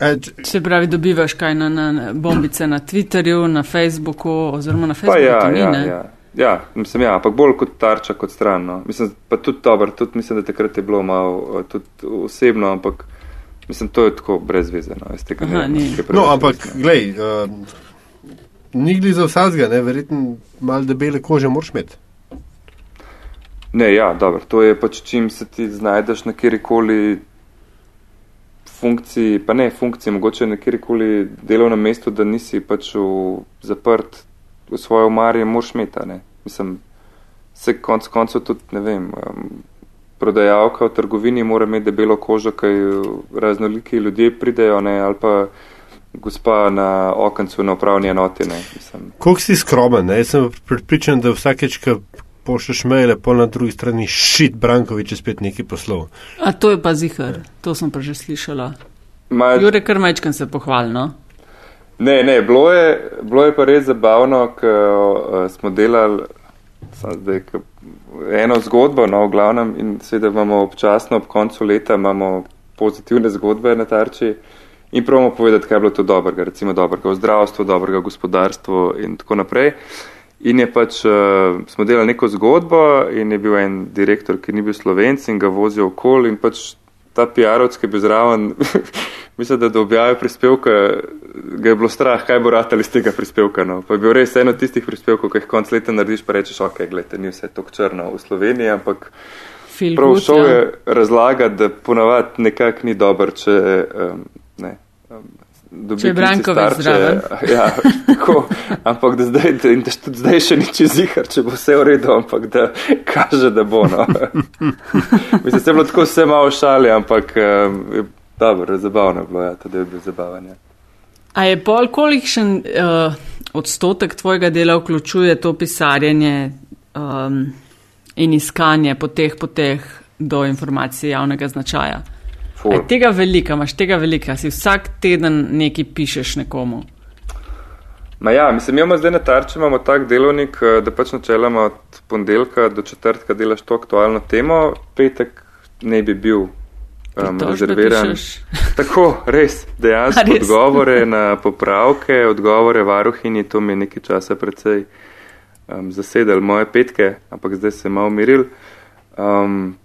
E, 0.00 0.16
se 0.42 0.60
pravi, 0.60 0.86
dobivaš 0.86 1.32
kaj 1.32 1.54
na, 1.54 1.68
na 1.68 2.12
bombice 2.12 2.66
na 2.66 2.78
Twitterju, 2.78 3.46
na 3.46 3.62
Facebooku 3.62 4.30
oziroma 4.30 4.86
na 4.86 4.94
Facebooku. 4.94 5.22
Ja, 5.22 5.50
ja, 5.50 5.86
ja, 5.86 6.04
ja, 6.36 6.64
mislim, 6.74 7.02
ja, 7.02 7.14
ampak 7.14 7.34
bolj 7.34 7.56
kot 7.56 7.78
tarča, 7.78 8.14
kot 8.14 8.30
stran. 8.30 8.64
No. 8.64 8.82
Mislim, 8.86 9.10
pa 9.28 9.36
tudi 9.36 9.58
dobro, 9.64 9.90
tudi 9.90 10.10
mislim, 10.14 10.40
da 10.40 10.46
takrat 10.46 10.76
je 10.76 10.82
bilo 10.82 11.02
malo 11.02 11.62
tudi 11.68 11.84
osebno, 12.24 12.72
ampak 12.72 13.04
mislim, 13.68 13.88
to 13.88 14.04
je 14.04 14.16
tako 14.16 14.38
brez 14.38 14.70
veze. 14.70 14.94
No, 15.00 15.06
Aha, 15.40 15.66
no 16.12 16.26
ampak, 16.32 16.68
glej, 16.74 17.10
uh, 17.10 17.50
nigli 18.72 19.12
za 19.12 19.24
vsazga, 19.24 19.68
ne, 19.68 19.80
verjetno 19.82 20.36
mal 20.60 20.84
debele 20.84 21.22
kože 21.22 21.48
moraš 21.48 21.70
imeti. 21.70 21.96
Ne, 23.72 23.94
ja, 23.94 24.14
dobro, 24.14 24.40
to 24.48 24.62
je 24.62 24.80
pač 24.80 25.02
čim 25.02 25.30
se 25.30 25.44
ti 25.44 25.68
znajdeš 25.70 26.24
na 26.24 26.32
kjerkoli 26.32 27.18
funkciji, 28.80 29.38
pa 29.46 29.54
ne 29.54 29.70
funkciji, 29.70 30.12
mogoče 30.12 30.46
na 30.46 30.56
kjerkoli 30.56 31.28
delovnem 31.42 31.80
mestu, 31.80 32.10
da 32.10 32.24
nisi 32.24 32.60
pač 32.60 32.94
v, 32.94 33.42
zaprt 33.62 34.22
v 34.70 34.78
svojo 34.78 35.06
omarje, 35.06 35.44
moraš 35.44 35.74
ne. 35.74 36.20
Mislim, 36.44 36.78
se 37.54 37.80
konc 37.82 38.08
koncev 38.08 38.40
tudi, 38.40 38.60
ne 38.72 38.80
vem, 38.80 39.04
um, 39.04 39.62
prodajalka 40.18 40.84
v 40.84 40.94
trgovini 40.94 41.44
mora 41.44 41.64
imeti 41.64 41.84
debelo 41.84 42.16
kožo, 42.16 42.50
kaj 42.50 42.74
raznoliki 43.34 43.96
ljudje 43.96 44.38
pridejo, 44.38 44.80
ne, 44.80 45.00
ali 45.00 45.14
pa 45.20 45.46
gospa 46.12 46.70
na 46.70 47.12
okencu 47.16 47.62
na 47.62 47.72
upravni 47.72 48.08
enoti, 48.08 48.48
ne. 48.48 48.60
Koliko 49.18 49.40
si 49.40 49.56
skromen, 49.56 50.06
ne, 50.06 50.16
jaz 50.18 50.28
sem 50.28 50.50
pripričan, 50.68 51.20
da 51.20 51.32
vsakeč, 51.32 51.80
pošlješ 52.46 52.84
maile, 52.84 53.16
pol 53.18 53.36
na 53.42 53.46
drugi 53.46 53.72
strani 53.72 54.06
šit 54.06 54.54
Brankovič 54.54 55.12
je 55.12 55.18
spet 55.18 55.40
neki 55.40 55.64
poslov. 55.64 56.06
A 56.40 56.52
to 56.52 56.70
je 56.70 56.82
pa 56.82 56.94
zihar, 56.94 57.42
to 57.60 57.74
sem 57.74 57.90
pa 57.90 58.00
že 58.00 58.14
slišala. 58.14 58.72
Ma... 59.30 59.54
Jure 59.58 59.82
Krmajčkan 59.84 60.32
se 60.32 60.46
pohvalno. 60.46 61.10
Ne, 61.98 62.22
ne, 62.22 62.42
bilo 62.42 62.72
je, 62.72 63.10
bilo 63.22 63.44
je 63.44 63.54
pa 63.56 63.64
res 63.64 63.86
zabavno, 63.86 64.42
ker 64.58 64.90
uh, 64.92 65.46
smo 65.50 65.70
delali 65.70 66.26
zdaj, 66.92 67.40
eno 68.32 68.60
zgodbo, 68.60 69.06
no, 69.06 69.24
v 69.26 69.30
glavnem, 69.30 69.74
in 69.80 69.96
seveda 70.00 70.28
imamo 70.28 70.60
občasno 70.62 71.16
ob 71.16 71.26
koncu 71.26 71.64
leta 71.64 71.94
imamo 71.94 72.44
pozitivne 72.76 73.30
zgodbe 73.30 73.76
na 73.76 73.84
tarči 73.84 74.34
in 74.92 75.04
pravimo 75.04 75.30
povedati, 75.30 75.66
kaj 75.66 75.76
je 75.76 75.80
bilo 75.80 75.90
to 75.90 76.02
dobrega, 76.02 76.44
recimo 76.44 76.72
dobrega 76.72 77.10
v 77.10 77.14
zdravstvu, 77.14 77.64
dobrega 77.64 77.98
v 77.98 78.02
gospodarstvu 78.02 78.92
in 79.00 79.16
tako 79.16 79.34
naprej. 79.34 79.72
In 80.40 80.60
je 80.60 80.66
pač, 80.72 81.00
uh, 81.04 81.64
smo 81.66 81.84
delali 81.84 82.12
neko 82.12 82.28
zgodbo 82.28 83.08
in 83.10 83.32
je 83.32 83.38
bil 83.38 83.56
en 83.56 83.86
direktor, 83.92 84.36
ki 84.36 84.52
ni 84.52 84.62
bil 84.62 84.76
slovenc 84.76 85.28
in 85.28 85.38
ga 85.38 85.48
vozil 85.48 85.88
okoli 85.88 86.28
in 86.28 86.36
pač 86.36 86.76
ta 87.16 87.26
PR-ovc, 87.26 87.78
ki 87.80 87.86
je 87.86 87.90
bil 87.90 88.02
zraven, 88.04 88.50
mislim, 89.40 89.60
da 89.60 89.70
do 89.72 89.82
objave 89.86 90.18
prispevka 90.20 90.76
ga 91.36 91.68
je 91.68 91.76
bilo 91.76 91.88
strah, 91.88 92.26
kaj 92.26 92.40
bo 92.40 92.50
ratali 92.50 92.80
iz 92.80 92.90
tega 92.90 93.12
prispevka. 93.16 93.64
No. 93.64 93.82
Pa 93.82 93.96
je 93.96 94.04
bil 94.04 94.12
res 94.16 94.36
eno 94.36 94.52
tistih 94.52 94.84
prispevkov, 94.86 95.32
ki 95.32 95.42
jih 95.42 95.48
konc 95.50 95.72
leta 95.72 95.92
narediš, 95.92 96.24
pa 96.26 96.36
rečeš, 96.36 96.60
ok, 96.68 96.84
gledajte, 96.90 97.20
ni 97.20 97.32
vse 97.32 97.48
tako 97.52 97.74
črno 97.76 98.10
v 98.12 98.20
Sloveniji, 98.22 98.72
ampak 98.76 99.10
prav 99.96 100.16
šel 100.24 100.38
ja. 100.38 100.52
je 100.52 100.70
razlagati, 100.86 101.56
da 101.56 101.68
ponavadi 101.68 102.46
nekak 102.48 102.84
ni 102.84 102.94
dober, 102.94 103.32
če 103.36 103.56
um, 103.56 104.24
ne. 104.64 104.76
Um, 105.10 105.28
Če 105.70 106.08
je 106.08 106.14
Brankovič 106.14 106.78
zraven. 106.78 107.20
Ja, 107.54 107.70
tako, 108.06 108.44
ampak 108.84 109.16
da 109.18 109.24
zdaj, 109.24 109.52
da, 109.62 109.72
da 109.82 109.94
tudi 110.04 110.20
zdaj 110.22 110.40
še 110.40 110.58
ni 110.60 110.68
čez 110.70 110.94
zihar, 110.94 111.26
če 111.26 111.42
bo 111.42 111.54
vse 111.56 111.74
v 111.80 111.86
redu, 111.90 112.12
ampak 112.14 112.46
da 112.52 112.68
kaže, 113.14 113.50
da 113.50 113.64
bo. 113.66 113.82
No. 113.90 114.06
Mislim, 115.44 115.60
se 115.60 115.70
je 115.70 115.74
bilo 115.74 115.84
tako 115.88 116.06
vse 116.06 116.26
malo 116.26 116.50
šali, 116.54 116.90
ampak 116.94 117.34
um, 117.42 118.06
dobro, 118.38 118.78
zabavno 118.78 119.24
je 119.24 119.26
bilo, 119.26 119.42
ja, 119.42 119.54
tudi 119.58 119.82
je 119.82 119.84
bilo 119.84 120.02
zabavanje. 120.04 120.56
A 121.36 121.44
je 121.50 121.58
pol 121.64 121.90
kolikšen 121.92 122.56
uh, 122.56 123.14
odstotek 123.52 124.14
tvojega 124.14 124.50
dela 124.50 124.78
vključuje 124.78 125.34
to 125.40 125.52
pisarjenje 125.52 126.50
um, 126.94 127.42
in 128.16 128.32
iskanje 128.32 128.94
po 128.94 129.08
teh 129.08 129.34
poteh 129.36 129.82
do 130.18 130.44
informacij 130.46 131.10
javnega 131.10 131.48
značaja? 131.48 132.04
Aj, 132.72 132.82
tega 132.88 133.10
velika, 133.14 133.54
imaš 133.54 133.76
tega 133.76 133.96
velika, 133.96 134.36
si 134.36 134.50
vsak 134.50 134.88
teden 135.00 135.46
nekaj 135.58 135.84
pišeš 135.94 136.36
nekomu. 136.42 136.82
Ma 138.20 138.32
ja, 138.32 138.52
mislim, 138.52 138.78
imamo 138.78 138.96
zdaj 138.96 139.10
na 139.10 139.18
tarči, 139.18 139.58
imamo 139.58 139.78
tak 139.78 140.08
delovnik, 140.08 140.56
eh, 140.62 140.80
da 140.80 140.90
pač 140.90 141.12
načeloma 141.12 141.60
od 141.70 142.00
ponedeljka 142.08 142.68
do 142.68 142.82
četrtka 142.82 143.34
delaš 143.34 143.62
to 143.62 143.74
aktualno 143.74 144.20
temo, 144.20 144.74
petek 144.96 145.42
ne 145.82 146.02
bi 146.02 146.14
bil 146.14 146.38
um, 147.16 147.40
rezerviran. 147.40 148.14
Tako, 148.78 149.22
res, 149.26 149.66
dejansko 149.78 150.24
res? 150.32 150.42
odgovore 150.42 151.06
na 151.06 151.36
popravke, 151.42 152.26
odgovore 152.26 152.82
varuhini, 152.82 153.44
to 153.44 153.60
mi 153.60 153.72
je 153.72 153.76
nekaj 153.76 154.02
časa 154.02 154.34
precej 154.34 154.84
um, 155.68 155.92
zasedel 155.92 156.40
moje 156.40 156.66
petke, 156.72 157.14
ampak 157.30 157.54
zdaj 157.54 157.70
se 157.70 157.88
je 157.88 157.92
malo 157.92 158.10
miril. 158.10 158.44
Um, 159.18 159.76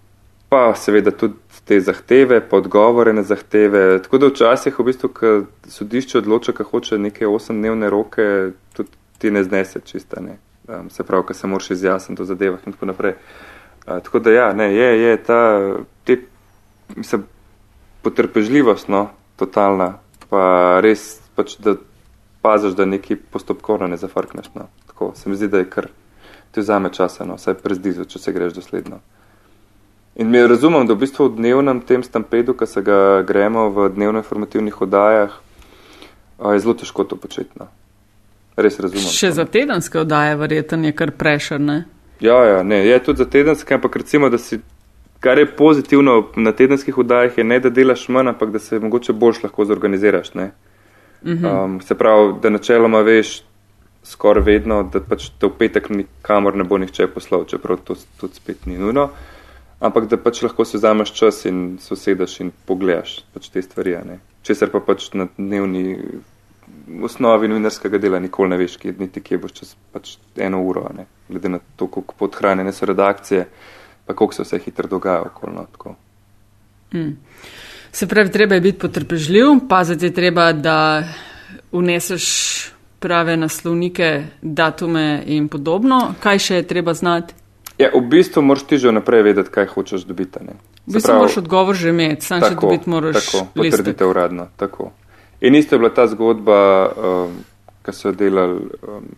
pa 0.49 0.73
seveda 0.75 1.11
tudi 1.11 1.33
te 1.71 1.79
zahteve, 1.79 2.41
podgovore 2.49 3.13
na 3.13 3.23
zahteve. 3.23 4.01
Tako 4.03 4.17
da 4.17 4.27
včasih, 4.27 4.79
v 4.79 4.83
bistvu, 4.83 5.09
ko 5.15 5.29
sodišče 5.71 6.17
odloča, 6.19 6.51
kako 6.51 6.69
hoče 6.69 6.97
neke 6.99 7.27
osemdnevne 7.27 7.89
roke, 7.89 8.25
tudi 8.75 8.89
ti 9.17 9.31
ne 9.31 9.43
znese 9.43 9.79
čista, 9.79 10.19
ne. 10.19 10.35
Um, 10.67 10.89
se 10.89 11.05
pravi, 11.07 11.23
ko 11.29 11.33
se 11.33 11.47
moraš 11.47 11.71
izjasniti 11.71 12.21
o 12.21 12.25
zadevah 12.25 12.59
in 12.67 12.75
tako 12.75 12.89
naprej. 12.89 13.13
Uh, 13.15 14.01
tako 14.03 14.19
da 14.19 14.33
ja, 14.35 14.49
ne, 14.53 14.67
je, 14.75 14.89
je 15.01 15.23
ta, 15.23 15.39
te, 16.03 16.17
mislim, 16.95 17.23
potrpežljivost, 18.03 18.91
no, 18.91 19.05
totalna, 19.39 19.93
pa 20.27 20.43
res, 20.83 21.21
pač, 21.39 21.55
da 21.63 21.77
paziš, 22.43 22.75
da 22.75 22.85
neki 22.85 23.15
postopkovno 23.15 23.87
ne 23.87 24.01
zafrkneš, 24.01 24.51
no. 24.59 24.67
Tako, 24.91 25.13
se 25.15 25.29
mi 25.29 25.39
zdi, 25.39 25.47
da 25.47 25.63
je 25.63 25.71
kar, 25.71 25.87
ti 26.51 26.67
vzame 26.67 26.91
časa, 26.91 27.23
no, 27.23 27.39
saj 27.39 27.61
prezdizo, 27.63 28.03
če 28.03 28.19
se 28.19 28.35
greš 28.35 28.59
dosledno. 28.59 28.99
In 30.15 30.29
mi 30.29 30.47
razumem, 30.47 30.87
da 30.87 30.93
v 30.93 31.05
bistvu 31.05 31.29
v 31.29 31.35
dnevnem 31.35 31.79
tem 31.81 32.03
stampedu, 32.03 32.53
ki 32.53 32.67
se 32.67 32.81
ga 32.83 33.21
gremo 33.27 33.69
v 33.71 33.89
dnevno 33.95 34.19
informativnih 34.19 34.81
oddajah, 34.81 35.37
je 36.53 36.59
zelo 36.59 36.73
težko 36.73 37.03
to 37.03 37.15
početi. 37.15 37.55
No. 37.59 37.69
Res 38.59 38.79
razumem. 38.79 39.07
Še 39.07 39.31
to. 39.31 39.37
za 39.39 39.45
tedenske 39.47 40.01
oddaje 40.01 40.35
verjetno 40.35 40.91
je 40.91 40.95
kar 40.97 41.13
prešerne. 41.15 41.85
Ja, 42.19 42.37
ja, 42.45 42.59
ne, 42.63 42.83
je 42.85 42.99
tudi 43.03 43.23
za 43.23 43.25
tedenske, 43.25 43.73
ampak 43.73 43.95
recimo, 44.03 44.29
da 44.29 44.37
si, 44.37 44.59
kar 45.23 45.39
je 45.39 45.47
pozitivno 45.47 46.17
na 46.35 46.51
tedenskih 46.51 46.97
oddajah, 46.97 47.37
je 47.37 47.47
ne, 47.47 47.61
da 47.63 47.71
delaš 47.71 48.09
manj, 48.09 48.33
ampak 48.35 48.51
da 48.51 48.59
se 48.59 48.79
mogoče 48.79 49.13
boljš 49.13 49.43
lahko 49.47 49.65
zorganiziraš. 49.65 50.35
Uh 50.35 50.41
mhm. 50.41 51.45
-huh. 51.45 51.63
um, 51.63 51.81
se 51.81 51.95
pravi, 51.95 52.33
da 52.41 52.49
načeloma 52.49 53.01
veš 53.01 53.43
skoraj 54.03 54.43
vedno, 54.43 54.83
da 54.83 54.99
pač 54.99 55.29
te 55.39 55.47
v 55.47 55.57
petek 55.57 55.89
nikamor 55.89 56.55
ne 56.55 56.63
bo 56.63 56.77
nihče 56.77 57.07
poslal, 57.07 57.45
čeprav 57.45 57.77
to 57.83 57.95
tudi 58.19 58.35
spet 58.35 58.65
ni 58.65 58.77
nujno. 58.77 59.09
Ampak 59.81 60.05
da 60.09 60.17
pač 60.21 60.43
lahko 60.45 60.65
si 60.65 60.77
vzameš 60.77 61.13
čas 61.17 61.45
in 61.49 61.79
sosedaš 61.81 62.39
in 62.43 62.51
pogledaš 62.65 63.23
pač 63.33 63.49
te 63.49 63.61
stvari. 63.65 63.95
Česar 64.45 64.69
pa 64.69 64.79
pač 64.85 65.09
na 65.17 65.25
dnevni 65.37 65.97
osnovi 67.03 67.47
novinarskega 67.49 67.97
dela 67.97 68.19
nikoli 68.19 68.49
ne 68.49 68.59
veš, 68.61 68.77
kje, 68.77 68.93
niti 68.99 69.23
kje 69.25 69.39
boš 69.41 69.55
čez 69.57 69.73
pač 69.93 70.15
eno 70.37 70.61
uro, 70.63 70.85
ne? 70.95 71.05
glede 71.29 71.49
na 71.49 71.59
to, 71.75 71.87
kako 71.87 72.15
podhranjene 72.19 72.73
so 72.73 72.85
redakcije, 72.85 73.47
pa 74.05 74.13
koliko 74.13 74.33
se 74.33 74.43
vse 74.43 74.59
hitro 74.59 74.87
dogaja 74.87 75.21
okolno. 75.21 75.65
Hmm. 76.91 77.17
Se 77.91 78.07
pravi, 78.07 78.31
treba 78.31 78.55
je 78.55 78.61
biti 78.61 78.79
potrpežljiv, 78.79 79.67
paziti 79.69 80.05
je 80.05 80.13
treba, 80.13 80.51
da 80.53 81.03
uneseš 81.71 82.25
prave 82.99 83.37
naslovnike, 83.37 84.23
datume 84.41 85.23
in 85.25 85.47
podobno. 85.47 86.13
Kaj 86.19 86.39
še 86.39 86.55
je 86.61 86.67
treba 86.67 86.93
znati? 86.93 87.40
Ja, 87.81 87.89
v 87.93 88.01
bistvu 88.05 88.43
moraš 88.45 88.63
ti 88.69 88.77
že 88.77 88.91
vnaprej 88.93 89.23
vedeti, 89.25 89.49
kaj 89.49 89.71
hočeš 89.73 90.05
dobiti. 90.05 90.39
V 90.85 90.93
bistvu 90.93 91.17
moraš 91.17 91.37
odgovor 91.41 91.75
že 91.75 91.89
imeti, 91.89 92.25
sam 92.25 92.43
še 92.45 92.53
dobiti 92.55 92.89
moraš. 92.89 93.25
Tako, 93.25 93.47
potrdite 93.57 94.05
uradno. 94.05 94.47
Tako. 94.55 94.91
In 95.41 95.55
isto 95.55 95.75
je 95.75 95.79
bila 95.79 95.89
ta 95.89 96.05
zgodba, 96.07 96.59
um, 96.93 97.39
ki 97.81 97.93
so 97.97 98.11
delali 98.13 98.69
um, 98.85 99.09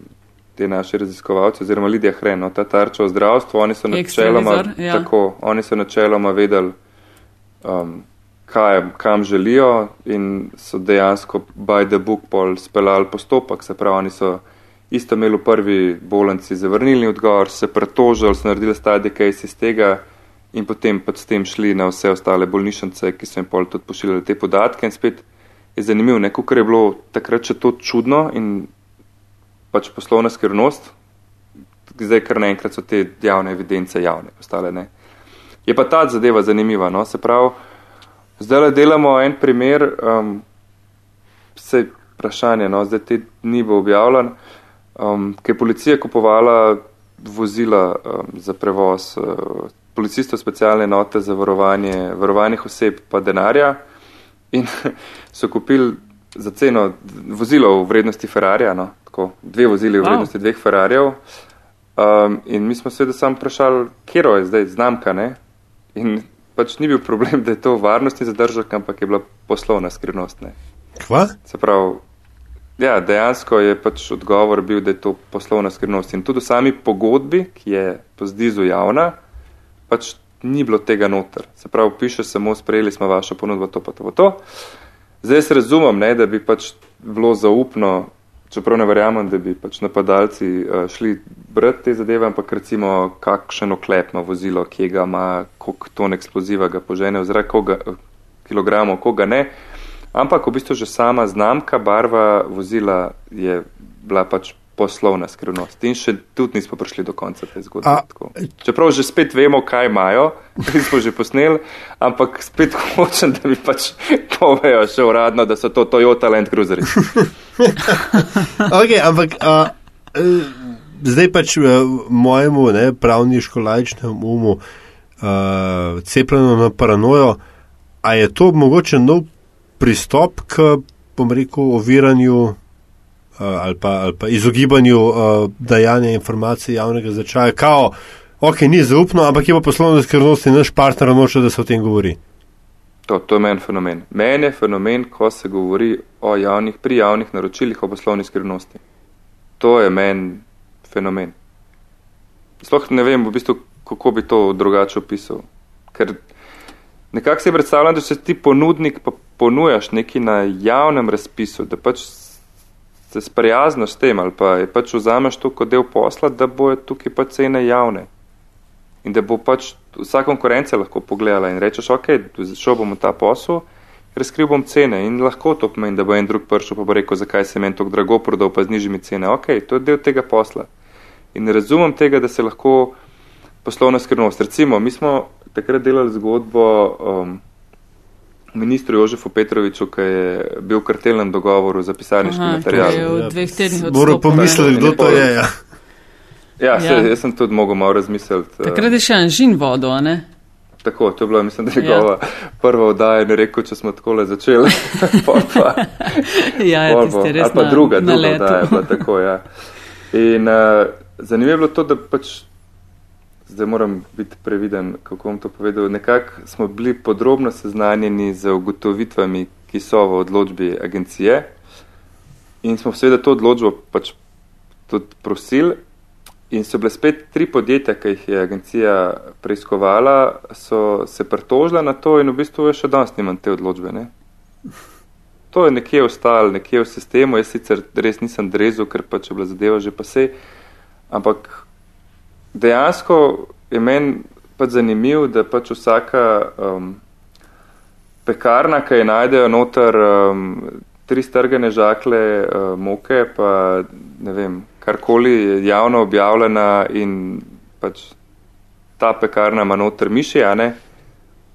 te 0.56 0.68
naši 0.68 0.98
raziskovalci, 0.98 1.64
oziroma 1.64 1.88
Lidija 1.88 2.14
Hreno, 2.20 2.50
ta 2.50 2.64
tarča 2.64 3.04
o 3.04 3.10
zdravstvu. 3.10 3.60
Oni 3.60 3.76
so 3.76 3.88
načeloma, 3.88 4.64
ja. 4.78 5.00
tako, 5.00 5.36
oni 5.42 5.64
so 5.64 5.76
načeloma 5.76 6.32
vedeli, 6.32 6.72
um, 7.64 8.04
kaj, 8.46 8.82
kam 8.98 9.24
želijo 9.24 9.88
in 10.06 10.52
so 10.58 10.78
dejansko 10.78 11.42
by 11.56 11.88
the 11.88 11.98
book 11.98 12.20
pol 12.30 12.56
speljali 12.56 13.06
postopek, 13.12 13.64
se 13.64 13.74
pravi, 13.74 13.98
oni 13.98 14.10
so 14.10 14.40
isto 14.94 15.16
imeli 15.16 15.38
v 15.38 15.44
prvi 15.44 15.78
bolnici 16.02 16.56
zavrnilni 16.56 17.08
odgovor, 17.08 17.50
se 17.50 17.68
pretožili, 17.68 18.36
so 18.36 18.48
naredili 18.48 18.76
stadij 18.76 19.12
case 19.18 19.48
iz 19.48 19.56
tega 19.58 20.04
in 20.54 20.68
potem 20.70 21.00
pač 21.02 21.24
s 21.24 21.26
tem 21.26 21.46
šli 21.46 21.74
na 21.74 21.88
vse 21.90 22.12
ostale 22.14 22.46
bolnišnice, 22.46 23.16
ki 23.18 23.26
so 23.26 23.40
jim 23.40 23.50
pol 23.50 23.66
tudi 23.66 23.88
pošiljali 23.90 24.22
te 24.24 24.38
podatke 24.38 24.86
in 24.86 24.94
spet 24.94 25.24
je 25.76 25.84
zanimivo, 25.84 26.20
neko, 26.20 26.46
kar 26.46 26.62
je 26.62 26.68
bilo 26.70 26.94
takrat 27.12 27.50
še 27.50 27.58
to 27.58 27.74
čudno 27.82 28.28
in 28.38 28.68
pač 29.74 29.90
poslovna 29.90 30.30
skrivnost, 30.30 30.92
zdaj 31.98 32.22
kar 32.28 32.38
naenkrat 32.46 32.78
so 32.78 32.86
te 32.86 33.02
javne 33.22 33.58
evidence 33.58 34.02
javne 34.02 34.30
postale, 34.38 34.72
ne. 34.72 34.88
Je 35.66 35.74
pa 35.74 35.90
ta 35.90 36.06
zadeva 36.10 36.42
zanimiva. 36.46 36.90
No? 36.94 37.02
Se 37.06 37.18
pravi, 37.18 37.50
zdaj 38.40 38.68
le 38.68 38.72
delamo 38.78 39.18
en 39.26 39.40
primer, 39.42 39.90
um, 40.04 40.36
vse 41.58 41.88
vprašanje, 42.14 42.70
no? 42.70 42.86
zdaj 42.86 43.08
te 43.10 43.24
dni 43.42 43.64
bo 43.66 43.82
objavljen, 43.82 44.36
um, 45.00 45.36
ki 45.42 45.52
je 45.52 45.58
policija 45.58 46.00
kupovala 46.00 46.78
vozila 47.18 47.96
um, 47.96 48.40
za 48.40 48.54
prevoz 48.54 49.18
uh, 49.18 49.24
policistov 49.94 50.40
specialne 50.40 50.88
note 50.88 51.22
za 51.22 51.34
varovanje 51.34 52.14
varovanih 52.18 52.66
oseb 52.66 53.00
pa 53.10 53.20
denarja 53.20 53.76
in 54.52 54.68
so 55.38 55.48
kupili 55.48 55.94
za 56.36 56.52
ceno 56.52 56.92
vozilo 57.30 57.84
v 57.84 57.88
vrednosti 57.88 58.28
Ferrarija, 58.28 58.74
no? 58.74 58.90
tako 59.04 59.32
dve 59.42 59.68
vozili 59.68 60.00
v 60.00 60.02
Wow. 60.02 60.10
vrednosti 60.10 60.40
dveh 60.40 60.58
Ferrarijev. 60.58 61.12
Um, 61.98 62.42
in 62.46 62.68
mi 62.68 62.76
smo 62.76 62.92
seveda 62.92 63.14
sam 63.14 63.36
vprašali, 63.36 63.90
kje 64.06 64.24
je 64.38 64.46
zdaj 64.46 64.66
znamka, 64.66 65.14
ne? 65.14 65.36
In 65.96 66.24
pač 66.56 66.80
ni 66.80 66.88
bil 66.88 67.00
problem, 67.00 67.44
da 67.44 67.52
je 67.52 67.62
to 67.62 67.78
varnostni 67.78 68.26
zadržek, 68.26 68.74
ampak 68.74 69.02
je 69.02 69.08
bila 69.08 69.20
poslovna 69.48 69.90
skrivnost, 69.90 70.42
ne? 70.42 70.54
Kva? 71.06 71.28
Se 71.46 71.58
pravi, 71.58 71.94
ja, 72.78 73.00
dejansko 73.00 73.60
je 73.60 73.76
pač 73.82 74.06
odgovor 74.12 74.62
bil, 74.62 74.82
da 74.82 74.94
je 74.94 75.02
to 75.02 75.16
poslovna 75.32 75.70
skrivnost. 75.70 76.14
In 76.14 76.24
tudi 76.24 76.42
v 76.42 76.48
sami 76.48 76.74
pogodbi, 76.74 77.46
ki 77.54 77.72
je 77.72 77.86
po 78.18 78.28
zdizu 78.30 78.66
javna, 78.66 79.12
pač 79.90 80.16
ni 80.44 80.64
bilo 80.64 80.78
tega 80.78 81.08
noter. 81.08 81.48
Se 81.56 81.70
pravi, 81.70 81.92
piše 82.00 82.24
samo, 82.24 82.56
sprejeli 82.56 82.92
smo 82.92 83.08
vašo 83.08 83.36
ponudbo, 83.36 83.68
to 83.68 83.80
pa 83.80 83.92
to, 83.92 84.04
pa 84.04 84.12
to. 84.12 84.32
Zdaj 85.24 85.38
jaz 85.38 85.52
razumem, 85.52 86.00
ne, 86.00 86.16
da 86.16 86.26
bi 86.28 86.42
pač 86.44 86.74
bilo 87.00 87.32
zaupno, 87.36 88.10
čeprav 88.52 88.78
ne 88.78 88.86
verjamem, 88.86 89.30
da 89.32 89.38
bi 89.38 89.54
pač 89.56 89.80
napadalci 89.82 90.50
uh, 90.64 90.88
šli 90.92 91.16
brati 91.56 91.84
te 91.84 91.94
zadeve, 91.94 92.28
ampak 92.28 92.52
recimo 92.54 93.14
kakšen 93.24 93.72
oklep 93.72 94.12
ima 94.14 94.24
vozilo, 94.28 94.66
kje 94.66 94.90
ga 94.90 95.06
ima, 95.08 95.46
koliko 95.58 95.94
ton 95.94 96.14
eksploziva 96.14 96.68
ga 96.68 96.84
požene 96.84 97.24
v 97.24 97.30
zrak, 97.30 97.48
koga, 97.48 97.80
kilogramov, 98.50 99.00
koga 99.00 99.26
ne. 99.26 99.46
Ampak 100.14 100.48
v 100.48 100.52
bistvu 100.54 100.78
že 100.78 100.86
sama 100.86 101.28
znamka, 101.28 101.82
barva 101.82 102.46
vozila 102.46 103.18
je 103.34 103.64
bila 104.04 104.24
pač 104.30 104.54
poslovna 104.76 105.28
skrivnost. 105.30 105.78
In 105.86 105.94
še 105.98 106.16
tudi 106.34 106.58
nismo 106.58 106.78
prišli 106.78 107.06
do 107.06 107.14
konca 107.14 107.46
te 107.46 107.62
zgodbe. 107.62 107.90
A- 107.90 108.06
tako. 108.10 108.32
Čeprav 108.66 108.90
že 108.92 109.06
spet 109.06 109.34
vemo, 109.38 109.62
kaj 109.66 109.90
imajo, 109.90 110.34
ki 110.70 110.82
smo 110.82 111.00
že 111.00 111.14
posneli, 111.14 111.62
ampak 112.02 112.42
spet 112.42 112.74
hočem, 112.74 113.36
da 113.38 113.50
mi 113.50 113.58
pač 113.58 113.94
povejo 114.38 114.86
še 114.90 115.06
uradno, 115.06 115.46
da 115.46 115.58
so 115.58 115.70
to 115.70 115.86
Toyota 115.86 116.30
Land 116.30 116.50
Cruiserji. 116.50 116.86
Okay, 118.74 118.98
ampak 118.98 119.38
a, 119.46 119.78
e, 120.18 120.22
zdaj 121.06 121.28
pač 121.30 121.54
e, 121.62 121.74
mojemu 122.10 122.64
ne, 122.74 122.86
pravniško-lajčnemu 122.98 124.18
umu 124.18 124.56
a, 124.58 126.02
cepljeno 126.02 126.56
na 126.58 126.70
paranojo, 126.74 127.36
a 128.02 128.16
je 128.18 128.32
to 128.34 128.50
mogoče 128.58 128.98
nov 129.00 129.30
pristop 129.84 130.42
k, 130.48 130.78
bom 131.18 131.32
rekel, 131.32 131.74
oviranju 131.76 132.38
a, 132.48 132.56
ali 133.68 133.76
pa, 133.76 133.90
ali 134.08 134.16
pa 134.16 134.28
izogibanju 134.32 135.00
a, 135.00 135.48
dajanja 135.60 136.14
informacij 136.16 136.76
javnega 136.76 137.12
značaja, 137.12 137.52
kao, 137.52 137.92
ok, 138.40 138.62
ni 138.62 138.84
zaupno, 138.84 139.24
ampak 139.28 139.50
je 139.50 139.58
pa 139.58 139.62
poslovna 139.62 140.02
skrivnost 140.02 140.48
in 140.48 140.56
naš 140.56 140.72
partner 140.72 141.12
noče, 141.16 141.44
da 141.44 141.50
se 141.50 141.62
o 141.62 141.68
tem 141.68 141.84
govori. 141.84 142.16
To, 143.06 143.20
to 143.20 143.36
je 143.36 143.40
meni 143.44 143.60
fenomen. 143.60 144.02
Meni 144.10 144.48
je 144.48 144.52
fenomen, 144.56 145.04
ko 145.12 145.32
se 145.32 145.50
govori 145.50 145.98
o 146.22 146.38
javnih, 146.40 146.80
pri 146.82 146.98
javnih 146.98 147.34
naročilih 147.36 147.84
o 147.84 147.88
poslovni 147.88 148.24
skrivnosti. 148.24 148.80
To 149.58 149.82
je 149.82 149.90
meni 149.90 150.38
fenomen. 150.94 151.34
Sploh 152.64 152.88
ne 152.92 153.04
vem, 153.04 153.26
v 153.28 153.36
bistvu, 153.36 153.58
kako 153.84 154.12
bi 154.12 154.24
to 154.24 154.54
drugače 154.54 155.00
opisal. 155.04 155.44
Ker 155.92 156.16
nekako 157.14 157.42
si 157.42 157.52
predstavljam, 157.52 157.96
da 157.96 158.02
se 158.02 158.22
ti 158.22 158.34
ponudnik 158.34 159.00
pa 159.00 159.12
ponujaš 159.38 159.92
neki 159.92 160.20
na 160.20 160.42
javnem 160.60 161.10
razpisu, 161.10 161.66
da 161.66 161.78
pač 161.78 162.00
se 163.14 163.22
sprijaznaš 163.22 163.94
s 163.94 163.96
tem 163.96 164.20
ali 164.20 164.32
pa 164.32 164.56
je 164.58 164.68
pač 164.68 164.94
vzameš 164.94 165.38
to 165.38 165.50
kot 165.50 165.70
del 165.70 165.84
posla, 165.84 166.30
da 166.30 166.48
bojo 166.48 166.76
tukaj 166.76 167.14
pač 167.14 167.38
cene 167.38 167.66
javne. 167.66 168.08
In 169.04 169.14
da 169.14 169.22
bo 169.22 169.38
pač 169.38 169.74
vsa 169.98 170.24
konkurenca 170.24 170.78
lahko 170.78 171.00
pogledala 171.00 171.52
in 171.52 171.60
rečeš, 171.60 171.90
ok, 171.94 172.10
šel 172.56 172.80
bom 172.80 172.96
v 172.96 173.00
ta 173.02 173.12
posel, 173.14 173.62
razkril 174.16 174.48
bom 174.48 174.64
cene 174.64 175.04
in 175.06 175.22
lahko 175.22 175.54
to 175.60 175.70
pomeni, 175.70 175.98
da 175.98 176.06
bo 176.08 176.16
en 176.16 176.28
drug 176.28 176.48
prišel 176.50 176.80
pa 176.80 176.88
bo 176.88 176.96
rekel, 176.98 177.18
zakaj 177.18 177.46
se 177.46 177.60
meni 177.60 177.76
tako 177.76 177.94
drago 177.94 178.20
prodal, 178.20 178.50
pa 178.50 178.64
z 178.64 178.74
nižjimi 178.74 179.04
cene. 179.04 179.30
Ok, 179.30 179.52
to 179.68 179.78
je 179.78 179.86
del 179.86 180.02
tega 180.02 180.24
posla. 180.26 180.66
In 181.34 181.46
ne 181.46 181.54
razumem 181.54 181.94
tega, 181.98 182.22
da 182.22 182.28
se 182.28 182.46
lahko 182.46 182.94
poslovna 183.64 184.00
skrivnost. 184.00 184.42
Recimo, 184.42 184.80
mi 184.80 184.92
smo 184.92 185.30
takrat 185.54 185.82
delali 185.82 186.12
zgodbo 186.12 186.66
um, 186.92 187.42
ministru 188.54 188.98
Jožefu 188.98 189.30
Petroviču, 189.30 189.88
ki 189.88 190.02
je 190.02 190.26
bil 190.62 190.80
v 190.80 190.84
kartelnem 190.84 191.32
dogovoru 191.32 191.82
za 191.82 191.94
pisarniški 191.94 192.42
Aha, 192.42 192.58
material. 192.58 192.92
v 192.92 193.30
dveh 193.30 193.52
tednih 193.52 193.82
Moram 193.84 193.96
odstopil. 194.16 194.22
pomisliti, 194.22 194.78
kdo 194.78 194.92
to 194.94 195.10
je. 195.10 195.34
Ja. 195.34 195.48
Ja, 196.60 196.80
se, 196.80 196.86
Ja. 196.88 197.02
jaz 197.02 197.20
sem 197.20 197.32
tudi 197.32 197.54
mogel 197.54 197.76
malo 197.76 197.94
razmisliti. 197.94 198.50
uh, 198.60 198.66
Takrat 198.66 198.94
je 198.94 199.00
še 199.00 199.14
anžin 199.16 199.56
vodo, 199.56 199.90
a 199.90 200.02
ne? 200.02 200.16
Tako, 200.84 201.12
to 201.12 201.24
je 201.24 201.28
bila, 201.28 201.44
mislim, 201.44 201.66
da 201.66 201.72
je 201.72 201.82
njegova 201.82 202.18
ja. 202.22 202.28
prva 202.62 202.86
oddaja 202.86 203.22
in 203.22 203.30
rekel, 203.30 203.64
če 203.64 203.76
smo 203.76 203.92
takole 203.92 204.26
začeli. 204.26 204.70
pol 205.26 205.40
pa, 205.54 205.74
Ja, 206.60 206.84
ja 206.84 207.00
je 207.00 207.32
res 207.32 207.44
ali 207.44 207.54
pa 207.54 207.64
na, 207.64 207.70
druga, 207.70 208.00
na 208.00 208.14
druga 208.14 208.30
oddaja 208.30 208.60
je 208.60 208.68
bila 208.70 208.82
tako, 208.84 209.20
ja. 209.20 209.36
In 210.14 210.48
uh, 210.48 210.86
zanimivo 211.18 211.52
je 211.52 211.58
bilo 211.58 211.68
to, 211.70 211.84
da 211.84 211.96
pač, 211.98 212.44
zdaj 213.54 213.68
moram 213.70 214.02
biti 214.18 214.36
previden, 214.44 214.96
kako 215.04 215.30
bom 215.30 215.40
to 215.40 215.50
povedal, 215.50 215.90
nekako 215.92 216.48
smo 216.50 216.68
bili 216.68 216.94
podrobno 216.94 217.52
seznanjeni 217.52 218.34
z 218.34 218.52
ugotovitvami, 218.52 219.46
ki 219.72 219.80
so 219.80 220.06
v 220.08 220.20
odločbi 220.26 220.78
agencije 220.82 221.44
in 222.64 222.78
smo 222.78 222.94
seveda 222.94 223.22
to 223.22 223.32
odločbo 223.32 223.72
pač 223.92 224.14
tudi 224.88 225.06
prosili. 225.22 225.76
In 226.54 226.64
so 226.64 226.78
bile 226.78 226.90
spet 226.94 227.24
tri 227.34 227.48
podjetja, 227.50 227.96
ki 227.98 228.12
jih 228.14 228.28
je 228.30 228.42
agencija 228.42 228.94
preiskovala, 229.42 230.42
so 230.54 231.08
se 231.08 231.26
pritožila 231.26 231.82
na 231.82 231.94
to 231.94 232.20
in 232.22 232.30
v 232.30 232.38
bistvu 232.44 232.68
je 232.70 232.76
še 232.84 232.90
danes 232.94 233.16
nimam 233.18 233.38
te 233.42 233.52
odločbe. 233.52 233.90
Ne? 233.92 234.06
To 235.50 235.66
je 235.66 235.74
nekje 235.74 236.04
ostalo, 236.06 236.52
nekje 236.54 236.84
v 236.84 236.90
sistemu. 236.90 237.38
Jaz 237.42 237.56
sicer 237.56 237.82
res 237.96 238.22
nisem 238.22 238.52
drezel, 238.54 238.86
ker 238.86 239.02
pač 239.02 239.32
je 239.32 239.38
bila 239.38 239.50
zadeva 239.50 239.80
že 239.82 239.92
pa 239.92 240.06
se. 240.06 240.30
Ampak 241.10 241.63
dejansko 242.54 243.18
je 243.72 243.80
meni 243.80 244.16
pač 244.58 244.70
zanimivo, 244.70 245.28
da 245.28 245.44
pač 245.44 245.72
vsaka 245.72 246.24
um, 246.58 246.96
pekarna, 248.26 248.82
ki 248.82 248.96
je 248.96 249.06
najdejo 249.06 249.48
noter 249.48 249.96
um, 249.98 250.44
tri 251.06 251.24
strgane 251.24 251.72
žakle 251.72 252.20
uh, 252.40 252.48
moke, 252.78 253.26
pa 253.36 253.82
ne 254.20 254.34
vem, 254.34 254.54
karkoli 254.80 255.32
je 255.34 255.66
javno 255.66 256.02
objavljena 256.02 256.68
in 256.92 257.42
pač 257.80 258.06
ta 258.98 259.14
pekarna 259.14 259.62
ima 259.62 259.76
noter 259.76 260.10
miši, 260.10 260.44
a 260.44 260.54
ne, 260.56 260.70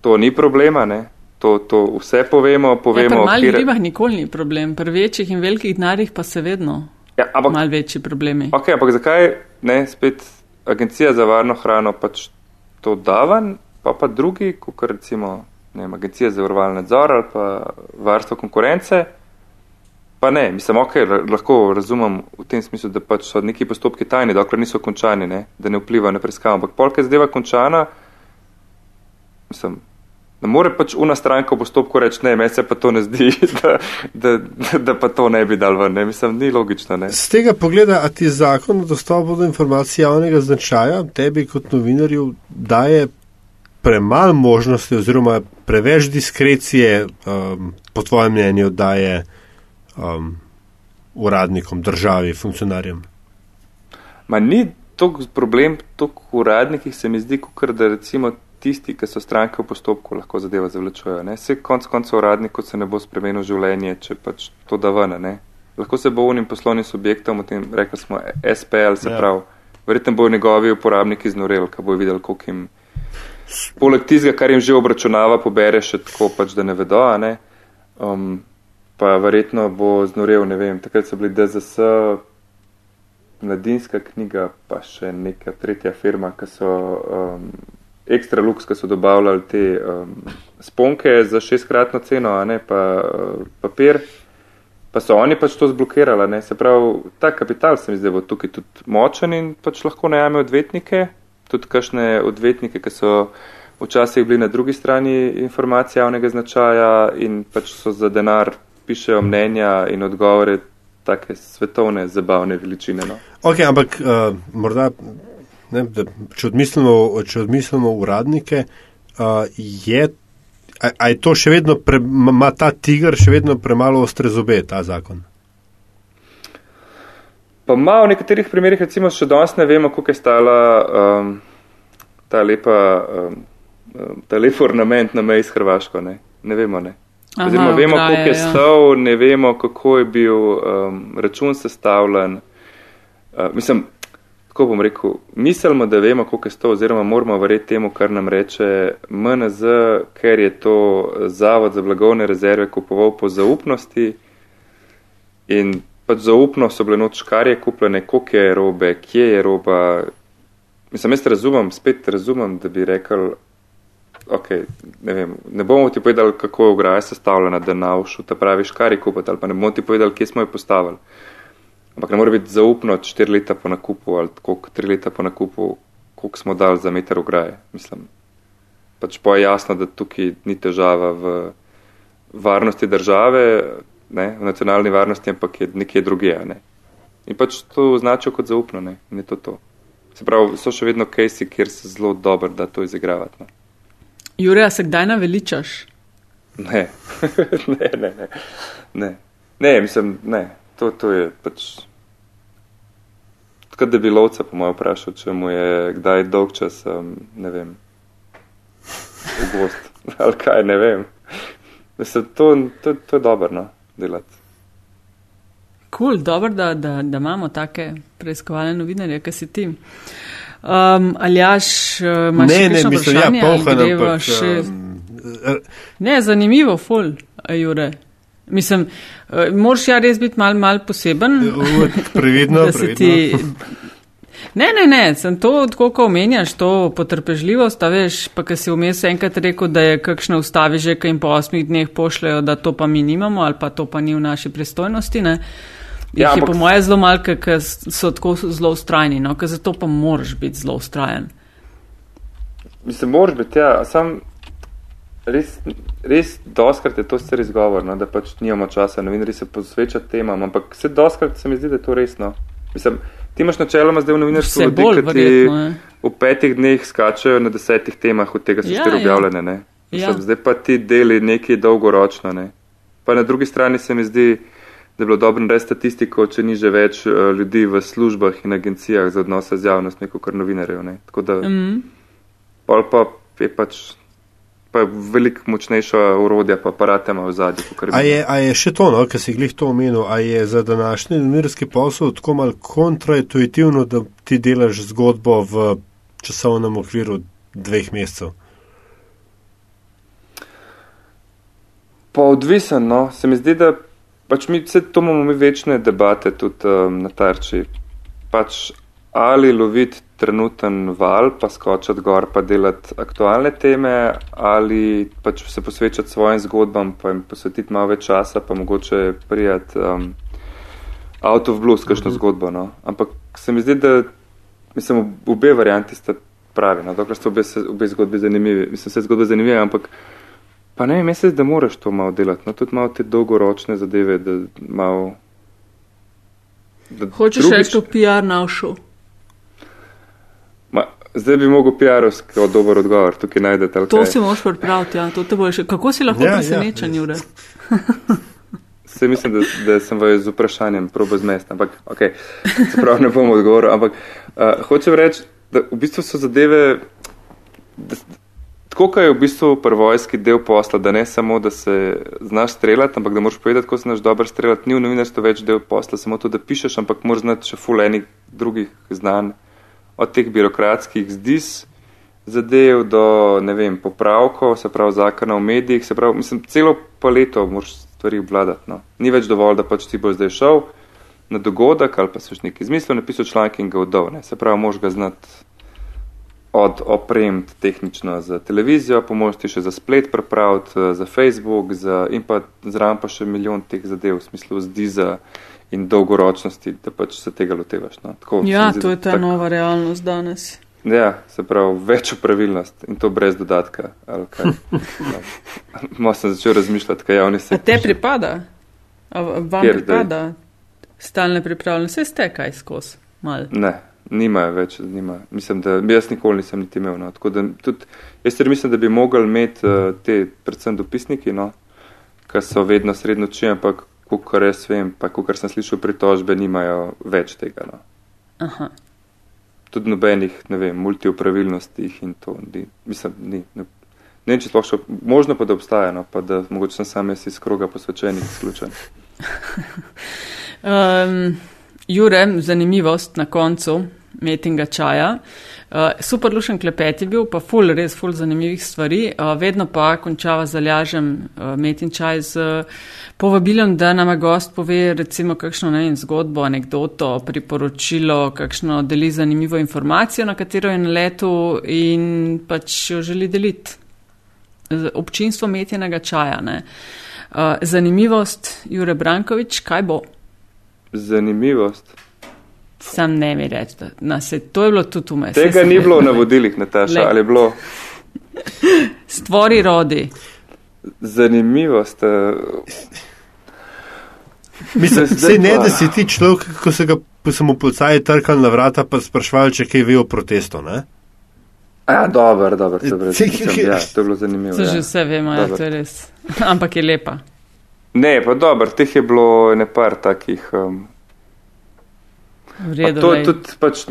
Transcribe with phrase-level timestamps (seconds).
[0.01, 1.05] to ni problema, ne.
[1.39, 3.09] To, to vse povemo, Ja, povemo.
[3.11, 6.89] pri malih kjer- ribah nikoli ni problem, pri večjih in velikih denarjih pa se vedno
[7.17, 8.51] Ja, ampak mal večji problemi.
[8.53, 9.29] Ok, ampak zakaj
[9.63, 10.23] ne spet
[10.69, 12.29] agencija za varno hrano pač
[12.81, 15.45] to davan, pa pa drugi, kot recimo
[15.75, 17.63] ne vem, agencija za varovalni nadzor ali pa
[17.99, 19.05] varstvo konkurence,
[20.21, 20.95] pa ne, mislim, ok,
[21.31, 25.45] lahko razumem v tem smislu, da pač so neki postopki tajni, dokler niso končani, ne,
[25.59, 27.85] da ne vpliva na preiskavo, ampak polka zadeva končana,
[29.51, 29.79] mislim,
[30.41, 33.31] ne more pač una stranka v postopku reči, ne, meni se pa to ne zdi,
[33.61, 33.79] da,
[34.15, 34.39] da,
[34.79, 37.11] da, pa to ne bi dal ven, ne, mislim, ni logično, ne.
[37.11, 42.33] Z tega pogleda, a ti zakon o dostopu do informacij javnega značaja tebi kot novinarju
[42.49, 43.09] daje
[43.83, 49.23] premalo možnosti oziroma preveč diskrecije, um, po tvojem mnenju, daje
[49.97, 50.37] um,
[51.15, 53.03] uradnikom, državi, funkcionarjem.
[54.29, 54.67] Ma ni
[54.97, 59.67] toliko problem, toliko uradnikih se mi zdi, kot da recimo tisti, ki so stranke v
[59.67, 61.23] postopku, lahko zadeva zavlačujejo.
[61.23, 61.37] ne.
[61.37, 65.15] Saj konc koncev uradniku se ne bo spremenil življenje, če pač to da ven.
[65.23, 65.39] Ne?
[65.79, 68.21] Lahko se bo unim poslovnim subjektom, o tem rekli smo
[68.55, 69.19] SPL, se Ja.
[69.19, 69.41] pravi,
[69.87, 72.69] verjetno bojo njegovi uporabniki znoreli, ko bojo videli, koliko jim
[73.79, 77.19] poleg tistega, kar jim že obračunava, pobere še tako, pač, da ne vedo.
[77.19, 77.39] Ne?
[77.99, 78.43] Um,
[78.97, 81.79] pa verjetno bo znorel, ne vem, takrat so bili DZS,
[83.43, 87.53] mladinska knjiga, pa še neka tretja firma, ki so um,
[88.09, 90.15] ekstra luks, ki so dobavljali te um,
[90.61, 94.01] sponke za šestkratno ceno, a ne pa uh, papir.
[94.91, 96.43] Pa so oni pač to zblokirali, ne?
[96.43, 100.41] se pravi, ta kapital se mi zdaj bo tukaj tudi močen in pač lahko najame
[100.41, 101.07] odvetnike,
[101.53, 103.13] tudi kašne odvetnike, ki so
[103.81, 108.55] včasih bili na drugi strani informacije javnega značaja in pač so za denar
[108.87, 110.59] pišejo mnenja in odgovore
[111.05, 113.03] take svetovne zabavne veličine.
[113.09, 113.19] No.
[113.43, 114.91] Ok, ampak uh, morda,
[115.71, 116.05] ne, da,
[116.37, 116.93] če, odmislimo,
[117.29, 118.65] če odmislimo uradnike,
[119.19, 120.09] uh, je,
[120.81, 124.63] a, a je to še vedno, pre, ima ta tiger še vedno premalo ostre zobe,
[124.67, 125.25] ta zakon?
[127.69, 131.35] Pa ima v nekaterih primerjih, recimo, še danes ne vemo, koliko je stala um,
[132.33, 133.43] ta lepa, um,
[134.25, 136.01] ta lep ornament na meji s Hrvaško.
[136.01, 136.15] Ne,
[136.49, 136.95] ne vemo, ne.
[137.37, 138.49] Oziroma, vemo, koliko je ja.
[138.49, 142.39] stal, ne vemo, kako je bil um, račun sestavljen.
[143.37, 143.85] Uh, mislim,
[144.59, 148.29] tako bom rekel, mislimo, da vemo, koliko je stal, oziroma moramo verjeti temu, kar nam
[148.29, 149.63] reče MNZ,
[150.15, 154.17] ker je to Zavod za blagovne rezerve kupoval po zaupnosti
[155.49, 159.79] in pač zaupno so bile noč škarje kupljene, koliko je robe, kje je roba.
[160.91, 163.29] Mislim, jaz razumem, spet razumem, da bi rekel,
[164.27, 164.67] okay,
[165.03, 168.65] ne, vem, ne bomo ti povedali, kako je ograja sestavljena, da na ušu ta pravi
[168.65, 170.97] škari kupiti, ali pa ne bomo ti povedali, kje smo jo postavili.
[171.99, 175.77] Ampak ne more biti zaupno 4 leta po nakupu ali koliko 3 leta po nakupu,
[176.15, 177.57] koliko smo dali za meter ograje.
[177.73, 178.05] Mislim,
[178.99, 181.33] pač pa je jasno, da tukaj ni težava v
[182.33, 183.43] varnosti države,
[184.11, 186.37] ne, v nacionalni varnosti, ampak je nekje druge.
[186.47, 186.61] Ne.
[187.27, 189.57] In pač to označijo kot zaupno, ne, in je to to.
[190.15, 193.43] Se pravi, so še vedno kajsi, kjer se zelo dobro da to izigravati.
[193.43, 193.51] Ne.
[194.39, 195.75] Jure, se kdaj naveličaš?
[196.63, 196.87] Ne.
[197.75, 198.31] ne, ne, ne,
[198.95, 199.13] ne.
[199.59, 200.47] Ne, mislim, ne.
[200.79, 201.88] To, to je pač.
[203.79, 207.51] Tako da bi lovca po mojem vprašal, če mu je kdaj dolg čas, um, ne
[207.55, 207.69] vem,
[208.83, 209.85] v gost
[210.25, 211.05] ali kaj, ne vem.
[211.99, 212.49] Mislim, to,
[212.83, 214.35] to, to je dobro, no, delati.
[215.91, 219.69] Kul, cool, dobro, da, da, da imamo take preiskovalne novinarje, kaj si ti.
[219.69, 221.71] Um, ali jaš,
[222.01, 224.53] uh, imaš ne, ne, mislim, ja, polhan, ampak, še...
[224.67, 225.63] um,
[225.99, 227.13] ne, zanimivo, ful,
[227.49, 227.93] Jure.
[228.51, 228.87] Mislim,
[229.29, 231.41] uh, moraš ja res biti mal, mal poseben.
[232.13, 232.97] Previdno, previdno.
[232.97, 233.37] Ti...
[234.55, 238.73] Ne, ne, ne, sem to, tako ko omenjaš, to potrpežljivost, a veš, pa ker si
[238.73, 242.57] vmes enkrat rekel, da je kakšne ustavi že, ki jim po osmih dneh pošljajo, da
[242.57, 245.39] to pa mi nimamo ali pa to pa ni v naši pristojnosti, ne.
[246.17, 249.35] Ja, je po mojem zelo malo, ker so tako zelo ustrajni, no?
[249.37, 251.29] ker zato pa moraš biti zelo ustrajen.
[252.85, 254.21] Mislim, moraš biti, ja, sam
[255.33, 255.59] res,
[256.03, 257.97] res doskrat je to sicer izgovor, no?
[257.97, 261.79] da pač nimamo časa, novinari se posvečati temam, ampak vse doskrat se mi zdi, da
[261.79, 262.33] je to resno.
[262.75, 262.99] Mislim,
[263.35, 265.49] ti imaš načeloma zdaj v novinarstvu ljudi, ki ti
[266.03, 269.03] v petih dneh skačajo na desetih temah, od tega so ja, štiri ja.
[269.03, 269.57] objavljene, ne?
[269.91, 270.23] Mislim, ja.
[270.23, 272.51] Zdaj pa ti deli nekaj dolgoročno, ne?
[273.05, 274.37] Pa na drugi strani se mi zdi,
[274.99, 278.53] da je bilo dobro narediti statistiko, če ni že več uh, ljudi v službah in
[278.53, 280.83] agencijah za odnose z javnostmi, kot novinarjev.
[280.83, 280.99] Ne.
[281.07, 281.83] Tako da mm.
[282.67, 283.05] pa
[283.39, 283.79] je pač
[284.71, 287.65] pa je veliko močnejša urodja, pa aparate ima v zadnji.
[287.93, 291.19] A, a je še to, no, kar si glih to omenil, a je za današnji
[291.19, 295.67] novinarski posel tako mal kontraintuitivno, da ti delaš zgodbo v
[296.23, 297.23] časovnem okviru
[297.55, 298.35] dveh mesecev?
[302.13, 303.09] Pa odvisen, no.
[303.15, 303.73] Se mi zdi, da
[304.29, 307.63] Pač mi vse to imamo mi večne debate tudi um, na tarči.
[308.31, 308.73] Pač
[309.13, 316.11] ali loviti trenuten val, pa skočiti gor, pa delati aktualne teme, ali pač se posvečati
[316.11, 320.09] svojim zgodbam, pa jim posvetiti malo več časa, pa mogoče prijeti um,
[321.23, 322.19] out of blues, kakšno mm -hmm.
[322.19, 322.51] zgodbo.
[322.51, 322.71] No?
[322.85, 324.03] Ampak se mi zdi, da
[324.75, 326.15] mislim, obe varianti sta
[326.55, 326.95] pravi, no?
[326.95, 328.67] dokler so obe, obe zgodbe zanimive.
[328.71, 329.89] Mislim, vse zgodbe zanimive, ampak.
[330.75, 334.39] Pa ne, mislim, da moraš to malo delati, no tudi malo te dolgoročne zadeve, da
[334.59, 335.15] malo.
[336.91, 337.59] Da Hočeš drugič...
[337.59, 338.75] reči, to PR našel?
[341.15, 343.87] Zdaj bi mogel PR-ovski dober odgovor tukaj najdete.
[343.87, 345.63] To si moš pripraviti, ja, to te boš.
[345.67, 347.17] Kako si lahko ja, presenečen, ja, Jure?
[348.99, 351.99] Se mislim, da, da sem vas z vprašanjem probo zmest, ampak ok,
[352.73, 356.81] se pravi ne bom odgovoril, ampak uh, hočem reči, da v bistvu so zadeve,
[357.77, 357.97] da,
[358.69, 362.97] tako, kot je v bistvu prvojski del posla, da ne samo, da se znaš streljati,
[362.97, 365.99] ampak da moraš povedati, kako se znaš dobro streljati, ni v novinarstvu več del posla,
[365.99, 369.37] samo to, da pišeš, ampak moraš znati še ful enih drugih znanj,
[369.99, 371.67] od teh birokratskih zdis,
[372.29, 373.05] zadev do,
[373.43, 378.19] ne vem, popravkov, se pravi zakona o medijih, se pravi, mislim, celo paleto moraš stvari
[378.19, 378.71] obvladati.
[378.71, 378.81] No.
[378.99, 380.63] Ni več dovolj, da pač ti bo zdaj šel
[381.29, 384.11] na dogodek ali pa si nekaj izmislil, napisal članek in ga oddal.
[384.23, 385.29] Se pravi, moš ga znati
[386.53, 392.23] od opremiti tehnično za televizijo, pomožiti še za splet prepraviti, eh, za Facebook za, in
[392.23, 395.19] pa zraven pa še milijon teh zadev v smislu zdiza
[395.71, 398.01] in dolgoročnosti, da pač se tega lotevaš.
[398.03, 398.15] No.
[398.21, 400.59] Tako, ja, zdi, to je ta tak, nova realnost danes.
[400.85, 403.91] Ja, se pravi, večjo pravilnost in to brez dodatka.
[405.99, 407.59] Malo sem začel razmišljati, kaj javni se.
[407.59, 408.41] Te pripada?
[409.11, 410.33] A vam Kjer, pripada?
[410.99, 412.97] Stalne pripravljenosti, vse ste kaj skozi?
[413.51, 413.73] Ne,
[414.11, 415.19] nimajo več, nima.
[415.31, 416.99] mislim, da jaz nikoli nisem niti imel.
[416.99, 417.13] No.
[417.31, 417.85] Da, tudi,
[418.25, 421.53] jaz mislim, da bi mogli imeti uh, te, predvsem dopisniki, no,
[422.31, 423.85] ki so vedno sredno či, ampak
[424.17, 427.67] kar jaz vem, pa kar sem slišal pritožbe, nimajo več tega.
[427.69, 427.81] No.
[428.47, 428.71] Aha.
[429.71, 432.39] Tudi nobenih, ne vem, multiopravilnostih in to.
[432.55, 433.67] Ni, mislim, ni, ne,
[434.25, 437.13] ne vem, če sploh še možno pa da obstaja, no, pa da mogoče sem sam
[437.13, 438.73] jaz iz kroga posvečenih izključen.
[440.73, 441.37] um,
[441.89, 443.83] Jure, zanimivost na koncu
[444.21, 445.19] metinga čaja.
[445.71, 449.01] Uh, super lušen klepet je bil, pa ful, res ful zanimivih stvari.
[449.13, 452.79] Uh, vedno pa končava zalažem uh, metin čaj z uh,
[453.17, 459.61] povabilom, da nam gost pove recimo kakšno ne vem, zgodbo, anegdoto, priporočilo, kakšno deli zanimivo
[459.61, 463.77] informacijo, na katero je na letu in pač jo želi deliti.
[464.95, 466.41] Občinstvo metjenega čaja.
[466.41, 470.03] Uh, zanimivost, Jure Brankovič, kaj bo?
[470.93, 472.08] Zanimivost.
[472.81, 475.35] Sam ne mi reči, da no, se, to je bilo tudi vmes.
[475.35, 477.53] Tega ni bilo na vodilih, Nataša, ali je bilo?
[479.19, 480.09] Stvori rodi.
[481.01, 482.07] Zanimivo ste.
[484.75, 486.97] Mislim, se ne, da si ti človek, ko se ga
[487.29, 490.81] ko sem v policaji trkal na vrata, pa sprašval, če kaj ve o protestu, ne?
[491.89, 494.57] Ja, dobro, dobro, to, ja, to je bilo zanimivo.
[494.57, 494.73] To ja.
[494.77, 495.93] že vse vemo, ja, to je res.
[496.45, 497.15] Ampak je lepa.
[497.97, 500.41] Ne, pa dobro, teh je bilo nepar takih.
[500.53, 500.85] Um,
[502.59, 503.85] Redu, to je tudi, pač,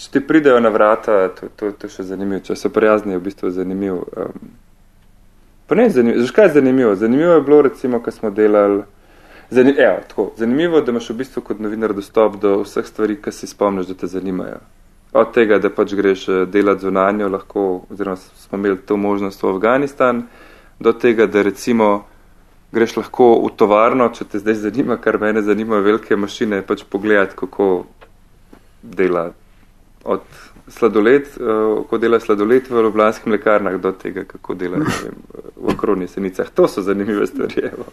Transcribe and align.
če 0.00 0.10
ti 0.12 0.20
pridejo 0.24 0.60
na 0.64 0.70
vrata, 0.72 1.28
to, 1.36 1.50
to, 1.56 1.72
to 1.76 1.88
je 1.88 1.96
še 1.98 2.06
zanimivo. 2.08 2.40
Če 2.46 2.56
so 2.56 2.70
prijazni, 2.72 3.12
je 3.12 3.20
v 3.20 3.26
bistvu 3.26 3.50
zanimivo. 3.52 4.06
Um, 4.16 4.52
pa 5.68 5.76
ne, 5.76 5.90
zanimivo. 5.92 6.24
Zakaj 6.24 6.48
je 6.48 6.54
zanimivo? 6.56 6.94
Zanimivo 6.96 7.36
je 7.36 7.44
bilo, 7.44 7.60
recimo, 7.68 8.00
ko 8.00 8.14
smo 8.14 8.32
delali. 8.32 8.80
Zanim, 9.50 9.74
evo, 9.78 10.00
tako, 10.08 10.30
zanimivo 10.36 10.76
je, 10.76 10.82
da 10.82 10.90
imaš 10.90 11.10
v 11.10 11.18
bistvu 11.20 11.42
kot 11.44 11.60
novinar 11.60 11.92
dostop 11.96 12.36
do 12.40 12.58
vseh 12.64 12.86
stvari, 12.86 13.16
ki 13.22 13.32
si 13.32 13.46
spomniš, 13.48 13.92
da 13.92 13.96
te 13.96 14.08
zanimajo. 14.08 14.60
Od 15.16 15.32
tega, 15.32 15.56
da 15.60 15.70
pač 15.72 15.94
greš 15.96 16.28
eh, 16.28 16.44
delati 16.52 16.84
zunanjo, 16.84 17.28
lahko, 17.32 17.64
oziroma 17.90 18.16
smo 18.16 18.58
imeli 18.58 18.80
to 18.88 18.96
možnost 18.96 19.42
v 19.42 19.52
Afganistan, 19.54 20.26
do 20.80 20.92
tega, 20.92 21.26
da 21.26 21.42
recimo 21.42 22.04
greš 22.72 22.98
lahko 23.00 23.30
v 23.46 23.54
tovarno, 23.56 24.10
če 24.12 24.28
te 24.28 24.40
zdaj 24.42 24.60
zanima, 24.66 24.98
kar 25.00 25.16
mene 25.20 25.42
zanimajo 25.42 25.86
velike 25.86 26.16
mašine, 26.16 26.60
pač 26.62 26.84
pogledati, 26.84 27.36
kako 27.36 27.86
dela 28.82 29.30
od 30.04 30.20
sladoled, 30.68 31.22
uh, 31.22 31.86
ko 31.88 31.98
dela 31.98 32.20
sladoled 32.20 32.68
v 32.70 32.82
Ljubljanskih 32.82 33.26
mlekarnah 33.26 33.76
do 33.80 33.92
tega, 33.92 34.24
kako 34.24 34.54
dela 34.54 34.78
vem, 34.78 35.14
v 35.56 35.72
okroni 35.72 36.08
senicah. 36.08 36.50
To 36.54 36.68
so 36.68 36.82
zanimive 36.82 37.26
stvari. 37.26 37.64
Evo. 37.72 37.86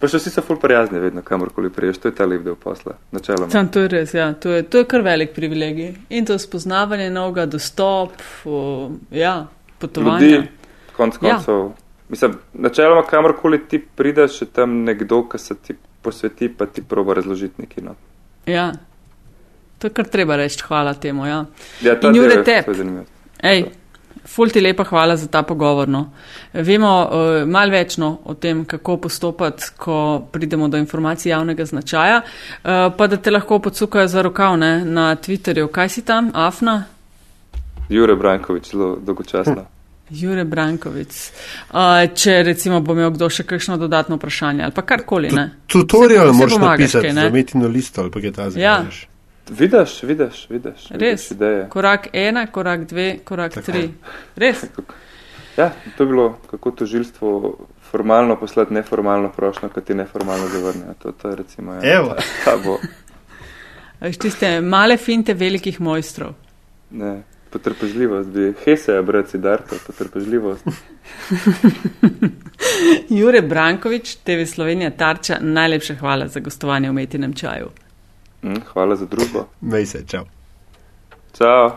Pa 0.00 0.08
še 0.08 0.20
vsi 0.20 0.32
so 0.32 0.44
ful 0.44 0.58
prijazni 0.60 1.00
vedno, 1.00 1.22
kamorkoli 1.24 1.70
priješ. 1.72 2.02
To 2.02 2.10
je 2.10 2.16
ta 2.16 2.26
lep 2.28 2.44
del 2.44 2.56
posla. 2.60 2.96
Načeloma. 3.12 3.50
Sam 3.52 3.70
to 3.72 3.84
je 3.84 3.92
res, 3.92 4.14
ja. 4.14 4.30
To 4.40 4.52
je, 4.52 4.62
to 4.62 4.82
je 4.82 4.88
kar 4.90 5.04
velik 5.06 5.34
privilegij. 5.36 5.94
In 6.16 6.28
to 6.28 6.38
spoznavanje 6.38 7.08
novega, 7.10 7.46
dostop, 7.50 8.16
o, 8.44 8.90
ja, 9.10 9.46
potovanje. 9.78 10.26
Ljudi, 10.26 10.48
konc 10.96 11.20
ja. 11.20 11.36
koncev. 11.36 11.60
Ja. 11.64 11.86
Mislim, 12.08 12.36
načeloma, 12.54 13.02
kamorkoli 13.06 13.64
ti 13.68 13.80
prideš, 13.96 14.42
je 14.42 14.46
tam 14.46 14.82
nekdo, 14.86 15.24
ki 15.28 15.38
se 15.42 15.56
ti 15.58 15.74
posveti, 16.02 16.48
pa 16.48 16.66
ti 16.66 16.82
proba 16.82 17.16
razložiti 17.18 17.62
nekaj. 17.62 17.84
No. 17.84 17.96
Ja, 18.46 18.70
To 19.78 19.86
je 19.86 19.92
kar 19.92 20.08
treba 20.08 20.36
reči, 20.36 20.62
hvala 20.68 20.94
temu. 20.94 21.26
Ja, 21.26 21.44
ja 21.80 21.98
in 22.02 22.16
Jure 22.16 22.44
Tep. 22.44 22.70
Ej, 23.42 23.64
ful 24.24 24.50
ti 24.50 24.60
lepa 24.60 24.84
hvala 24.84 25.16
za 25.16 25.28
ta 25.28 25.42
pogovor. 25.42 25.88
No. 25.88 26.10
Vemo 26.52 26.92
uh, 27.04 27.48
mal 27.48 27.70
večno 27.70 28.18
o 28.24 28.34
tem, 28.34 28.64
kako 28.64 28.96
postopati, 28.96 29.70
ko 29.76 30.26
pridemo 30.32 30.68
do 30.68 30.76
informacij 30.76 31.30
javnega 31.30 31.64
značaja, 31.64 32.22
uh, 32.22 32.70
pa 32.96 33.06
da 33.06 33.16
te 33.16 33.30
lahko 33.30 33.58
podsukajo 33.58 34.08
za 34.08 34.22
rokav 34.22 34.58
ne, 34.58 34.84
na 34.84 35.16
Twitterju. 35.16 35.68
Kaj 35.68 35.88
si 35.88 36.04
tam, 36.04 36.30
Afna? 36.34 36.84
Jure 37.88 38.16
Brankovič, 38.16 38.70
zelo 38.70 38.96
dolgočasno. 39.00 39.66
Jure 40.10 40.44
Brankovic. 40.44 41.32
Uh, 41.70 42.06
če 42.14 42.42
recimo 42.46 42.80
bo 42.80 42.94
imel 42.94 43.10
kdo 43.10 43.28
še 43.30 43.42
kakšno 43.42 43.76
dodatno 43.76 44.16
vprašanje 44.16 44.62
ali 44.62 44.74
pa 44.74 44.84
karkoli. 44.86 45.32
Tutorial 45.66 46.32
moraš 46.32 46.56
napisati, 46.62 47.12
za 47.12 47.28
metino 47.30 47.68
listo 47.68 48.00
ali 48.00 48.10
pa 48.14 48.22
kaj 48.22 48.32
ta 48.32 48.50
zgodiš. 48.50 49.02
Ja. 49.02 49.15
Vidiš, 49.50 50.02
vidiš, 50.02 50.46
vidiš. 50.50 50.88
Res. 50.90 51.30
Vidiš 51.30 51.70
korak 51.70 52.08
ena, 52.12 52.46
korak 52.46 52.84
dve, 52.84 53.18
korak 53.24 53.54
Tako. 53.54 53.72
tri. 53.72 53.90
Res. 54.36 54.64
Ja, 55.56 55.70
to 55.96 56.02
je 56.02 56.06
bilo, 56.06 56.38
kako 56.50 56.70
to 56.70 56.86
žilstvo 56.86 57.58
formalno 57.90 58.36
poslati 58.36 58.74
neformalno 58.74 59.32
prošnjo, 59.32 59.68
kot 59.68 59.84
ti 59.84 59.94
neformalno 59.94 60.48
zavrne. 60.48 60.94
To, 60.98 61.12
to 61.12 61.28
je 61.28 61.36
recimo. 61.36 61.74
Ja, 61.74 61.94
Evo. 61.96 62.14
Ta 62.44 62.56
bo. 62.64 62.78
Veš, 64.00 64.18
tiste 64.18 64.60
male 64.60 64.96
finte 64.96 65.34
velikih 65.34 65.80
mojstrov. 65.80 66.34
Ne, 66.90 67.22
potrpežljivost 67.50 68.28
bi. 68.28 68.52
Hese 68.64 68.92
je 68.92 69.02
brati 69.02 69.38
darto, 69.38 69.76
potrpežljivost. 69.86 70.64
Jure 73.18 73.42
Brankovič, 73.42 74.16
TV 74.16 74.44
Slovenija 74.44 74.90
Tarča, 74.90 75.38
najlepša 75.40 75.94
hvala 75.94 76.28
za 76.28 76.40
gostovanje 76.40 76.90
v 76.90 76.92
Metinem 76.92 77.32
čaju. 77.32 77.70
Hvala 78.72 78.96
za 78.96 79.06
družbo. 79.06 79.46
Mej 79.60 79.86
se, 79.86 80.04
čau. 80.06 80.24
Čau. 81.38 81.70